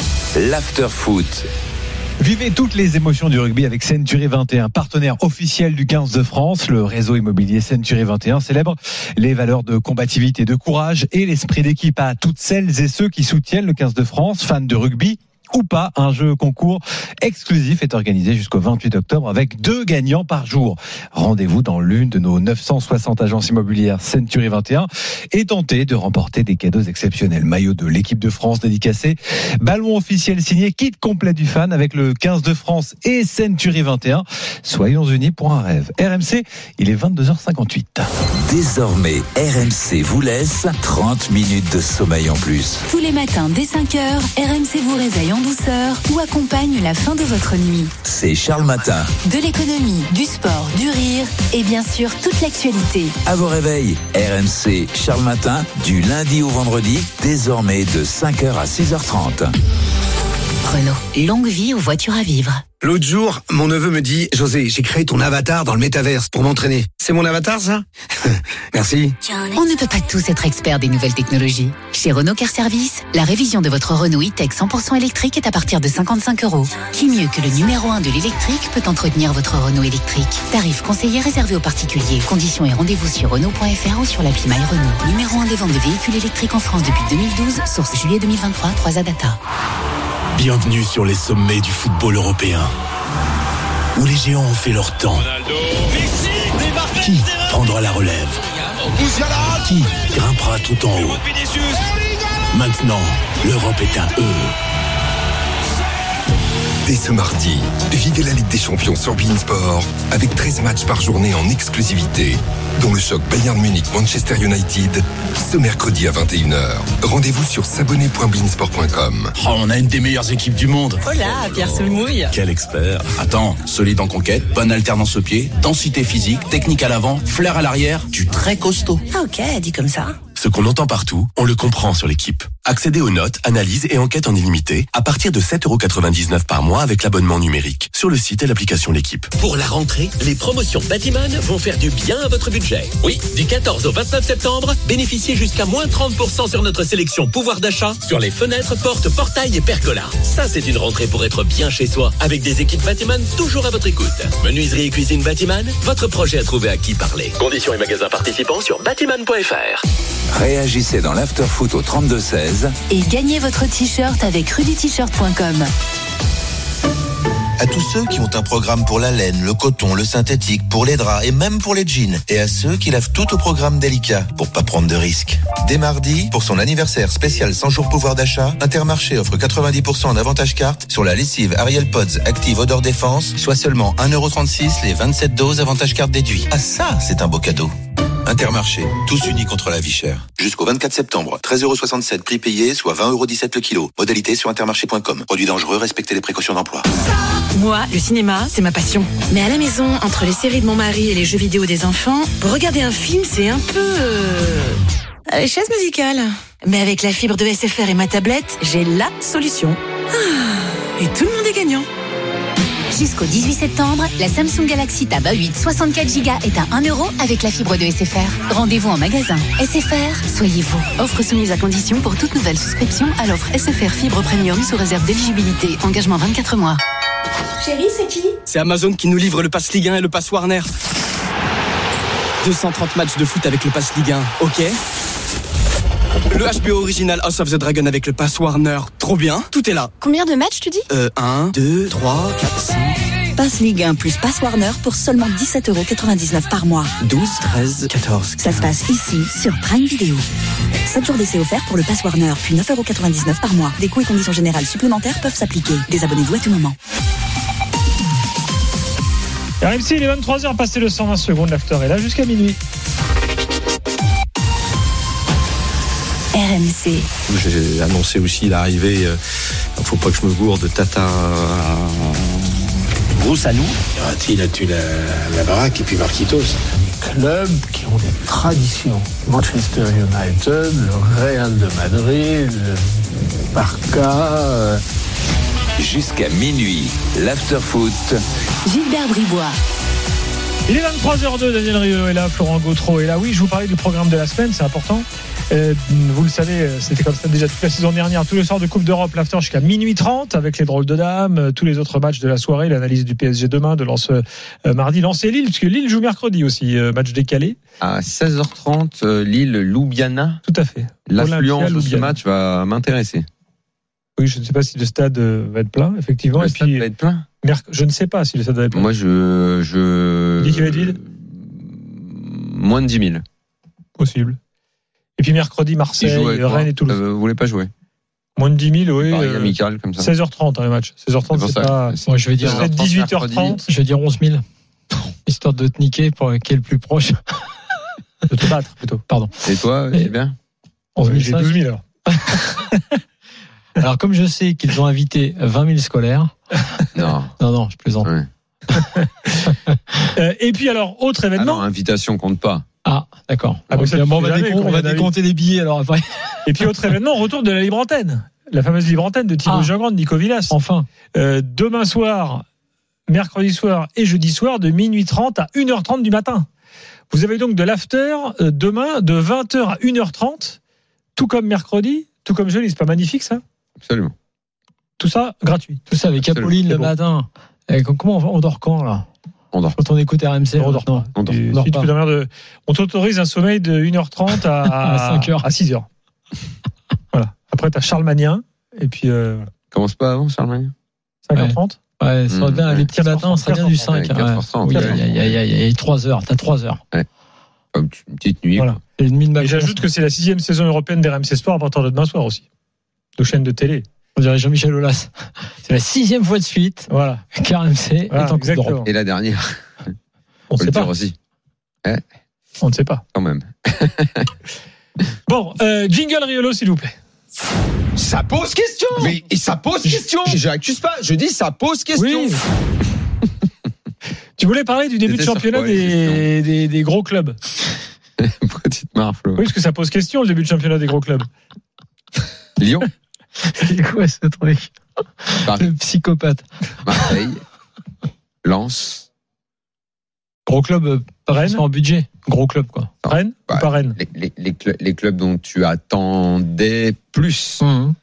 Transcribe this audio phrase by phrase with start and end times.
[0.50, 1.46] l'after-foot.
[2.22, 6.70] Vivez toutes les émotions du rugby avec Century 21, partenaire officiel du 15 de France.
[6.70, 8.76] Le réseau immobilier Century 21 célèbre
[9.16, 13.24] les valeurs de combativité, de courage et l'esprit d'équipe à toutes celles et ceux qui
[13.24, 15.18] soutiennent le 15 de France, fans de rugby
[15.56, 15.92] ou pas.
[15.96, 16.80] Un jeu concours
[17.22, 20.76] exclusif est organisé jusqu'au 28 octobre avec deux gagnants par jour.
[21.12, 24.88] Rendez-vous dans l'une de nos 960 agences immobilières Century 21
[25.32, 27.46] et tentez de remporter des cadeaux exceptionnels.
[27.46, 29.16] Maillot de l'équipe de France dédicacé,
[29.60, 34.24] ballon officiel signé, kit complet du fan avec le 15 de France et Century 21.
[34.64, 35.92] Soyons unis pour un rêve.
[36.00, 36.44] RMC,
[36.78, 37.86] il est 22h58.
[38.52, 42.80] Désormais, RMC vous laisse 30 minutes de sommeil en plus.
[42.90, 44.00] Tous les matins dès 5h,
[44.38, 47.86] RMC vous réveille en douceur ou accompagne la fin de votre nuit.
[48.04, 49.06] C'est Charles Matin.
[49.26, 53.06] De l'économie, du sport, du rire et bien sûr toute l'actualité.
[53.26, 59.50] À vos réveils, RMC Charles Matin, du lundi au vendredi, désormais de 5h à 6h30.
[60.74, 62.64] Renault, longue vie aux voitures à vivre.
[62.82, 66.44] L'autre jour, mon neveu me dit José, j'ai créé ton avatar dans le métaverse pour
[66.44, 66.86] m'entraîner.
[66.98, 67.84] C'est mon avatar, ça
[68.74, 69.14] Merci.
[69.58, 71.72] On ne peut pas tous être experts des nouvelles technologies.
[71.92, 75.82] Chez Renault Car Service, la révision de votre Renault e-Tech 100% électrique est à partir
[75.82, 76.66] de 55 euros.
[76.94, 80.40] Qui mieux que le numéro 1 de l'électrique peut entretenir votre Renault électrique?
[80.52, 82.20] Tarif conseillé réservé aux particuliers.
[82.28, 85.08] Conditions et rendez-vous sur Renault.fr ou sur l'appli My Renault.
[85.12, 87.62] Numéro 1 des ventes de véhicules électriques en France depuis 2012.
[87.66, 89.38] Source juillet 2023, 3 Data.
[90.40, 92.62] Bienvenue sur les sommets du football européen.
[93.98, 95.20] Où les géants ont fait leur temps.
[97.04, 98.40] Qui prendra la relève
[99.68, 99.84] Qui
[100.16, 101.18] grimpera tout en haut
[102.56, 103.02] Maintenant,
[103.44, 104.69] l'Europe est à eux.
[106.90, 107.56] Dès ce mardi,
[107.92, 112.36] vivez la Ligue des Champions sur Beansport avec 13 matchs par journée en exclusivité,
[112.82, 115.04] dont le choc Bayern Munich-Manchester United
[115.36, 116.78] ce mercredi à 21h.
[117.04, 119.32] Rendez-vous sur s'abonner.beansport.com.
[119.46, 121.00] Oh, on a une des meilleures équipes du monde.
[121.06, 122.26] Oh là, Pierre se mouille.
[122.32, 123.04] Quel expert.
[123.20, 127.62] Attends, solide en conquête, bonne alternance au pied, densité physique, technique à l'avant, flair à
[127.62, 129.00] l'arrière, du très costaud.
[129.14, 130.08] Ah ok, dit comme ça.
[130.34, 132.44] Ce qu'on entend partout, on le comprend sur l'équipe.
[132.70, 137.02] Accédez aux notes, analyses et enquêtes en illimité à partir de 7,99€ par mois avec
[137.02, 139.28] l'abonnement numérique sur le site et l'application L'équipe.
[139.40, 142.88] Pour la rentrée, les promotions Batiman vont faire du bien à votre budget.
[143.04, 147.94] Oui, du 14 au 29 septembre, bénéficiez jusqu'à moins 30% sur notre sélection pouvoir d'achat
[148.08, 150.12] sur les fenêtres, portes, portails et pergolas.
[150.22, 153.72] Ça, c'est une rentrée pour être bien chez soi avec des équipes Batiman toujours à
[153.72, 154.06] votre écoute.
[154.44, 157.34] Menuiserie et cuisine Batiman, votre projet à trouver à qui parler.
[157.40, 159.82] Conditions et magasins participants sur batiman.fr.
[160.38, 162.59] Réagissez dans l'afterfoot au 32-16.
[162.92, 165.66] Et gagnez votre t-shirt avec rudyt-shirt.com.
[167.62, 170.86] À tous ceux qui ont un programme pour la laine, le coton, le synthétique, pour
[170.86, 172.18] les draps et même pour les jeans.
[172.30, 175.40] Et à ceux qui lavent tout au programme délicat pour pas prendre de risques.
[175.68, 180.56] Dès mardi, pour son anniversaire spécial 100 jours pouvoir d'achat, Intermarché offre 90% en avantage
[180.56, 185.60] carte sur la lessive Ariel Pods Active Odeur Défense, soit seulement 1,36€ les 27 doses
[185.60, 186.48] avantage carte déduits.
[186.52, 187.70] Ah ça, c'est un beau cadeau.
[188.30, 190.28] Intermarché, tous unis contre la vie chère.
[190.38, 193.90] Jusqu'au 24 septembre, 13,67€ prix payé, soit 20,17€ le kilo.
[193.98, 195.24] Modalité sur intermarché.com.
[195.26, 196.84] Produit dangereux, respectez les précautions d'emploi.
[197.58, 199.04] Moi, le cinéma, c'est ma passion.
[199.32, 201.86] Mais à la maison, entre les séries de mon mari et les jeux vidéo des
[201.86, 203.80] enfants, pour regarder un film, c'est un peu...
[203.80, 205.48] Euh...
[205.48, 206.22] chaise musicale.
[206.68, 209.76] Mais avec la fibre de SFR et ma tablette, j'ai la solution.
[210.08, 211.39] Ah, et tout le monde.
[213.00, 217.44] Jusqu'au 18 septembre, la Samsung Galaxy Tab A8 64 Go est à 1 euro avec
[217.44, 218.54] la fibre de SFR.
[218.54, 219.38] Rendez-vous en magasin.
[219.58, 221.02] SFR, soyez vous.
[221.02, 225.06] Offre soumise à condition pour toute nouvelle souscription à l'offre SFR Fibre Premium sous réserve
[225.06, 225.78] d'éligibilité.
[225.84, 226.76] Engagement 24 mois.
[227.64, 228.22] Chérie, c'est qui?
[228.44, 230.60] C'est Amazon qui nous livre le pass Ligue 1 et le pass Warner.
[232.44, 234.62] 230 matchs de foot avec le pass Ligue 1, ok?
[236.38, 239.74] Le HBO original House of the Dragon avec le pass Warner, trop bien, tout est
[239.74, 239.90] là.
[240.00, 242.78] Combien de matchs tu dis Euh, 1, 2, 3, 4, 5.
[243.36, 246.84] Passe Ligue 1 plus Passe Warner pour seulement 17,99€ par mois.
[247.04, 247.22] 12,
[247.54, 248.36] 13, 14.
[248.38, 250.16] Ça se passe ici, sur Prime Video.
[250.86, 253.72] 7 jours d'essai offerts pour le Pass Warner, puis 9,99€ par mois.
[253.80, 255.76] Des coûts et conditions générales supplémentaires peuvent s'appliquer.
[255.90, 256.74] Désabonnez-vous à tout moment.
[259.62, 262.56] RMC, il est 23h, passé le 120 secondes, l'after est là jusqu'à minuit.
[266.50, 267.00] RMC.
[267.38, 269.16] J'ai annoncé aussi l'arrivée, euh,
[269.78, 271.08] il ne faut pas que je me gourde, de Tata
[273.22, 273.64] Broussanou.
[274.30, 274.78] Il a tué la,
[275.38, 276.42] la baraque et puis Marquitos.
[277.02, 279.00] Clubs qui ont des traditions.
[279.28, 284.00] Manchester United, le Real de Madrid, le Barca.
[284.00, 284.78] euh,
[285.80, 286.90] Jusqu'à minuit,
[287.20, 287.94] l'afterfoot.
[288.68, 289.52] Gilbert Bribois.
[290.68, 293.18] Il est 23h02, Daniel Riolo est là, Florent Gautreau est là.
[293.18, 295.04] Oui, je vous parlais du programme de la semaine, c'est important.
[295.52, 298.60] Euh, vous le savez, c'était comme ça déjà toute la saison dernière, tous les soirs
[298.60, 301.80] de Coupe d'Europe, l'after jusqu'à minuit 30 avec les drôles de dames, euh, tous les
[301.80, 304.22] autres matchs de la soirée, l'analyse du PSG demain, de Lens euh,
[304.74, 307.58] mardi, Lens et Lille, puisque Lille joue mercredi aussi, euh, match décalé.
[307.82, 310.40] À 16h30, euh, Lille, Ljubljana.
[310.44, 310.86] Tout à fait.
[311.10, 313.26] L'affluence de ce match va m'intéresser.
[314.20, 316.42] Oui, je ne sais pas si le stade va être plein, effectivement.
[316.42, 317.26] Le et stade puis, va être plein
[317.72, 318.82] je ne sais pas si le stade plein.
[318.82, 319.62] Moi, je.
[319.64, 320.44] je...
[320.44, 320.98] Qu'il va être vide
[322.60, 323.22] Moins de 10 000.
[323.98, 324.38] Possible.
[325.18, 326.96] Et puis mercredi, Marseille, Rennes et Toulouse.
[327.00, 327.68] euh, vous voulez pas jouer?
[328.38, 329.12] Moins de 10 000, oui.
[329.12, 330.12] Pareil, euh, amical, comme ça.
[330.12, 330.94] 16h30 hein, le match.
[331.08, 331.94] 16h30, C'est pas.
[332.08, 333.66] Moi, je vais dire, Peut-être 18h30.
[333.68, 334.38] je vais dire 11 000.
[335.28, 337.12] Histoire de te niquer pour qui est le plus proche.
[338.30, 339.00] De te battre, plutôt.
[339.08, 339.30] Pardon.
[339.50, 340.36] Et toi, c'est bien
[340.96, 341.44] 11 J'ai 500.
[341.44, 341.84] 12 000 alors.
[343.80, 346.28] Alors, comme je sais qu'ils ont invité 20 000 scolaires.
[346.96, 347.24] Non.
[347.40, 348.08] Non, non, je plaisante.
[350.18, 351.58] Euh, et puis alors, autre Ah événement.
[351.58, 352.64] non, invitation compte pas.
[352.84, 353.60] Ah, d'accord.
[353.70, 353.86] Ah, bon, on
[354.22, 356.00] va, jamais, décom- quand on va décompter les billets alors après.
[356.48, 358.30] Et puis autre événement, retour de la libre antenne.
[358.52, 359.64] La fameuse libre antenne de Thibaut Ah.
[359.64, 360.48] Jean-Grand, de Nico Villas.
[360.52, 360.86] Enfin.
[361.18, 362.44] Euh, demain soir,
[363.10, 366.48] mercredi soir et jeudi soir de minuit 30 à 1h30 du matin.
[367.12, 370.60] Vous avez donc de l'after euh, demain de 20h à 1h30,
[371.16, 372.70] tout comme mercredi, tout comme jeudi.
[372.70, 373.40] C'est pas magnifique ça?
[373.78, 374.12] Absolument.
[374.98, 375.80] Tout ça gratuit.
[375.90, 376.48] Tout ça avec Absolument.
[376.48, 376.84] Apolline le bon.
[376.84, 377.30] matin.
[377.70, 379.06] Et comment on, on dort quand là
[379.54, 379.76] On dort.
[379.76, 381.04] Quand on écoute RMC On dort maintenant.
[381.16, 381.34] On dort.
[381.36, 382.06] Tu- dort pas.
[382.06, 382.28] de-
[382.68, 385.46] On t'autorise un sommeil de 1h30 à, À 5 heures.
[385.46, 385.84] à 6h.
[387.14, 387.34] voilà.
[387.52, 388.44] Après, tu as Charles Magnien.
[388.80, 389.38] Et puis, euh.
[389.72, 390.72] Commence pas avant, Charlemagne
[391.32, 391.80] 5h30.
[392.02, 392.76] Ouais, ça serait Mmh, bien, ouais.
[392.78, 393.94] les petits matins, ça serait bien du 5.
[393.94, 394.82] Ouais, 4h30, Oui, ouais.
[394.96, 396.24] il y a- il y a- il y a- il y a 3 heures.
[396.26, 396.86] T'as 3 heures.
[397.72, 398.58] Comme une petite nuit.
[398.58, 398.78] Voilà.
[399.00, 402.06] Et Et j'ajoute que c'est la sixième saison européenne d'RMC Sport à partir de demain
[402.06, 402.50] soir aussi.
[403.20, 403.84] De chaîne de télé.
[404.18, 405.10] On dirait Jean-Michel Aulas.
[405.64, 406.88] C'est la sixième fois de suite.
[406.90, 407.20] Voilà.
[407.44, 408.88] KRMC Voilà, est en Coupe d'Europe.
[408.88, 409.56] Et la dernière.
[410.50, 410.86] On Faut sait pas.
[410.86, 411.14] aussi.
[412.62, 413.06] On ne sait pas.
[413.14, 413.42] quand même.
[415.30, 416.94] Bon, euh, jingle Riolo, s'il vous plaît.
[417.96, 418.88] Ça pose question.
[419.04, 420.20] Mais et ça pose question.
[420.34, 420.96] Je n'accuse pas.
[421.02, 422.26] Je dis ça pose question.
[422.26, 422.32] Oui.
[424.38, 427.36] Tu voulais parler du début de championnat des, des, des gros clubs.
[428.64, 429.34] Petite marre, Flo.
[429.34, 431.22] Oui, parce que ça pose question le début de championnat des gros clubs.
[432.58, 432.80] Lyon,
[433.54, 434.72] C'est quoi ce truc
[435.46, 435.66] Paris.
[435.68, 436.44] Le psychopathe.
[436.86, 437.30] Marseille,
[438.44, 439.12] Lens.
[440.46, 442.10] Gros club, euh, Rennes en budget.
[442.28, 442.92] Gros club, quoi.
[443.06, 447.62] Rennes Bah, ou pas Rennes Les, les, les, cl- les clubs dont tu attendais plus.
[447.62, 447.94] Mmh.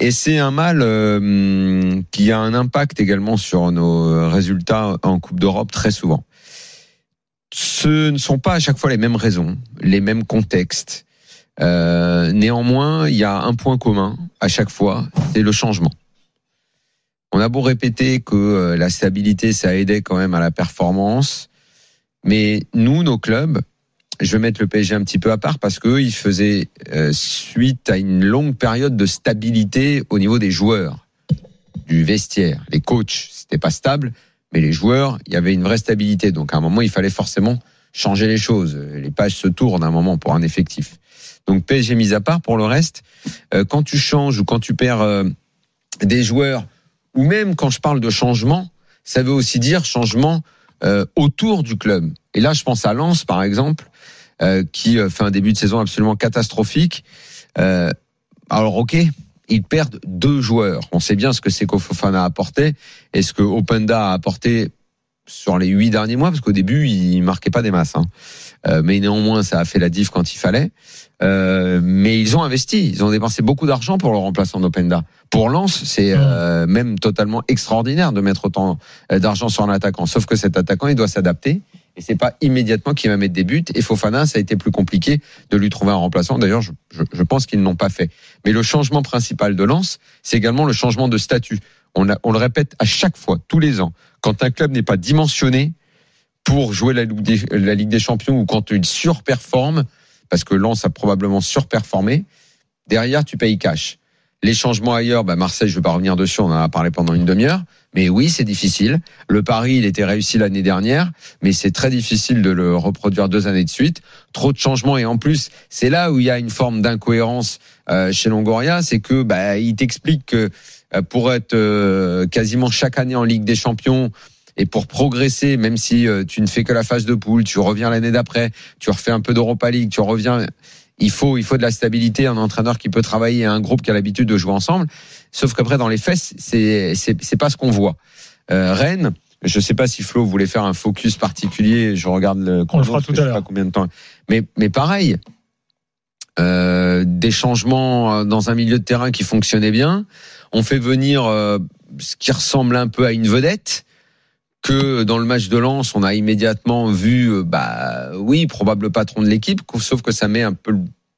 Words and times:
Et 0.00 0.10
c'est 0.10 0.38
un 0.38 0.50
mal 0.50 0.80
euh, 0.82 2.02
qui 2.10 2.32
a 2.32 2.40
un 2.40 2.52
impact 2.52 2.98
également 3.00 3.36
sur 3.36 3.70
nos 3.70 4.28
résultats 4.28 4.96
en 5.04 5.20
Coupe 5.20 5.38
d'Europe 5.38 5.70
très 5.70 5.92
souvent. 5.92 6.24
Ce 7.54 8.10
ne 8.10 8.18
sont 8.18 8.40
pas 8.40 8.54
à 8.54 8.58
chaque 8.58 8.76
fois 8.78 8.90
les 8.90 8.96
mêmes 8.96 9.14
raisons, 9.14 9.56
les 9.80 10.00
mêmes 10.00 10.24
contextes. 10.24 11.06
Euh, 11.60 12.32
néanmoins, 12.32 13.08
il 13.08 13.14
y 13.14 13.24
a 13.24 13.42
un 13.42 13.54
point 13.54 13.78
commun 13.78 14.16
à 14.40 14.48
chaque 14.48 14.70
fois, 14.70 15.06
c'est 15.32 15.42
le 15.42 15.52
changement. 15.52 15.90
On 17.32 17.40
a 17.40 17.48
beau 17.48 17.60
répéter 17.60 18.20
que 18.20 18.34
euh, 18.34 18.76
la 18.76 18.90
stabilité, 18.90 19.52
ça 19.52 19.76
aidait 19.76 20.02
quand 20.02 20.16
même 20.16 20.34
à 20.34 20.40
la 20.40 20.50
performance, 20.50 21.48
mais 22.24 22.62
nous, 22.74 23.02
nos 23.02 23.18
clubs, 23.18 23.60
je 24.20 24.32
vais 24.32 24.38
mettre 24.38 24.60
le 24.60 24.66
PSG 24.66 24.94
un 24.94 25.02
petit 25.02 25.18
peu 25.18 25.32
à 25.32 25.38
part 25.38 25.58
parce 25.58 25.78
qu'eux, 25.78 26.00
ils 26.00 26.14
faisaient 26.14 26.68
euh, 26.92 27.10
suite 27.12 27.90
à 27.90 27.96
une 27.96 28.24
longue 28.24 28.54
période 28.54 28.96
de 28.96 29.06
stabilité 29.06 30.02
au 30.10 30.18
niveau 30.18 30.38
des 30.38 30.50
joueurs, 30.50 31.06
du 31.86 32.04
vestiaire. 32.04 32.64
Les 32.70 32.80
coachs, 32.80 33.28
c'était 33.32 33.58
pas 33.58 33.70
stable, 33.70 34.12
mais 34.52 34.60
les 34.60 34.72
joueurs, 34.72 35.18
il 35.26 35.32
y 35.32 35.36
avait 35.36 35.52
une 35.52 35.64
vraie 35.64 35.78
stabilité. 35.78 36.30
Donc 36.30 36.54
à 36.54 36.58
un 36.58 36.60
moment, 36.60 36.80
il 36.80 36.90
fallait 36.90 37.10
forcément 37.10 37.58
changer 37.92 38.26
les 38.26 38.38
choses. 38.38 38.76
Les 38.76 39.10
pages 39.10 39.36
se 39.36 39.48
tournent 39.48 39.82
à 39.82 39.86
un 39.86 39.92
moment 39.92 40.18
pour 40.18 40.34
un 40.34 40.42
effectif. 40.42 40.98
Donc 41.46 41.64
PSG 41.64 41.94
mis 41.94 42.14
à 42.14 42.20
part, 42.20 42.40
pour 42.40 42.56
le 42.56 42.64
reste, 42.64 43.02
euh, 43.52 43.64
quand 43.64 43.82
tu 43.82 43.98
changes 43.98 44.38
ou 44.38 44.44
quand 44.44 44.60
tu 44.60 44.74
perds 44.74 45.00
euh, 45.00 45.24
des 46.00 46.22
joueurs, 46.22 46.66
ou 47.14 47.24
même 47.24 47.54
quand 47.54 47.70
je 47.70 47.80
parle 47.80 48.00
de 48.00 48.10
changement, 48.10 48.70
ça 49.04 49.22
veut 49.22 49.32
aussi 49.32 49.58
dire 49.58 49.84
changement 49.84 50.42
euh, 50.82 51.04
autour 51.16 51.62
du 51.62 51.76
club. 51.76 52.12
Et 52.34 52.40
là, 52.40 52.52
je 52.52 52.62
pense 52.62 52.86
à 52.86 52.94
Lens, 52.94 53.24
par 53.24 53.42
exemple, 53.42 53.88
qui 54.72 54.98
fait 55.08 55.22
un 55.22 55.30
début 55.30 55.52
de 55.52 55.56
saison 55.56 55.78
absolument 55.78 56.16
catastrophique. 56.16 57.04
Alors, 57.54 58.76
ok, 58.76 58.96
ils 59.48 59.62
perdent 59.62 60.00
deux 60.04 60.40
joueurs. 60.40 60.82
On 60.92 61.00
sait 61.00 61.16
bien 61.16 61.32
ce 61.32 61.40
que 61.40 61.50
Seko 61.50 61.78
Fofana 61.78 62.22
a 62.22 62.24
apporté 62.26 62.74
et 63.14 63.22
ce 63.22 63.32
que 63.32 63.42
Openda 63.42 64.10
a 64.10 64.12
apporté 64.12 64.70
sur 65.26 65.58
les 65.58 65.68
huit 65.68 65.90
derniers 65.90 66.16
mois, 66.16 66.30
parce 66.30 66.40
qu'au 66.40 66.52
début, 66.52 66.86
il 66.86 67.22
marquait 67.22 67.50
pas 67.50 67.62
des 67.62 67.70
masses. 67.70 67.96
Hein. 67.96 68.04
Euh, 68.66 68.82
mais 68.84 69.00
néanmoins, 69.00 69.42
ça 69.42 69.58
a 69.60 69.64
fait 69.64 69.78
la 69.78 69.88
diff 69.88 70.10
quand 70.10 70.32
il 70.32 70.38
fallait. 70.38 70.70
Euh, 71.22 71.80
mais 71.82 72.20
ils 72.20 72.36
ont 72.36 72.42
investi, 72.42 72.90
ils 72.90 73.04
ont 73.04 73.10
dépensé 73.10 73.42
beaucoup 73.42 73.66
d'argent 73.66 73.98
pour 73.98 74.10
le 74.12 74.18
remplaçant 74.18 74.60
d'Openda. 74.60 75.04
Pour 75.30 75.48
Lens, 75.48 75.84
c'est 75.84 76.12
euh, 76.14 76.66
même 76.66 76.98
totalement 76.98 77.42
extraordinaire 77.48 78.12
de 78.12 78.20
mettre 78.20 78.46
autant 78.46 78.78
euh, 79.12 79.18
d'argent 79.18 79.48
sur 79.48 79.64
un 79.64 79.72
attaquant. 79.72 80.06
Sauf 80.06 80.26
que 80.26 80.36
cet 80.36 80.56
attaquant, 80.56 80.88
il 80.88 80.94
doit 80.94 81.08
s'adapter. 81.08 81.62
Et 81.96 82.00
c'est 82.00 82.16
pas 82.16 82.34
immédiatement 82.40 82.92
qu'il 82.92 83.08
va 83.10 83.16
mettre 83.16 83.34
des 83.34 83.44
buts. 83.44 83.64
Et 83.74 83.80
Fofana, 83.80 84.26
ça 84.26 84.38
a 84.38 84.40
été 84.40 84.56
plus 84.56 84.72
compliqué 84.72 85.20
de 85.50 85.56
lui 85.56 85.70
trouver 85.70 85.92
un 85.92 85.96
remplaçant. 85.96 86.38
D'ailleurs, 86.38 86.60
je, 86.60 86.72
je, 86.90 87.04
je 87.12 87.22
pense 87.22 87.46
qu'ils 87.46 87.62
n'ont 87.62 87.76
pas 87.76 87.88
fait. 87.88 88.10
Mais 88.44 88.50
le 88.50 88.62
changement 88.62 89.02
principal 89.02 89.54
de 89.54 89.62
Lens, 89.62 89.98
c'est 90.22 90.36
également 90.36 90.64
le 90.64 90.72
changement 90.72 91.06
de 91.08 91.16
statut. 91.18 91.60
On, 91.94 92.08
a, 92.10 92.18
on 92.22 92.32
le 92.32 92.38
répète 92.38 92.74
à 92.78 92.84
chaque 92.84 93.16
fois, 93.16 93.38
tous 93.48 93.58
les 93.58 93.80
ans. 93.80 93.92
Quand 94.20 94.42
un 94.42 94.50
club 94.50 94.72
n'est 94.72 94.82
pas 94.82 94.96
dimensionné 94.96 95.72
pour 96.44 96.72
jouer 96.72 96.94
la 96.94 97.04
Ligue 97.04 97.88
des, 97.88 97.98
Champions 97.98 98.38
ou 98.38 98.44
quand 98.46 98.70
il 98.70 98.84
surperforme, 98.84 99.84
parce 100.28 100.44
que 100.44 100.54
Lens 100.54 100.84
a 100.84 100.90
probablement 100.90 101.40
surperformé, 101.40 102.24
derrière, 102.86 103.24
tu 103.24 103.36
payes 103.36 103.58
cash. 103.58 103.98
Les 104.42 104.52
changements 104.52 104.94
ailleurs, 104.94 105.24
bah 105.24 105.36
Marseille, 105.36 105.70
je 105.70 105.74
ne 105.74 105.78
vais 105.78 105.84
pas 105.84 105.92
revenir 105.92 106.16
dessus, 106.16 106.42
on 106.42 106.46
en 106.46 106.52
a 106.52 106.68
parlé 106.68 106.90
pendant 106.90 107.14
une 107.14 107.24
demi-heure. 107.24 107.62
Mais 107.94 108.10
oui, 108.10 108.28
c'est 108.28 108.44
difficile. 108.44 109.00
Le 109.26 109.42
pari, 109.42 109.76
il 109.76 109.86
était 109.86 110.04
réussi 110.04 110.36
l'année 110.36 110.60
dernière, 110.60 111.12
mais 111.40 111.52
c'est 111.52 111.70
très 111.70 111.88
difficile 111.88 112.42
de 112.42 112.50
le 112.50 112.76
reproduire 112.76 113.30
deux 113.30 113.46
années 113.46 113.64
de 113.64 113.70
suite. 113.70 114.02
Trop 114.34 114.52
de 114.52 114.58
changements 114.58 114.98
et 114.98 115.06
en 115.06 115.16
plus, 115.16 115.48
c'est 115.70 115.88
là 115.88 116.12
où 116.12 116.18
il 116.18 116.26
y 116.26 116.30
a 116.30 116.38
une 116.38 116.50
forme 116.50 116.82
d'incohérence 116.82 117.58
euh, 117.88 118.12
chez 118.12 118.28
Longoria, 118.28 118.82
c'est 118.82 119.00
que 119.00 119.22
bah, 119.22 119.56
il 119.56 119.76
t'explique 119.76 120.26
que 120.26 120.50
pour 121.02 121.32
être 121.32 121.54
euh, 121.54 122.26
quasiment 122.26 122.70
chaque 122.70 122.98
année 122.98 123.16
en 123.16 123.24
Ligue 123.24 123.44
des 123.44 123.56
Champions 123.56 124.10
et 124.56 124.66
pour 124.66 124.86
progresser, 124.86 125.56
même 125.56 125.76
si 125.76 126.06
euh, 126.06 126.24
tu 126.24 126.40
ne 126.40 126.46
fais 126.46 126.64
que 126.64 126.72
la 126.72 126.84
phase 126.84 127.06
de 127.06 127.14
poule, 127.14 127.44
tu 127.44 127.58
reviens 127.58 127.90
l'année 127.90 128.12
d'après, 128.12 128.50
tu 128.78 128.90
refais 128.90 129.10
un 129.10 129.20
peu 129.20 129.34
d'Europa 129.34 129.70
League, 129.70 129.90
tu 129.90 130.00
reviens 130.00 130.46
il 130.98 131.10
faut, 131.10 131.36
il 131.36 131.42
faut 131.42 131.56
de 131.56 131.62
la 131.62 131.72
stabilité, 131.72 132.26
un 132.26 132.36
entraîneur 132.36 132.78
qui 132.78 132.88
peut 132.88 133.02
travailler 133.02 133.40
et 133.40 133.46
un 133.46 133.60
groupe 133.60 133.82
qui 133.82 133.90
a 133.90 133.94
l'habitude 133.94 134.28
de 134.28 134.36
jouer 134.36 134.52
ensemble. 134.52 134.86
Sauf 135.32 135.52
qu'après, 135.52 135.76
dans 135.76 135.88
les 135.88 135.96
faits, 135.96 136.18
c'est, 136.36 136.94
c'est, 136.94 137.20
c'est 137.20 137.36
pas 137.36 137.50
ce 137.50 137.56
qu'on 137.56 137.72
voit. 137.72 137.96
Euh, 138.52 138.72
Rennes, 138.74 139.12
je 139.42 139.58
sais 139.58 139.74
pas 139.74 139.88
si 139.88 140.04
Flo 140.04 140.24
voulait 140.24 140.46
faire 140.46 140.62
un 140.62 140.72
focus 140.72 141.16
particulier. 141.16 141.96
Je 141.96 142.06
regarde 142.08 142.38
le 142.38 142.64
On 142.72 142.78
le 142.78 142.84
fera 142.84 143.00
tout 143.00 143.12
à 143.16 143.24
l'heure. 143.24 143.42
combien 143.42 143.64
de 143.64 143.70
temps. 143.70 143.88
Mais, 144.30 144.44
mais 144.56 144.70
pareil, 144.70 145.16
euh, 146.38 147.02
des 147.04 147.32
changements 147.32 148.24
dans 148.24 148.50
un 148.50 148.54
milieu 148.54 148.78
de 148.78 148.84
terrain 148.84 149.10
qui 149.10 149.24
fonctionnait 149.24 149.72
bien. 149.72 150.06
On 150.54 150.62
fait 150.62 150.78
venir 150.78 151.24
euh, 151.24 151.58
ce 151.98 152.16
qui 152.16 152.32
ressemble 152.32 152.76
un 152.76 152.88
peu 152.88 153.04
à 153.04 153.12
une 153.12 153.26
vedette 153.26 153.84
que 154.62 155.02
dans 155.02 155.18
le 155.18 155.26
match 155.26 155.48
de 155.48 155.58
Lens, 155.58 155.94
on 155.94 156.02
a 156.02 156.14
immédiatement 156.14 156.86
vu, 156.90 157.28
euh, 157.30 157.42
bah 157.42 158.12
oui, 158.16 158.46
probable 158.46 158.90
patron 158.90 159.20
de 159.20 159.26
l'équipe, 159.28 159.60
sauf 159.78 160.00
que 160.00 160.12
ça 160.12 160.28
met 160.28 160.42
un 160.42 160.52
peu, 160.54 160.74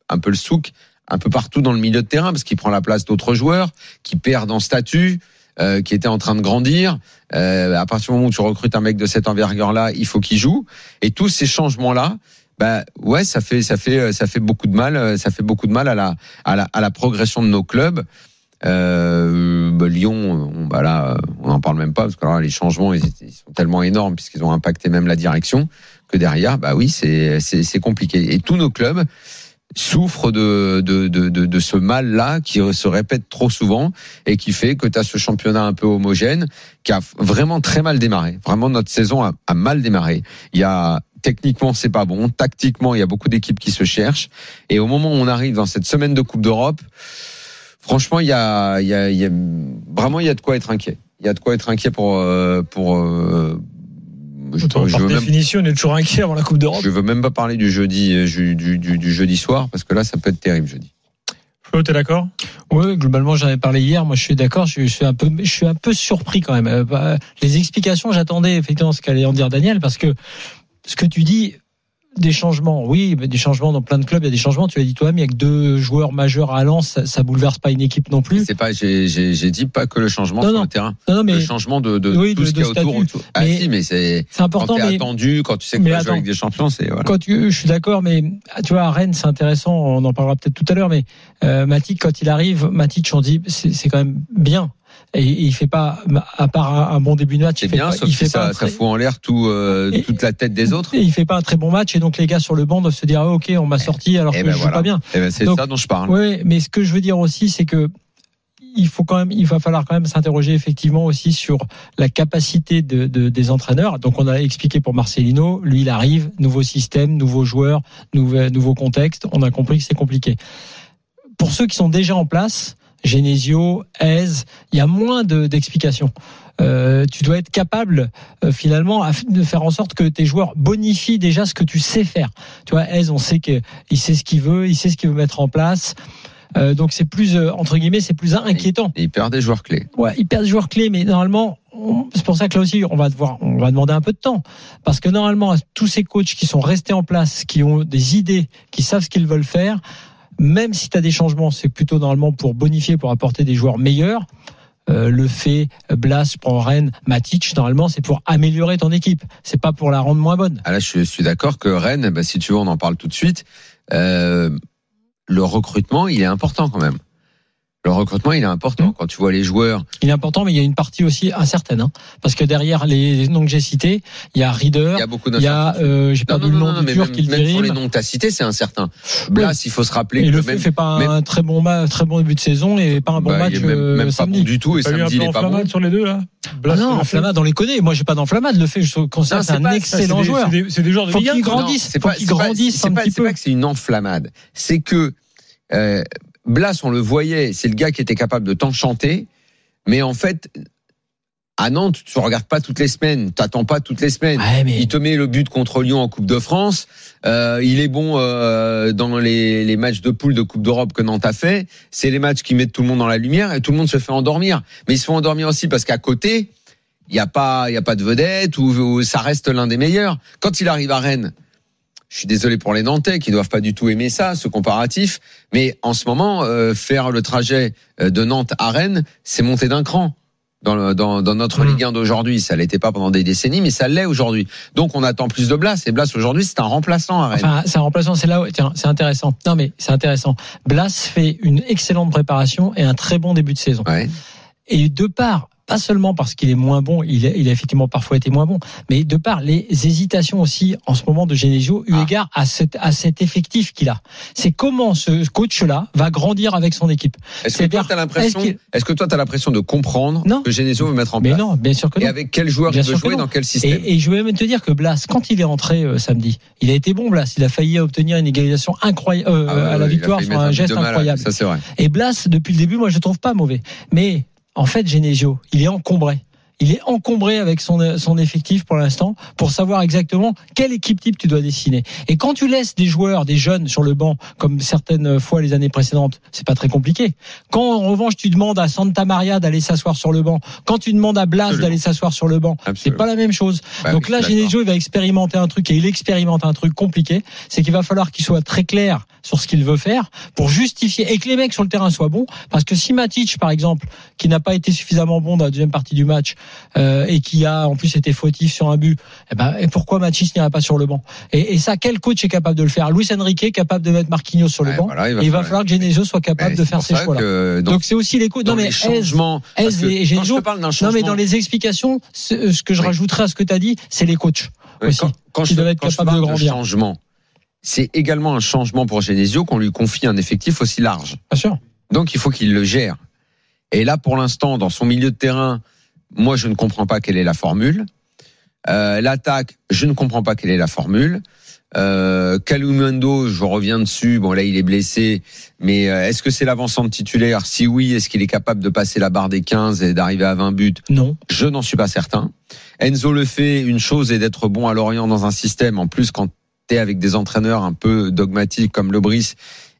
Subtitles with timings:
[0.09, 0.72] un peu le souk
[1.09, 3.70] un peu partout dans le milieu de terrain parce qu'il prend la place d'autres joueurs
[4.03, 5.20] qui perdent en statut,
[5.61, 6.99] euh, qui étaient en train de grandir.
[7.34, 10.18] Euh, à partir du moment où tu recrutes un mec de cette envergure-là, il faut
[10.18, 10.66] qu'il joue.
[11.03, 12.16] Et tous ces changements-là,
[12.59, 14.97] bah ouais, ça fait, ça fait, ça fait beaucoup de mal.
[14.97, 17.62] euh, Ça fait beaucoup de mal à la, à la, à la progression de nos
[17.62, 18.03] clubs.
[18.64, 22.50] Euh, bah, Lyon, on, bah là, on n'en parle même pas parce que alors, les
[22.50, 25.68] changements ils, sont tellement énormes puisqu'ils ont impacté même la direction
[26.09, 28.34] que derrière, bah oui, c'est c'est compliqué.
[28.34, 29.04] Et tous nos clubs
[29.74, 33.92] souffrent de de de de, ce mal-là qui se répète trop souvent
[34.24, 36.46] et qui fait que tu as ce championnat un peu homogène
[36.82, 38.38] qui a vraiment très mal démarré.
[38.46, 40.22] Vraiment, notre saison a, a mal démarré.
[40.54, 43.84] Il y a techniquement c'est pas bon, tactiquement il y a beaucoup d'équipes qui se
[43.84, 44.28] cherchent
[44.70, 46.80] et au moment où on arrive dans cette semaine de Coupe d'Europe.
[47.87, 49.30] Franchement, il y a, il y, a, il y a
[49.95, 50.99] vraiment il y a de quoi être inquiet.
[51.20, 52.97] Il y a de quoi être inquiet pour euh, pour.
[52.97, 53.61] euh,
[54.55, 56.80] je, Par je veux même, définition, on est toujours inquiet avant la Coupe d'Europe.
[56.82, 59.84] je veux même pas parler du jeudi euh, du, du, du, du jeudi soir parce
[59.84, 60.93] que là ça peut être terrible jeudi.
[61.62, 62.28] Flo, t'es d'accord?
[62.70, 64.05] Oui, globalement, j'en ai parlé hier.
[64.05, 64.66] Moi, je suis d'accord.
[64.66, 66.84] Je, je suis un peu, je suis un peu surpris quand même.
[66.84, 70.14] Bah, les explications, j'attendais effectivement ce qu'allait en dire Daniel, parce que
[70.87, 71.57] ce que tu dis,
[72.19, 74.69] des changements, oui, mais des changements dans plein de clubs, il y a des changements.
[74.69, 77.23] Tu l'as dit toi-même, il y a que deux joueurs majeurs à Lens, ça, ça
[77.23, 78.45] bouleverse pas une équipe non plus.
[78.47, 80.62] C'est pas, j'ai, dit pas que le changement Non, sur non.
[80.62, 80.95] le terrain.
[81.09, 83.21] Non, non, mais- le changement de, de Oui, tout de- ce qu'il y a autour.
[83.35, 85.83] Ah Mais si, mais c'est, c'est important, Quand t'es mais- attendu, quand tu sais que
[85.85, 87.03] tu vas jouer avec des champions, c'est, voilà.
[87.05, 88.23] Quand tu, je suis d'accord, mais
[88.55, 89.73] ah, tu vois, à Rennes, c'est intéressant.
[89.75, 91.05] On en parlera peut-être tout à l'heure, mais
[91.45, 94.71] euh, Matic, quand il arrive, Matic, on dit, c'est c'est quand même bien.
[95.14, 96.00] Et, il fait pas,
[96.36, 98.30] à part un, bon début de match, il fait bien, pas, sauf il fait pas
[98.30, 100.94] ça, un ça très- fout en l'air tout, euh, toute la tête des autres.
[100.94, 102.80] Et il fait pas un très bon match et donc les gars sur le banc
[102.82, 104.76] doivent se dire ah, ok on m'a sorti alors Eh que ben je joue voilà.
[104.76, 105.00] pas bien.
[105.14, 106.11] Eh ben c'est ça dont je parle.
[106.11, 107.88] Oui, mais ce que je veux dire aussi c'est que
[108.78, 111.57] il faut quand même, il va falloir quand même s'interroger effectivement aussi sur
[111.96, 113.98] la capacité de, de- des entraîneurs.
[113.98, 117.80] Donc on a expliqué pour Marcelino, lui il arrive, nouveau système, nouveaux joueurs,
[118.12, 119.26] nouveau, nouveau contexte.
[119.32, 120.36] On a compris que c'est compliqué.
[121.38, 122.76] Pour ceux qui sont déjà en place,
[123.07, 126.11] Genesio, Aise, il y a moins de- d'explications.
[126.61, 128.11] Euh, tu dois être capable
[128.42, 131.78] euh, finalement à de faire en sorte que tes joueurs bonifient déjà ce que tu
[131.78, 132.30] sais faire.
[132.64, 135.11] Tu vois, Aise, on sait que il sait ce qu'il veut, il sait ce qu'il
[135.11, 135.94] veut mettre en place.
[136.57, 138.90] Euh, donc c'est plus euh, entre guillemets, c'est plus inquiétant.
[138.96, 139.86] Et il perd des joueurs clés.
[139.98, 141.59] Ouais, il perd des joueurs clés, mais normalement,
[142.14, 144.16] c'est pour ça que là aussi, on va devoir, on va demander un peu de
[144.18, 144.42] temps,
[144.82, 148.48] parce que normalement, tous ces coachs qui sont restés en place, qui ont des idées,
[148.70, 149.78] qui savent ce qu'ils veulent faire,
[150.39, 153.78] même si tu as des changements, c'est plutôt normalement pour bonifier, pour apporter des joueurs
[153.78, 154.26] meilleurs.
[154.89, 159.24] Euh, le fait, Blas, je prends Rennes, Matic, normalement, c'est pour améliorer ton équipe.
[159.43, 160.61] C'est pas pour la rendre moins bonne.
[160.64, 163.09] Ah là, je suis d'accord que Rennes, bah, si tu veux, on en parle tout
[163.09, 163.45] de suite.
[163.93, 164.57] Euh,
[165.26, 166.99] le recrutement, il est important quand même.
[167.87, 168.93] Le recrutement, il est important.
[168.99, 171.30] Quand tu vois les joueurs, Il est important, mais il y a une partie aussi
[171.32, 174.03] incertaine, hein, parce que derrière les noms que j'ai cités,
[174.34, 176.59] il y a Reader, il y a beaucoup il y a, euh, j'ai perdu le
[176.59, 178.32] nom du mais Turc même, qui le même sur les noms que tu as cités,
[178.32, 178.91] c'est incertain.
[179.30, 181.43] Blas, il faut se rappeler Et que le même, fait fait pas même- un très
[181.43, 183.66] bon ma- très bon début de saison et pas un bon bah, match il est
[183.66, 184.39] même, euh, même pas samedi.
[184.41, 185.47] bon du tout et T'as eu un samedi, il peu est pas bon.
[185.47, 186.18] enflammade sur les deux là
[186.68, 187.80] Ah non, Enflammade, on les connaît.
[187.80, 188.57] Moi, j'ai pas d'enflammade.
[188.59, 190.49] Le fait, je considère Non, c'est un pas- excellent c'est des- joueur.
[190.51, 191.55] c'est des- c'est des joueurs de Faut Ligue un, qu'il quoi.
[191.55, 193.32] grandisse, c'est faut pas, qu'il c'est pas- grandisse c'est un pas, petit c'est pas peu.
[193.34, 194.32] que c'est une enflammade.
[194.55, 195.12] C'est que
[195.72, 196.03] euh,
[196.47, 199.26] Blas, on le voyait, c'est le gars qui était capable de t'enchanter,
[199.86, 200.49] mais en fait.
[201.59, 204.38] À Nantes, tu regardes pas toutes les semaines, t'attends pas toutes les semaines.
[204.38, 206.86] Ouais, mais Il te met le but contre Lyon en Coupe de France.
[207.24, 211.01] Euh, il est bon euh, dans les, les matchs de poule de Coupe d'Europe que
[211.01, 211.66] Nantes a fait.
[211.90, 213.88] C'est les matchs qui mettent tout le monde dans la lumière et tout le monde
[213.88, 214.62] se fait endormir.
[214.86, 216.51] Mais ils se font endormir aussi parce qu'à côté,
[217.09, 219.66] il n'y a pas, il y a pas de vedette ou, ou ça reste l'un
[219.66, 220.18] des meilleurs.
[220.40, 221.32] Quand il arrive à Rennes,
[222.09, 225.18] je suis désolé pour les Nantais qui doivent pas du tout aimer ça, ce comparatif.
[225.52, 229.68] Mais en ce moment, euh, faire le trajet euh, de Nantes à Rennes, c'est monter
[229.68, 230.14] d'un cran.
[230.62, 231.68] Dans, le- dans, dans notre Mmh.
[231.68, 234.48] Ligue 1 d'aujourd'hui, ça l'était pas pendant des décennies, mais ça l'est aujourd'hui.
[234.74, 235.82] Donc on attend plus de Blas.
[235.86, 237.40] Et Blas aujourd'hui, c'est un remplaçant à Rennes.
[237.44, 239.34] Enfin, c'est un remplaçant, c'est là où, tiens, c'est intéressant.
[239.46, 240.34] Non, mais c'est intéressant.
[240.66, 243.84] Blas fait une excellente préparation et un très bon début de saison.
[243.86, 244.09] Ouais.
[244.66, 247.89] Et de part, pas seulement parce qu'il est moins bon, il a, il a effectivement
[247.89, 248.59] parfois été moins bon,
[248.89, 252.03] mais de par les hésitations aussi en ce moment de Genesio, eu Ah.
[252.03, 254.01] égard à, cet, à cet effectif qu'il a.
[254.35, 257.17] C'est comment ce coach-là va grandir avec son équipe.
[257.45, 258.41] Est-ce que toi, t'as l'impression,
[258.73, 260.43] est-ce que toi, t'as l'impression de comprendre Non.
[260.43, 262.11] que Genesio veut mettre en Mais place non, bien sûr que Et non.
[262.11, 264.37] avec quel joueur Bien il veut jouer, dans quel système Et, et je vais même
[264.37, 267.35] te dire que Blas, quand il est rentré euh, samedi, il a été bon Blas.
[267.37, 270.77] Il a failli obtenir une égalisation incroyable Ah ouais, à la victoire sur un geste
[270.77, 271.19] incroyable.
[271.19, 271.59] Ça, c'est vrai.
[271.79, 273.62] Et Blas, depuis le début, moi, je le trouve pas mauvais.
[273.93, 274.25] Mais
[274.57, 276.22] en fait, Genesio, il est encombré.
[276.59, 281.18] Il est encombré avec son, son effectif pour l'instant pour savoir exactement quelle équipe type
[281.18, 281.82] tu dois dessiner.
[282.09, 285.52] Et quand tu laisses des joueurs, des jeunes sur le banc, comme certaines fois les
[285.52, 287.12] années précédentes, c'est pas très compliqué.
[287.50, 290.94] Quand en revanche tu demandes à Santa Maria d'aller s'asseoir sur le banc, quand tu
[290.94, 293.61] demandes à Blas d'aller s'asseoir sur le banc, c'est pas la même chose.
[293.84, 294.22] Bah Donc là.
[294.22, 297.22] Genesio, il va expérimenter un truc et il expérimente un truc compliqué.
[297.50, 301.12] C'est qu'il va falloir qu'il soit très clair sur ce qu'il veut faire pour justifier
[301.12, 302.27] et que les mecs sur le terrain soient bons.
[302.51, 303.87] Parce que si Matic, par exemple,
[304.18, 306.35] qui n'a pas été suffisamment bon dans la deuxième partie du match
[306.77, 308.99] euh, et qui a en plus été fautif sur un but,
[309.33, 311.03] eh ben, et pourquoi Matic n'ira pas sur le banc?
[311.33, 312.91] Et, et ça, quel coach est capable de le faire?
[312.91, 314.87] Luis Enrique est capable de mettre Marquinhos sur le Ouais, banc.
[314.87, 317.62] voilà, et il va falloir que Genesio soit capable de faire ces choix-là.
[317.62, 318.47] Donc c'est aussi les coachs.
[318.47, 322.87] Non mais d'un Non mais changement- dans les explications, ce ce que je Oui.
[322.87, 324.51] rajouterais à ce que tu as dit, c'est les coachs
[324.83, 326.53] aussi quand, quand qui je, doivent être quand je capables de grandir.
[326.53, 326.97] changement,
[327.67, 331.17] c'est également un changement pour Genesio qu'on lui confie un effectif aussi large.
[331.33, 331.59] Bien sûr.
[331.93, 332.97] Donc il faut qu'il le gère.
[333.73, 335.61] Et là, pour l'instant, dans son milieu de terrain,
[336.14, 337.85] moi, je ne comprends pas quelle est la formule.
[338.69, 341.23] Euh, L'attaque, je ne comprends pas quelle est la formule.
[341.77, 344.21] Euh, Kalumendo, je reviens dessus.
[344.21, 345.23] Bon, là, il est blessé.
[345.59, 347.45] Mais euh, est-ce que c'est l'avancement titulaire?
[347.45, 350.37] Si oui, est-ce qu'il est capable de passer la barre des 15 et d'arriver à
[350.37, 350.75] 20 buts?
[350.89, 351.17] Non.
[351.29, 352.31] Je n'en suis pas certain.
[352.79, 353.61] Enzo le fait.
[353.62, 355.81] Une chose est d'être bon à Lorient dans un système.
[355.81, 356.29] En plus, quand
[356.69, 359.35] tu es avec des entraîneurs un peu dogmatiques comme Le Brice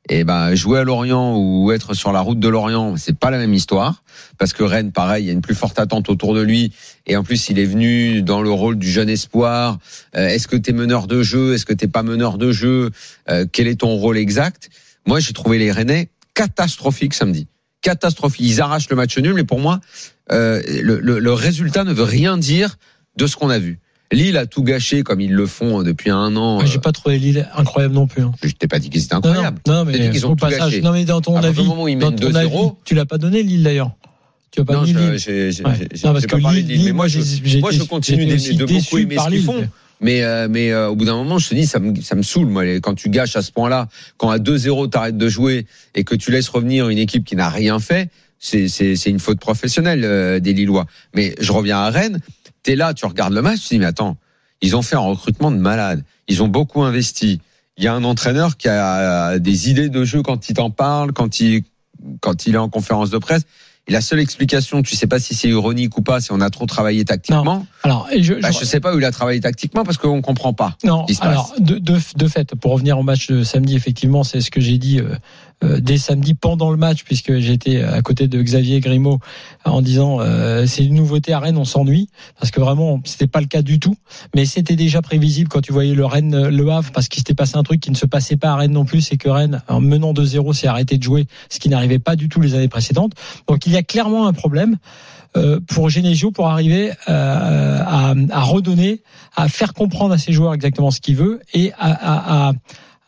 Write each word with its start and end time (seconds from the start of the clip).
Et 0.09 0.25
ben 0.25 0.55
jouer 0.55 0.79
à 0.81 0.85
Lorient 0.85 1.37
ou 1.37 1.73
être 1.73 1.95
sur 1.95 2.13
la 2.13 2.21
route 2.21 2.39
de 2.39 2.49
Lorient, 2.49 2.97
c'est 2.97 3.19
pas 3.19 3.31
la 3.31 3.39
même 3.39 3.55
histoire 3.55 4.03
parce 4.39 4.53
que 4.53 4.63
Rennes, 4.63 4.93
pareil, 4.93 5.25
il 5.25 5.27
y 5.27 5.31
a 5.31 5.33
une 5.33 5.41
plus 5.41 5.55
forte 5.55 5.79
attente 5.79 6.09
autour 6.09 6.35
de 6.35 6.43
lui 6.43 6.73
et 7.07 7.17
en 7.17 7.25
plus 7.25 7.49
il 7.49 7.59
est 7.59 7.65
venu 7.65 8.23
dans 8.23 8.41
le 8.43 8.51
rôle 8.51 8.77
du 8.79 8.91
jeune 8.91 9.09
espoir. 9.09 9.79
Euh, 10.17 10.29
est-ce 10.29 10.47
que 10.49 10.57
t'es 10.57 10.73
meneur 10.73 11.07
de 11.07 11.23
jeu? 11.23 11.55
Est-ce 11.55 11.67
que 11.67 11.73
t'es 11.73 11.89
pas 11.89 12.03
meneur 12.03 12.39
de 12.39 12.53
jeu? 12.53 12.91
Euh, 13.29 13.47
Quel 13.51 13.67
est 13.67 13.81
ton 13.81 13.95
rôle 13.97 14.19
exact? 14.19 14.69
Moi, 15.07 15.21
j'ai 15.21 15.33
trouvé 15.33 15.59
les 15.59 15.71
Rennais 15.73 16.11
catastrophiques 16.35 17.15
samedi. 17.15 17.47
Catastrophiques. 17.81 18.45
Ils 18.47 18.61
arrachent 18.61 18.91
le 18.91 18.97
match 18.97 19.17
nul, 19.19 19.35
mais 19.35 19.45
pour 19.45 19.61
moi, 19.61 19.81
euh, 20.33 20.61
le, 20.83 20.99
le- 21.01 21.19
le 21.21 21.33
résultat 21.33 21.85
ne 21.85 21.93
veut 21.93 22.03
rien 22.03 22.37
dire 22.37 22.77
de 23.17 23.27
ce 23.27 23.37
qu'on 23.37 23.49
a 23.51 23.59
vu. 23.59 23.79
Lille 24.13 24.37
a 24.37 24.47
tout 24.47 24.63
gâché 24.63 25.03
comme 25.03 25.21
ils 25.21 25.33
le 25.33 25.47
font 25.47 25.83
depuis 25.83 26.11
un 26.11 26.37
an. 26.37 26.65
J'ai 26.65 26.79
pas 26.79 26.93
trouvé 26.93 27.19
Lille 27.19 27.49
incroyable 27.55 27.95
non 27.95 28.07
plus. 28.07 28.23
hein. 28.23 28.33
Je 28.43 28.53
t'ai 28.53 28.69
pas 28.69 28.79
dit 28.79 28.89
qu'ils 28.91 29.03
étaient 29.03 29.15
Non, 29.17 29.21
non, 29.25 29.31
incroyables. 29.31 29.61
non, 29.67 29.85
mais 29.85 30.11
qu'ils 30.11 30.27
ont 30.27 30.31
au 30.31 30.35
tout 30.37 30.47
passage. 30.47 30.71
gâché. 30.71 30.81
Non, 30.83 30.93
mais 30.93 31.05
dans 31.05 31.21
ton 31.21 31.37
À 31.37 31.45
avis, 31.45 31.65
moment 31.65 31.83
où 31.85 31.89
ils 31.89 31.99
dans 31.99 32.13
ton 32.13 32.29
2-0, 32.31 32.37
avis, 32.37 32.71
tu 32.85 32.95
l'as 32.95 33.05
pas 33.07 33.19
donné 33.19 33.43
Lille 33.43 33.63
d'ailleurs? 33.65 33.91
Tu 34.53 34.61
as 34.61 34.65
pas 34.65 34.75
Non, 34.75 34.83
mis 34.83 34.93
je- 34.93 34.99
Lille? 34.99 35.19
j'ai- 35.19 35.51
j'ai- 35.53 35.65
Ouais. 35.65 35.73
j'ai- 35.93 36.07
Non, 36.07 36.13
parce 36.13 36.27
que 36.27 36.37
pas 36.41 36.53
Lille, 36.53 36.67
Lille, 36.67 36.83
mais 36.85 36.93
moi, 36.93 37.09
je, 37.09 37.19
moi, 37.59 37.73
je 37.73 37.83
continue 37.83 38.27
de, 38.27 38.65
beaucoup 38.65 38.99
aimer 38.99 39.17
ce 39.19 39.29
qu'ils 39.29 39.43
font. 39.43 39.69
Mais, 40.01 40.23
euh, 40.23 40.47
mais 40.49 40.73
euh, 40.73 40.89
au 40.91 40.95
bout 40.95 41.07
d'un 41.07 41.15
moment, 41.17 41.39
je 41.39 41.49
te 41.49 41.55
dis, 41.55 41.67
ça 41.67 41.79
me, 41.79 41.95
ça 42.03 42.15
me 42.15 42.23
saoule, 42.23 42.49
moi, 42.49 42.65
quand 42.81 42.95
tu 42.95 43.09
gâches 43.09 43.35
à 43.35 43.43
ce 43.43 43.51
point-là, 43.51 43.89
quand 44.19 44.29
à 44.31 44.39
2-0, 44.39 44.87
t'arrêtes 44.89 45.17
de 45.17 45.29
jouer 45.29 45.67
et 45.95 46.05
que 46.05 46.15
tu 46.15 46.31
laisses 46.31 46.49
revenir 46.51 46.91
une 46.91 46.99
équipe 46.99 47.25
qui 47.25 47.35
n'a 47.35 47.49
rien 47.49 47.79
fait, 47.81 48.11
c'est, 48.39 48.69
c'est, 48.69 48.95
c'est 48.95 49.09
une 49.11 49.19
faute 49.21 49.41
professionnelle 49.41 50.05
euh, 50.05 50.39
des 50.39 50.53
Lillois. 50.53 50.85
Mais 51.15 51.35
je 51.41 51.51
reviens 51.51 51.79
à 51.79 51.89
Rennes, 51.91 52.21
t'es 52.67 52.77
là, 52.77 52.93
tu 52.95 53.07
regardes 53.07 53.33
le 53.33 53.43
match, 53.43 53.61
tu 53.61 53.69
te 53.69 53.75
dis, 53.75 53.79
mais 53.79 53.87
attends, 53.87 54.17
ils 54.61 54.75
ont 54.77 54.83
fait 54.83 54.97
un 54.97 55.01
recrutement 55.01 55.51
de 55.53 55.57
malade. 55.57 56.03
Ils 56.29 56.43
ont 56.43 56.49
beaucoup 56.49 56.83
investi. 56.83 57.41
Il 57.79 57.85
y 57.85 57.87
a 57.87 57.95
un 57.95 58.05
entraîneur 58.05 58.57
qui 58.57 58.69
a 58.69 59.39
des 59.39 59.71
idées 59.71 59.89
de 59.89 60.05
jeu 60.05 60.23
quand 60.23 60.49
il 60.49 60.55
t'en 60.55 60.71
parle, 60.71 61.13
quand 61.13 61.39
il, 61.41 61.63
quand 62.21 62.47
il 62.47 62.55
est 62.55 62.59
en 62.59 62.69
conférence 62.69 63.11
de 63.11 63.19
presse. 63.19 63.43
Et 63.89 63.93
la 63.93 64.01
seule 64.01 64.19
explication, 64.19 64.83
tu 64.83 64.97
sais 64.97 65.07
pas 65.07 65.21
si 65.21 65.37
c'est 65.37 65.49
ironique 65.49 65.97
ou 65.97 66.03
pas, 66.03 66.21
si 66.21 66.33
on 66.33 66.41
a 66.41 66.51
trop 66.51 66.67
travaillé 66.67 67.05
tactiquement. 67.05 67.65
Alors, 67.85 68.09
et 68.11 68.21
je, 68.21 68.35
Bah, 68.35 68.51
je 68.51 68.65
sais 68.65 68.81
pas 68.81 68.93
où 68.93 68.99
il 68.99 69.05
a 69.05 69.13
travaillé 69.13 69.39
tactiquement 69.39 69.85
parce 69.85 69.97
qu'on 69.97 70.23
comprend 70.23 70.53
pas. 70.53 70.77
Non, 70.83 71.03
ce 71.03 71.07
qui 71.07 71.15
se 71.15 71.21
passe. 71.21 71.29
alors 71.31 71.55
de, 71.61 71.79
de, 71.79 71.97
de 72.17 72.27
fait, 72.27 72.57
pour 72.57 72.73
revenir 72.73 72.99
au 72.99 73.05
match 73.05 73.29
de 73.29 73.45
samedi, 73.45 73.77
effectivement, 73.77 74.25
c'est 74.25 74.41
ce 74.41 74.51
que 74.51 74.61
j'ai 74.61 74.79
dit 74.79 74.99
euh, 74.99 75.05
euh, 75.11 75.17
dès 75.63 75.99
samedi 75.99 76.35
pendant 76.35 76.71
le 76.71 76.77
match, 76.77 77.05
puisque 77.05 77.39
j'étais 77.39 77.83
à 77.83 78.03
côté 78.03 78.29
de 78.29 78.43
Xavier 78.43 78.81
Grimaud 78.81 79.19
en 79.65 79.81
disant 79.81 80.19
euh, 80.21 80.67
c'est 80.67 80.85
une 80.85 80.95
nouveauté 80.95 81.33
à 81.33 81.39
Rennes, 81.39 81.57
on 81.57 81.65
s'ennuie, 81.65 82.09
parce 82.39 82.51
que 82.51 82.61
vraiment 82.61 83.01
c'était 83.05 83.27
pas 83.27 83.41
le 83.41 83.47
cas 83.47 83.63
du 83.63 83.79
tout, 83.79 83.97
mais 84.35 84.45
c'était 84.45 84.77
déjà 84.77 85.03
prévisible 85.03 85.49
quand 85.49 85.61
tu 85.61 85.73
voyais 85.73 85.95
le 85.95 86.05
Rennes 86.05 86.49
Le 86.49 86.69
Havre, 86.71 86.91
parce 86.93 87.09
qu'il 87.09 87.21
s'était 87.21 87.35
passé 87.35 87.57
un 87.57 87.63
truc 87.63 87.81
qui 87.81 87.91
ne 87.91 87.97
se 87.97 88.07
passait 88.07 88.37
pas 88.37 88.51
à 88.51 88.57
Rennes 88.57 88.73
non 88.73 88.85
plus, 88.85 89.01
c'est 89.01 89.17
que 89.17 89.29
Rennes, 89.29 89.63
en 89.69 89.81
menant 89.81 90.13
2-0, 90.13 90.53
s'est 90.53 90.67
arrêté 90.67 90.99
de 90.99 91.03
jouer, 91.03 91.27
ce 91.49 91.59
qui 91.59 91.69
n'arrivait 91.69 91.99
pas 91.99 92.17
du 92.17 92.29
tout 92.29 92.41
les 92.41 92.55
années 92.55 92.69
précédentes. 92.69 93.13
Donc 93.49 93.67
il 93.67 93.73
y 93.73 93.77
a 93.77 93.83
clairement 93.83 94.27
un 94.27 94.33
problème 94.33 94.77
euh, 95.37 95.61
pour 95.67 95.91
Genesio 95.91 96.31
pour 96.31 96.49
arriver 96.49 96.93
euh, 97.09 97.81
à, 97.85 98.15
à 98.31 98.41
redonner, 98.41 99.03
à 99.35 99.49
faire 99.49 99.75
comprendre 99.75 100.15
à 100.15 100.19
ses 100.19 100.33
joueurs 100.33 100.55
exactement 100.55 100.91
ce 100.91 101.01
qu'il 101.01 101.17
veut 101.17 101.41
et 101.53 101.73
à, 101.79 102.49
à, 102.49 102.53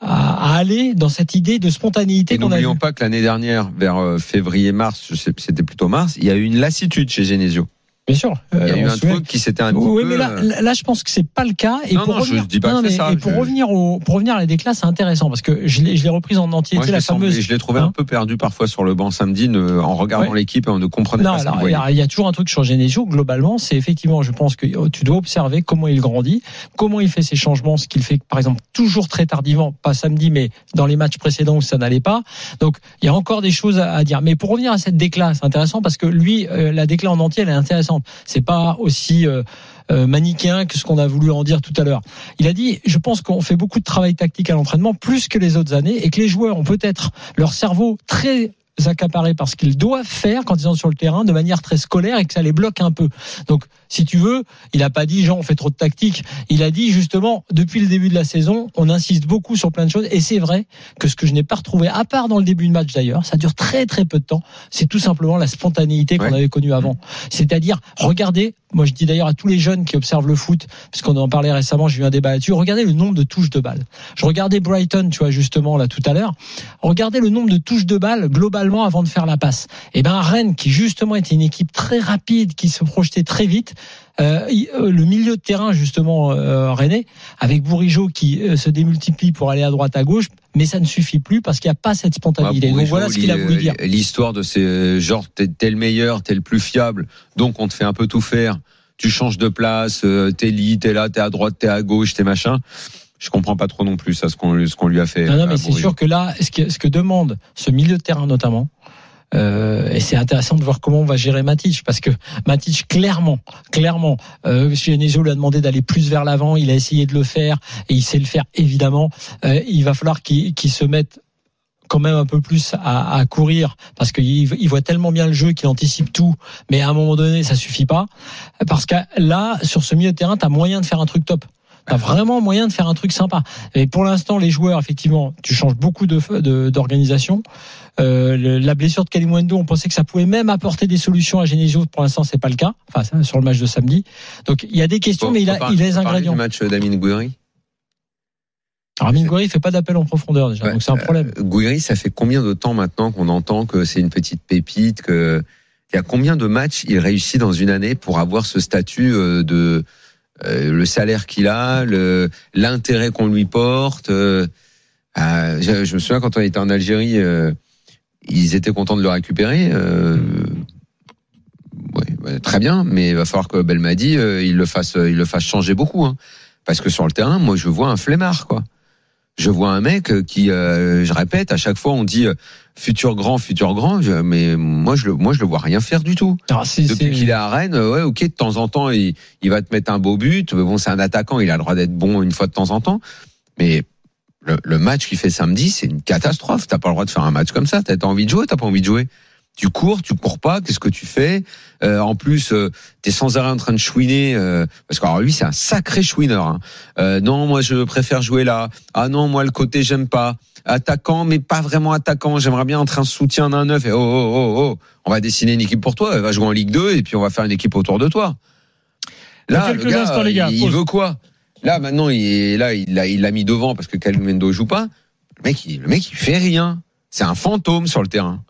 à, 0.01 0.55
à- 0.55 0.57
aller 0.59 0.95
dans 0.95 1.09
cette 1.09 1.35
idée 1.35 1.59
de 1.59 1.71
spontanéité 1.71 2.37
qu'on 2.39 2.47
a 2.47 2.51
n'oublions 2.51 2.77
pas 2.77 2.93
que 2.93 3.03
l'année 3.03 3.23
dernière, 3.23 3.71
vers 3.71 3.97
euh, 3.97 4.19
février-mars, 4.19 5.13
c'était 5.37 5.63
plutôt 5.63 5.89
mars, 5.89 6.17
il 6.17 6.25
y 6.25 6.31
a 6.31 6.35
eu 6.35 6.45
une 6.45 6.59
lassitude 6.59 7.11
chez 7.11 7.25
Genesio. 7.25 7.67
Bien 8.09 8.17
sûr. 8.17 8.33
Il 8.55 8.59
y 8.59 8.63
a 8.63 8.65
Euh, 8.65 8.77
eu 8.77 8.85
on 8.87 8.91
un 8.91 8.97
truc 8.97 9.27
qui 9.27 9.39
s'était 9.39 9.63
un 9.63 9.75
Oui, 9.75 10.03
peu. 10.03 10.09
mais 10.09 10.17
là, 10.17 10.31
euh, 10.31 10.75
je 10.75 10.83
pense 10.83 11.03
que 11.03 11.11
c'est 11.11 11.29
pas 11.29 11.45
le 11.45 11.53
cas. 11.53 11.79
Et 11.89 11.95
Non, 11.95 12.05
pour 12.05 12.15
non, 12.15 12.21
je 12.21 12.31
revenir, 12.31 12.47
dis 12.47 12.59
pas 12.59 12.71
que 12.71 12.75
non, 12.77 12.83
mais- 12.83 12.91
ça, 12.91 13.13
et 13.13 13.17
pour 13.17 13.33
je- 13.33 13.37
revenir 13.39 13.69
au, 13.71 13.99
pour 13.99 14.15
revenir 14.15 14.35
à 14.35 14.39
la 14.39 14.47
déclats, 14.47 14.73
c'est 14.75 14.87
intéressant 14.87 15.29
parce 15.29 15.43
que 15.43 15.67
je 15.69 15.83
l'ai, 15.83 15.97
je 15.97 16.05
l'ai 16.05 16.09
reprise 16.09 16.39
en 16.39 16.51
entier. 16.53 16.79
moi, 16.79 16.87
je 16.87 16.91
la 16.91 16.99
l'ai 16.99 17.03
semblé- 17.03 17.29
fameuse. 17.29 17.41
je 17.45 17.53
l'ai 17.53 17.59
trouvé 17.59 17.81
Hein 17.81 17.85
un 17.87 17.93
peu 17.93 18.05
perdu 18.05 18.37
parfois 18.39 18.67
sur 18.67 18.83
le 18.83 18.95
banc 18.95 19.11
samedi 19.11 19.49
ne- 19.51 19.79
en 19.79 19.95
regardant 19.95 20.31
Ouais. 20.31 20.39
l'équipe 20.39 20.67
et 20.67 20.71
on 20.71 20.79
ne 20.79 20.87
comprenait 20.87 21.23
Non, 21.23 21.37
pas 21.37 21.41
alors 21.43 21.69
il 21.69 21.73
y, 21.73 21.75
a- 21.75 21.91
il 21.91 21.97
y 21.99 22.01
a 22.03 22.07
toujours 22.07 22.29
un 22.29 22.33
truc 22.33 22.49
sur 22.49 22.65
Genesio. 22.65 23.05
Globalement, 23.07 23.59
c'est 23.59 23.77
effectivement, 23.77 24.23
je 24.23 24.33
pense 24.33 24.57
que 24.57 24.67
oh, 24.77 24.89
tu 24.89 25.05
dois 25.05 25.17
observer 25.19 25.61
comment 25.61 25.87
il 25.89 26.01
grandit, 26.01 26.43
comment 26.77 27.01
il 27.01 27.11
fait 27.11 27.23
ses 27.23 27.37
changements, 27.37 27.77
ce 27.77 27.89
qu'il 27.89 28.03
fait, 28.03 28.19
par 28.29 28.39
exemple, 28.39 28.63
toujours 28.73 29.07
très 29.09 29.27
tardivement, 29.27 29.73
pas 29.83 29.93
samedi, 29.93 30.31
mais 30.31 30.49
dans 30.75 30.87
les 30.87 30.97
matchs 30.97 31.19
précédents 31.19 31.57
où 31.57 31.63
ça 31.63 31.77
n'allait 31.77 32.01
pas. 32.01 32.23
Donc, 32.61 32.79
il 33.03 33.07
y 33.07 33.09
a 33.11 33.15
encore 33.15 33.43
des 33.43 33.51
choses 33.51 33.79
à, 33.79 33.93
à 33.93 34.03
dire. 34.05 34.23
Mais 34.23 34.35
pour 34.35 34.49
revenir 34.51 34.73
à 34.73 34.79
cette 34.79 34.97
déclat, 34.97 35.35
c'est 35.35 35.45
intéressant 35.45 35.83
parce 35.83 35.99
que 35.99 36.07
lui, 36.07 36.47
euh, 36.49 36.73
la 36.73 36.87
déclat 36.87 37.11
en 37.11 37.21
entier, 37.21 37.43
elle 37.43 37.49
est 37.51 37.53
intéressante. 37.53 37.98
C'est 38.25 38.41
pas 38.41 38.77
aussi 38.79 39.27
euh, 39.27 39.43
euh, 39.91 40.07
manichéen 40.07 40.67
que 40.67 40.79
ce 40.79 40.85
qu'on 40.85 40.99
a 40.99 41.07
voulu 41.07 41.31
en 41.31 41.45
dire 41.45 41.61
tout 41.61 41.73
à 41.77 41.85
l'heure. 41.85 42.03
Il 42.39 42.47
a 42.47 42.53
dit, 42.53 42.81
je 42.85 42.99
pense 42.99 43.23
qu'on 43.23 43.41
fait 43.41 43.57
beaucoup 43.57 43.79
de 43.79 43.85
travail 43.85 44.15
tactique 44.15 44.51
à 44.51 44.55
l'entraînement, 44.55 44.95
plus 44.95 45.29
que 45.29 45.39
les 45.39 45.57
autres 45.57 45.75
années, 45.75 46.05
et 46.05 46.11
que 46.11 46.21
les 46.21 46.29
joueurs 46.29 46.59
ont 46.59 46.65
peut-être 46.65 47.11
leur 47.37 47.53
cerveau 47.53 47.99
très 48.07 48.53
accaparé 48.87 49.35
par 49.35 49.49
ce 49.49 49.57
qu'ils 49.57 49.77
doivent 49.77 50.07
faire 50.07 50.45
quand 50.45 50.55
ils 50.57 50.63
sont 50.63 50.75
sur 50.75 50.89
le 50.89 50.95
terrain 50.95 51.25
de 51.25 51.33
manière 51.33 51.63
très 51.63 51.77
scolaire 51.77 52.19
et 52.19 52.25
que 52.25 52.35
ça 52.35 52.43
les 52.43 52.53
bloque 52.53 52.81
un 52.81 52.93
peu. 52.93 53.09
Donc, 53.47 53.65
si 53.89 54.05
tu 54.05 54.19
veux, 54.19 54.45
il 54.75 54.81
n'a 54.81 54.91
pas 54.91 55.07
dit, 55.07 55.25
genre, 55.25 55.39
on 55.39 55.43
fait 55.43 55.55
trop 55.55 55.71
de 55.71 55.75
tactique. 55.75 56.23
Il 56.51 56.63
a 56.63 56.71
dit, 56.71 56.93
justement, 56.93 57.45
depuis 57.51 57.81
le 57.81 57.87
début 57.87 58.09
de 58.09 58.15
la 58.15 58.25
saison, 58.25 58.69
on 58.77 58.91
insiste 58.91 59.27
beaucoup 59.27 59.57
sur 59.57 59.73
plein 59.73 59.87
de 59.87 59.91
choses. 59.91 60.07
Et 60.11 60.21
c'est 60.21 60.39
vrai 60.39 60.67
que 61.01 61.09
ce 61.09 61.17
que 61.17 61.27
je 61.27 61.33
n'ai 61.33 61.43
pas 61.43 61.57
retrouvé, 61.57 61.89
à 61.89 62.05
part 62.05 62.29
dans 62.29 62.39
le 62.39 62.45
début 62.45 62.69
de 62.69 62.73
match 62.73 62.93
d'ailleurs, 62.93 63.25
ça 63.25 63.37
dure 63.37 63.55
très 63.55 63.87
très 63.87 64.05
peu 64.05 64.19
de 64.19 64.25
temps, 64.25 64.43
c'est 64.71 64.87
tout 64.87 64.99
simplement 64.99 65.37
la 65.37 65.47
spontanéité 65.47 66.19
qu'on 66.19 66.33
avait 66.33 66.49
connue 66.49 66.73
avant. 66.73 66.99
C'est-à-dire, 67.31 67.81
regardez, 67.99 68.55
moi 68.73 68.85
je 68.85 68.93
dis 68.93 69.07
d'ailleurs 69.07 69.27
à 69.27 69.35
tous 69.35 69.49
les 69.49 69.59
jeunes 69.59 69.85
qui 69.85 69.97
observent 69.97 70.29
le 70.29 70.35
foot, 70.35 70.67
puisqu'on 70.91 71.17
en 71.17 71.29
parlait 71.29 71.53
récemment, 71.53 71.89
j'ai 71.89 72.03
eu 72.03 72.05
un 72.05 72.11
débat 72.11 72.33
là-dessus, 72.33 72.53
regardez 72.53 72.85
le 72.85 72.93
nombre 72.93 73.15
de 73.15 73.23
touches 73.23 73.51
de 73.51 73.61
balle. 73.61 73.81
Je 74.15 74.27
regardais 74.27 74.61
Brighton, 74.61 75.09
tu 75.11 75.19
vois, 75.21 75.31
justement, 75.31 75.77
là 75.77 75.89
tout 75.89 76.03
à 76.05 76.13
l'heure, 76.13 76.35
regardez 76.83 77.21
le 77.21 77.31
nombre 77.31 77.49
de 77.49 77.57
touches 77.57 77.87
de 77.87 77.97
balle 77.97 78.29
globalement 78.29 78.68
avant 78.77 79.03
de 79.03 79.09
faire 79.09 79.27
la 79.27 79.37
passe. 79.37 79.67
Et 79.95 80.03
ben 80.03 80.21
Rennes, 80.21 80.55
qui 80.55 80.71
justement 80.71 81.17
était 81.17 81.35
une 81.35 81.43
équipe 81.43 81.73
très 81.73 81.99
rapide, 81.99 82.55
qui 82.55 82.69
se 82.69 82.85
projetait 82.85 83.25
très 83.25 83.47
vite, 83.47 83.75
euh, 84.21 84.49
euh, 84.75 84.91
le 84.91 85.05
milieu 85.05 85.37
de 85.37 85.41
terrain 85.41 85.73
justement 85.73 86.33
euh, 86.33 86.73
René 86.73 87.07
avec 87.39 87.63
Bourigeau 87.63 88.09
qui 88.09 88.43
euh, 88.43 88.57
se 88.57 88.69
démultiplie 88.69 89.31
pour 89.31 89.49
aller 89.51 89.63
à 89.63 89.71
droite 89.71 89.97
à 89.97 90.03
gauche 90.03 90.27
mais 90.57 90.67
ça 90.67 90.81
ne 90.81 90.87
suffit 90.87 91.21
plus 91.21 91.41
parce 91.41 91.61
qu'il 91.61 91.69
n'y 91.69 91.73
a 91.73 91.79
pas 91.81 91.95
cette 91.95 92.15
spontanéité 92.15 92.71
Ah, 92.73 92.77
donc 92.77 92.87
voilà 92.89 93.09
ce 93.11 93.15
qu'il 93.15 93.31
a 93.31 93.37
voulu 93.37 93.59
dire 93.59 93.75
L'histoire 93.81 94.33
de 94.33 94.43
ces 94.43 95.01
genre 95.01 95.25
t'es 95.29 95.71
le 95.71 95.77
meilleur, 95.77 96.23
t'es 96.23 96.35
le 96.35 96.41
plus 96.41 96.59
fiable, 96.59 97.07
donc 97.37 97.61
on 97.61 97.69
te 97.69 97.75
fait 97.75 97.85
un 97.85 97.93
peu 97.93 98.09
tout 98.09 98.21
faire. 98.21 98.59
Tu 98.97 99.09
changes 99.09 99.39
de 99.39 99.47
place, 99.47 100.05
t'es 100.37 100.51
lit, 100.51 100.81
t'es 100.81 100.93
là, 100.93 101.09
t'es 101.09 101.21
à 101.21 101.31
droite, 101.31 101.55
t'es 101.57 101.69
à 101.69 101.83
gauche, 101.83 102.15
t'es 102.15 102.25
machin. 102.25 102.59
Je 103.19 103.31
comprends 103.31 103.57
pas 103.57 103.67
trop 103.67 103.85
non 103.85 103.97
plus 103.97 104.15
ça 104.15 104.29
ce 104.29 104.37
qu'on 104.37 104.53
lui- 104.55 104.69
ce 104.69 104.77
qu'on 104.77 104.89
lui 104.89 105.01
a 105.01 105.07
fait. 105.07 105.25
non, 105.27 105.37
non 105.37 105.47
mais 105.47 105.57
c'est 105.57 105.69
Bourigeau. 105.71 105.89
sûr 105.89 105.95
que 105.97 106.05
là 106.05 106.35
ce 106.41 106.51
que, 106.51 106.69
ce 106.71 106.79
que 106.79 106.89
demande 106.89 107.37
ce 107.55 107.71
milieu 107.71 107.97
de 107.97 108.03
terrain 108.03 108.27
notamment 108.27 108.69
euh, 109.35 109.91
et 109.93 110.01
c'est 110.01 110.17
intéressant 110.17 110.57
de 110.57 110.65
voir 110.65 110.81
comment 110.81 111.01
on 111.01 111.05
va 111.05 111.17
gérer 111.19 111.43
Matic 111.43 111.83
parce 111.85 112.01
que 112.01 112.09
Matic 112.47 112.89
clairement, 112.89 113.39
clairement, 113.71 114.17
euh, 114.47 114.75
Genesio 114.75 115.23
lui 115.23 115.31
a 115.31 115.35
demandé 115.35 115.61
d'aller 115.61 115.83
plus 115.83 116.09
vers 116.09 116.25
l'avant, 116.25 116.57
il 116.57 116.71
a 116.71 116.75
essayé 116.75 117.05
de 117.05 117.13
le 117.13 117.23
faire 117.25 117.59
et 117.91 117.95
il 117.95 118.01
sait 118.03 118.19
le 118.19 118.25
faire 118.25 118.45
évidemment. 118.55 119.11
Euh, 119.45 119.61
il 119.69 119.85
va 119.85 119.93
falloir 119.93 120.23
qu'il 120.23 120.55
se 120.57 120.85
mette 120.87 121.21
quand 121.89 121.99
même 121.99 122.15
un 122.17 122.25
peu 122.25 122.41
plus 122.41 122.73
à, 122.83 123.17
à 123.17 123.27
courir 123.27 123.77
parce 123.97 124.13
qu'il 124.13 124.27
il 124.51 124.69
voit 124.69 124.81
tellement 124.81 125.13
bien 125.13 125.27
le 125.27 125.33
jeu 125.35 125.53
qu'il 125.53 125.69
anticipe 125.69 126.11
tout, 126.11 126.35
mais 126.71 126.81
à 126.81 126.89
un 126.89 126.95
moment 126.95 127.15
donné 127.17 127.43
ça 127.43 127.55
suffit 127.55 127.87
pas 127.87 128.07
parce 128.67 128.87
que 128.87 128.95
là 129.19 129.59
sur 129.63 129.85
ce 129.85 129.95
milieu 129.95 130.13
de 130.13 130.17
terrain 130.17 130.39
t'as 130.39 130.49
moyen 130.49 130.81
de 130.81 130.87
faire 130.87 131.01
un 131.01 131.07
truc 131.07 131.27
top. 131.27 131.45
T'as 131.89 131.97
vraiment 131.97 132.41
moyen 132.41 132.69
de 132.69 132.73
faire 132.73 132.87
un 132.87 132.95
truc 132.95 133.13
sympa. 133.13 133.43
Et 133.75 133.87
pour 133.87 134.05
l'instant, 134.05 134.37
les 134.39 134.51
joueurs, 134.51 134.79
effectivement, 134.79 135.35
tu 135.43 135.55
changes 135.55 135.75
beaucoup 135.75 136.07
de 136.07 136.21
de- 136.41 136.69
d'organisation. 136.71 137.43
Euh, 137.99 138.37
la 138.61 138.75
blessure 138.75 139.05
de 139.05 139.11
Kalimundo, 139.11 139.57
on 139.57 139.65
pensait 139.65 139.89
que 139.89 139.95
ça 139.95 140.05
pouvait 140.05 140.27
même 140.27 140.51
apporter 140.51 140.87
des 140.87 140.99
solutions 140.99 141.41
à 141.41 141.47
Genesio. 141.47 141.87
Pour 141.87 142.03
l'instant, 142.03 142.23
c'est 142.25 142.39
pas 142.39 142.49
le 142.51 142.55
cas. 142.57 142.75
Enfin, 142.95 143.23
sur 143.23 143.39
le 143.39 143.45
match 143.45 143.59
de 143.59 143.67
samedi. 143.67 144.05
Donc, 144.47 144.65
il 144.71 144.77
y 144.77 144.83
a 144.83 144.87
des 144.87 145.01
questions, 145.01 145.31
mais 145.33 145.43
il 145.43 145.51
a, 145.51 145.57
parler- 145.57 145.77
il 145.77 145.83
a 145.83 145.87
les 145.87 145.97
ingrédients. 145.99 146.33
Du 146.33 146.39
match 146.39 146.63
d'Amin 146.63 146.95
Gouiri. 146.97 147.33
Alors, 149.01 149.13
Mingori, 149.13 149.45
il 149.45 149.49
fait 149.51 149.61
pas 149.61 149.71
d'appel 149.71 149.97
en 149.97 150.05
profondeur 150.05 150.51
déjà, 150.51 150.73
donc 150.73 150.83
c'est 150.83 150.91
un 150.91 150.97
problème. 150.97 151.31
Euh, 151.39 151.43
Gouiri, 151.43 151.79
ça 151.81 151.95
fait 151.95 152.11
combien 152.11 152.43
de 152.43 152.53
temps 152.53 152.75
maintenant 152.75 153.13
qu'on 153.13 153.29
entend 153.29 153.65
que 153.65 153.85
c'est 153.85 154.01
une 154.01 154.11
petite 154.11 154.43
pépite, 154.43 155.03
que 155.03 155.43
il 155.93 155.97
y 155.97 155.99
a 155.99 156.03
combien 156.03 156.37
de 156.37 156.47
matchs 156.49 156.85
il 156.89 156.99
réussit 156.99 157.41
dans 157.41 157.53
une 157.53 157.71
année 157.71 157.95
pour 157.95 158.19
avoir 158.19 158.45
ce 158.45 158.59
statut 158.61 159.13
euh, 159.15 159.43
de 159.45 159.85
euh, 160.45 160.73
le 160.73 160.85
salaire 160.87 161.27
qu'il 161.27 161.49
a, 161.49 161.85
le 161.85 162.31
l'intérêt 162.55 163.11
qu'on 163.11 163.29
lui 163.29 163.45
porte. 163.45 164.11
euh, 164.11 164.47
euh, 165.19 165.61
je, 165.61 165.85
je 165.85 165.95
me 165.95 165.99
souviens 165.99 166.21
quand 166.21 166.37
on 166.37 166.41
était 166.41 166.59
en 166.59 166.71
Algérie, 166.71 167.19
euh, 167.19 167.53
ils 168.23 168.55
étaient 168.55 168.73
contents 168.73 168.97
de 168.97 169.03
le 169.03 169.09
récupérer. 169.09 169.73
ouais, 171.95 172.17
ouais, 172.25 172.41
très 172.41 172.59
bien, 172.59 172.85
mais 172.85 173.11
il 173.11 173.17
va 173.17 173.25
falloir 173.25 173.49
que 173.49 173.63
Belmadi 173.63 174.13
il 174.13 174.57
le 174.57 174.67
fasse, 174.67 174.95
il 174.95 175.17
le 175.17 175.25
fasse 175.25 175.45
changer 175.45 175.75
beaucoup, 175.75 176.05
hein. 176.05 176.17
parce 176.65 176.81
que 176.81 176.91
sur 176.91 177.05
le 177.05 177.13
terrain, 177.13 177.39
moi 177.39 177.57
je 177.57 177.69
vois 177.69 177.89
un 177.89 177.97
flemmard 177.97 178.47
quoi. 178.47 178.63
Je 179.39 179.51
vois 179.51 179.71
un 179.71 179.81
mec 179.81 180.11
euh, 180.11 180.23
qui, 180.23 180.51
euh, 180.51 181.05
je 181.05 181.13
répète, 181.13 181.53
à 181.53 181.57
chaque 181.57 181.79
fois 181.79 181.93
on 181.93 182.03
dit 182.05 182.27
euh, 182.27 182.35
futur 182.77 183.15
grand, 183.15 183.39
futur 183.39 183.73
grand, 183.75 184.03
je- 184.03 184.13
mais 184.13 184.57
moi 184.57 184.97
je 184.97 185.07
le, 185.07 185.15
moi 185.15 185.33
je 185.33 185.39
le 185.39 185.47
vois 185.47 185.61
rien 185.61 185.81
faire 185.81 186.03
du 186.03 186.17
tout. 186.17 186.37
Alors, 186.51 186.67
c'est- 186.67 186.83
Depuis 186.83 187.11
qu'il 187.13 187.29
est 187.29 187.33
à 187.33 187.49
Rennes, 187.49 187.75
ouais, 187.77 188.03
ok, 188.03 188.21
de 188.21 188.27
temps 188.29 188.57
en 188.57 188.67
temps 188.67 188.91
il, 188.91 189.15
il 189.43 189.51
va 189.51 189.63
te 189.63 189.73
mettre 189.73 189.93
un 189.93 190.01
beau 190.01 190.17
but. 190.17 190.53
mais 190.55 190.63
Bon, 190.65 190.77
c'est 190.77 190.91
un 190.91 190.99
attaquant, 190.99 191.39
il 191.39 191.51
a 191.51 191.55
le 191.57 191.61
droit 191.63 191.77
d'être 191.77 191.95
bon 191.97 192.21
une 192.23 192.33
fois 192.33 192.49
de 192.49 192.53
temps 192.53 192.71
en 192.71 192.81
temps, 192.81 193.01
mais 193.61 193.85
le, 194.45 194.57
le 194.65 194.79
match 194.79 195.07
qu'il 195.09 195.19
fait 195.19 195.31
samedi, 195.31 195.71
c'est 195.71 195.87
une 195.87 196.03
catastrophe. 196.03 196.67
T'as 196.67 196.79
pas 196.79 196.89
le 196.89 196.95
droit 196.95 197.05
de 197.05 197.11
faire 197.11 197.23
un 197.25 197.31
match 197.31 197.53
comme 197.53 197.67
ça. 197.67 197.83
T'as 197.83 197.97
t'as 197.97 198.07
envie 198.09 198.25
de 198.25 198.31
jouer, 198.31 198.47
t'as 198.47 198.57
pas 198.57 198.67
envie 198.67 198.81
de 198.81 198.87
jouer. 198.87 199.07
Tu 199.57 199.69
cours, 199.69 200.03
tu 200.03 200.15
cours 200.15 200.39
pas. 200.39 200.61
Qu'est-ce 200.61 200.79
que 200.81 200.89
tu 200.89 201.05
fais? 201.07 201.43
Euh, 201.83 202.01
En 202.01 202.15
plus, 202.17 202.53
euh, 202.53 202.71
t'es 203.03 203.11
sans 203.11 203.37
arrêt 203.37 203.51
en 203.51 203.57
train 203.57 203.73
de 203.73 203.79
chouiner. 203.79 204.35
euh, 204.35 204.67
parce 204.89 204.99
que 205.01 205.07
alors, 205.07 205.21
lui, 205.21 205.33
c'est 205.33 205.45
un 205.45 205.53
sacré 205.53 206.03
chouineur. 206.03 206.47
Hein. 206.47 206.61
Euh, 206.99 207.21
non, 207.21 207.47
moi, 207.47 207.61
je 207.61 207.85
préfère 207.85 208.21
jouer 208.23 208.45
là. 208.45 208.69
Ah 208.95 209.09
non, 209.09 209.29
moi, 209.29 209.45
le 209.45 209.51
côté, 209.51 209.83
j'aime 209.83 210.09
pas. 210.09 210.37
Attaquant, 210.65 211.25
mais 211.25 211.39
pas 211.39 211.61
vraiment 211.61 211.93
attaquant. 211.93 212.39
J'aimerais 212.39 212.65
bien 212.65 212.79
entrer 212.79 213.01
un 213.01 213.05
soutien 213.05 213.51
d'un 213.51 213.65
neuf. 213.65 213.87
Et 213.87 213.93
oh, 213.93 213.99
oh, 213.99 214.33
oh, 214.35 214.55
oh. 214.59 214.79
On 215.05 215.11
va 215.11 215.21
dessiner 215.21 215.55
une 215.55 215.61
équipe 215.61 215.81
pour 215.81 215.95
toi. 215.95 216.11
Elle 216.15 216.21
va 216.21 216.33
jouer 216.33 216.47
en 216.47 216.51
Ligue 216.53 216.71
2 216.71 216.97
et 216.97 217.03
puis 217.03 217.17
on 217.17 217.21
va 217.23 217.31
faire 217.31 217.45
une 217.45 217.53
équipe 217.53 217.75
autour 217.75 217.99
de 217.99 218.09
toi. 218.09 218.37
Là, 219.49 219.61
Dans 219.61 219.69
le 219.69 219.79
quelques 219.79 219.91
gars, 219.91 220.03
instants, 220.03 220.23
les 220.23 220.35
gars, 220.35 220.51
il, 220.51 220.69
veut 220.71 220.85
quoi? 220.85 221.17
Là, 221.63 221.79
maintenant, 221.79 222.11
il 222.11 222.23
est 222.23 222.57
là, 222.59 222.75
il 222.75 222.93
l'a, 222.93 223.07
il 223.07 223.23
l'a 223.23 223.31
mis 223.31 223.45
devant 223.45 223.75
parce 223.75 223.87
que 223.89 223.97
Calumendo 223.97 224.53
joue 224.53 224.67
pas. 224.67 224.89
Le 225.39 225.43
mec, 225.45 225.65
il, 225.65 225.81
le 225.81 225.89
mec, 225.89 226.11
il 226.11 226.17
fait 226.17 226.37
rien. 226.37 226.83
C'est 227.11 227.25
un 227.25 227.35
fantôme 227.35 227.87
sur 227.87 228.03
le 228.03 228.09
terrain. 228.09 228.43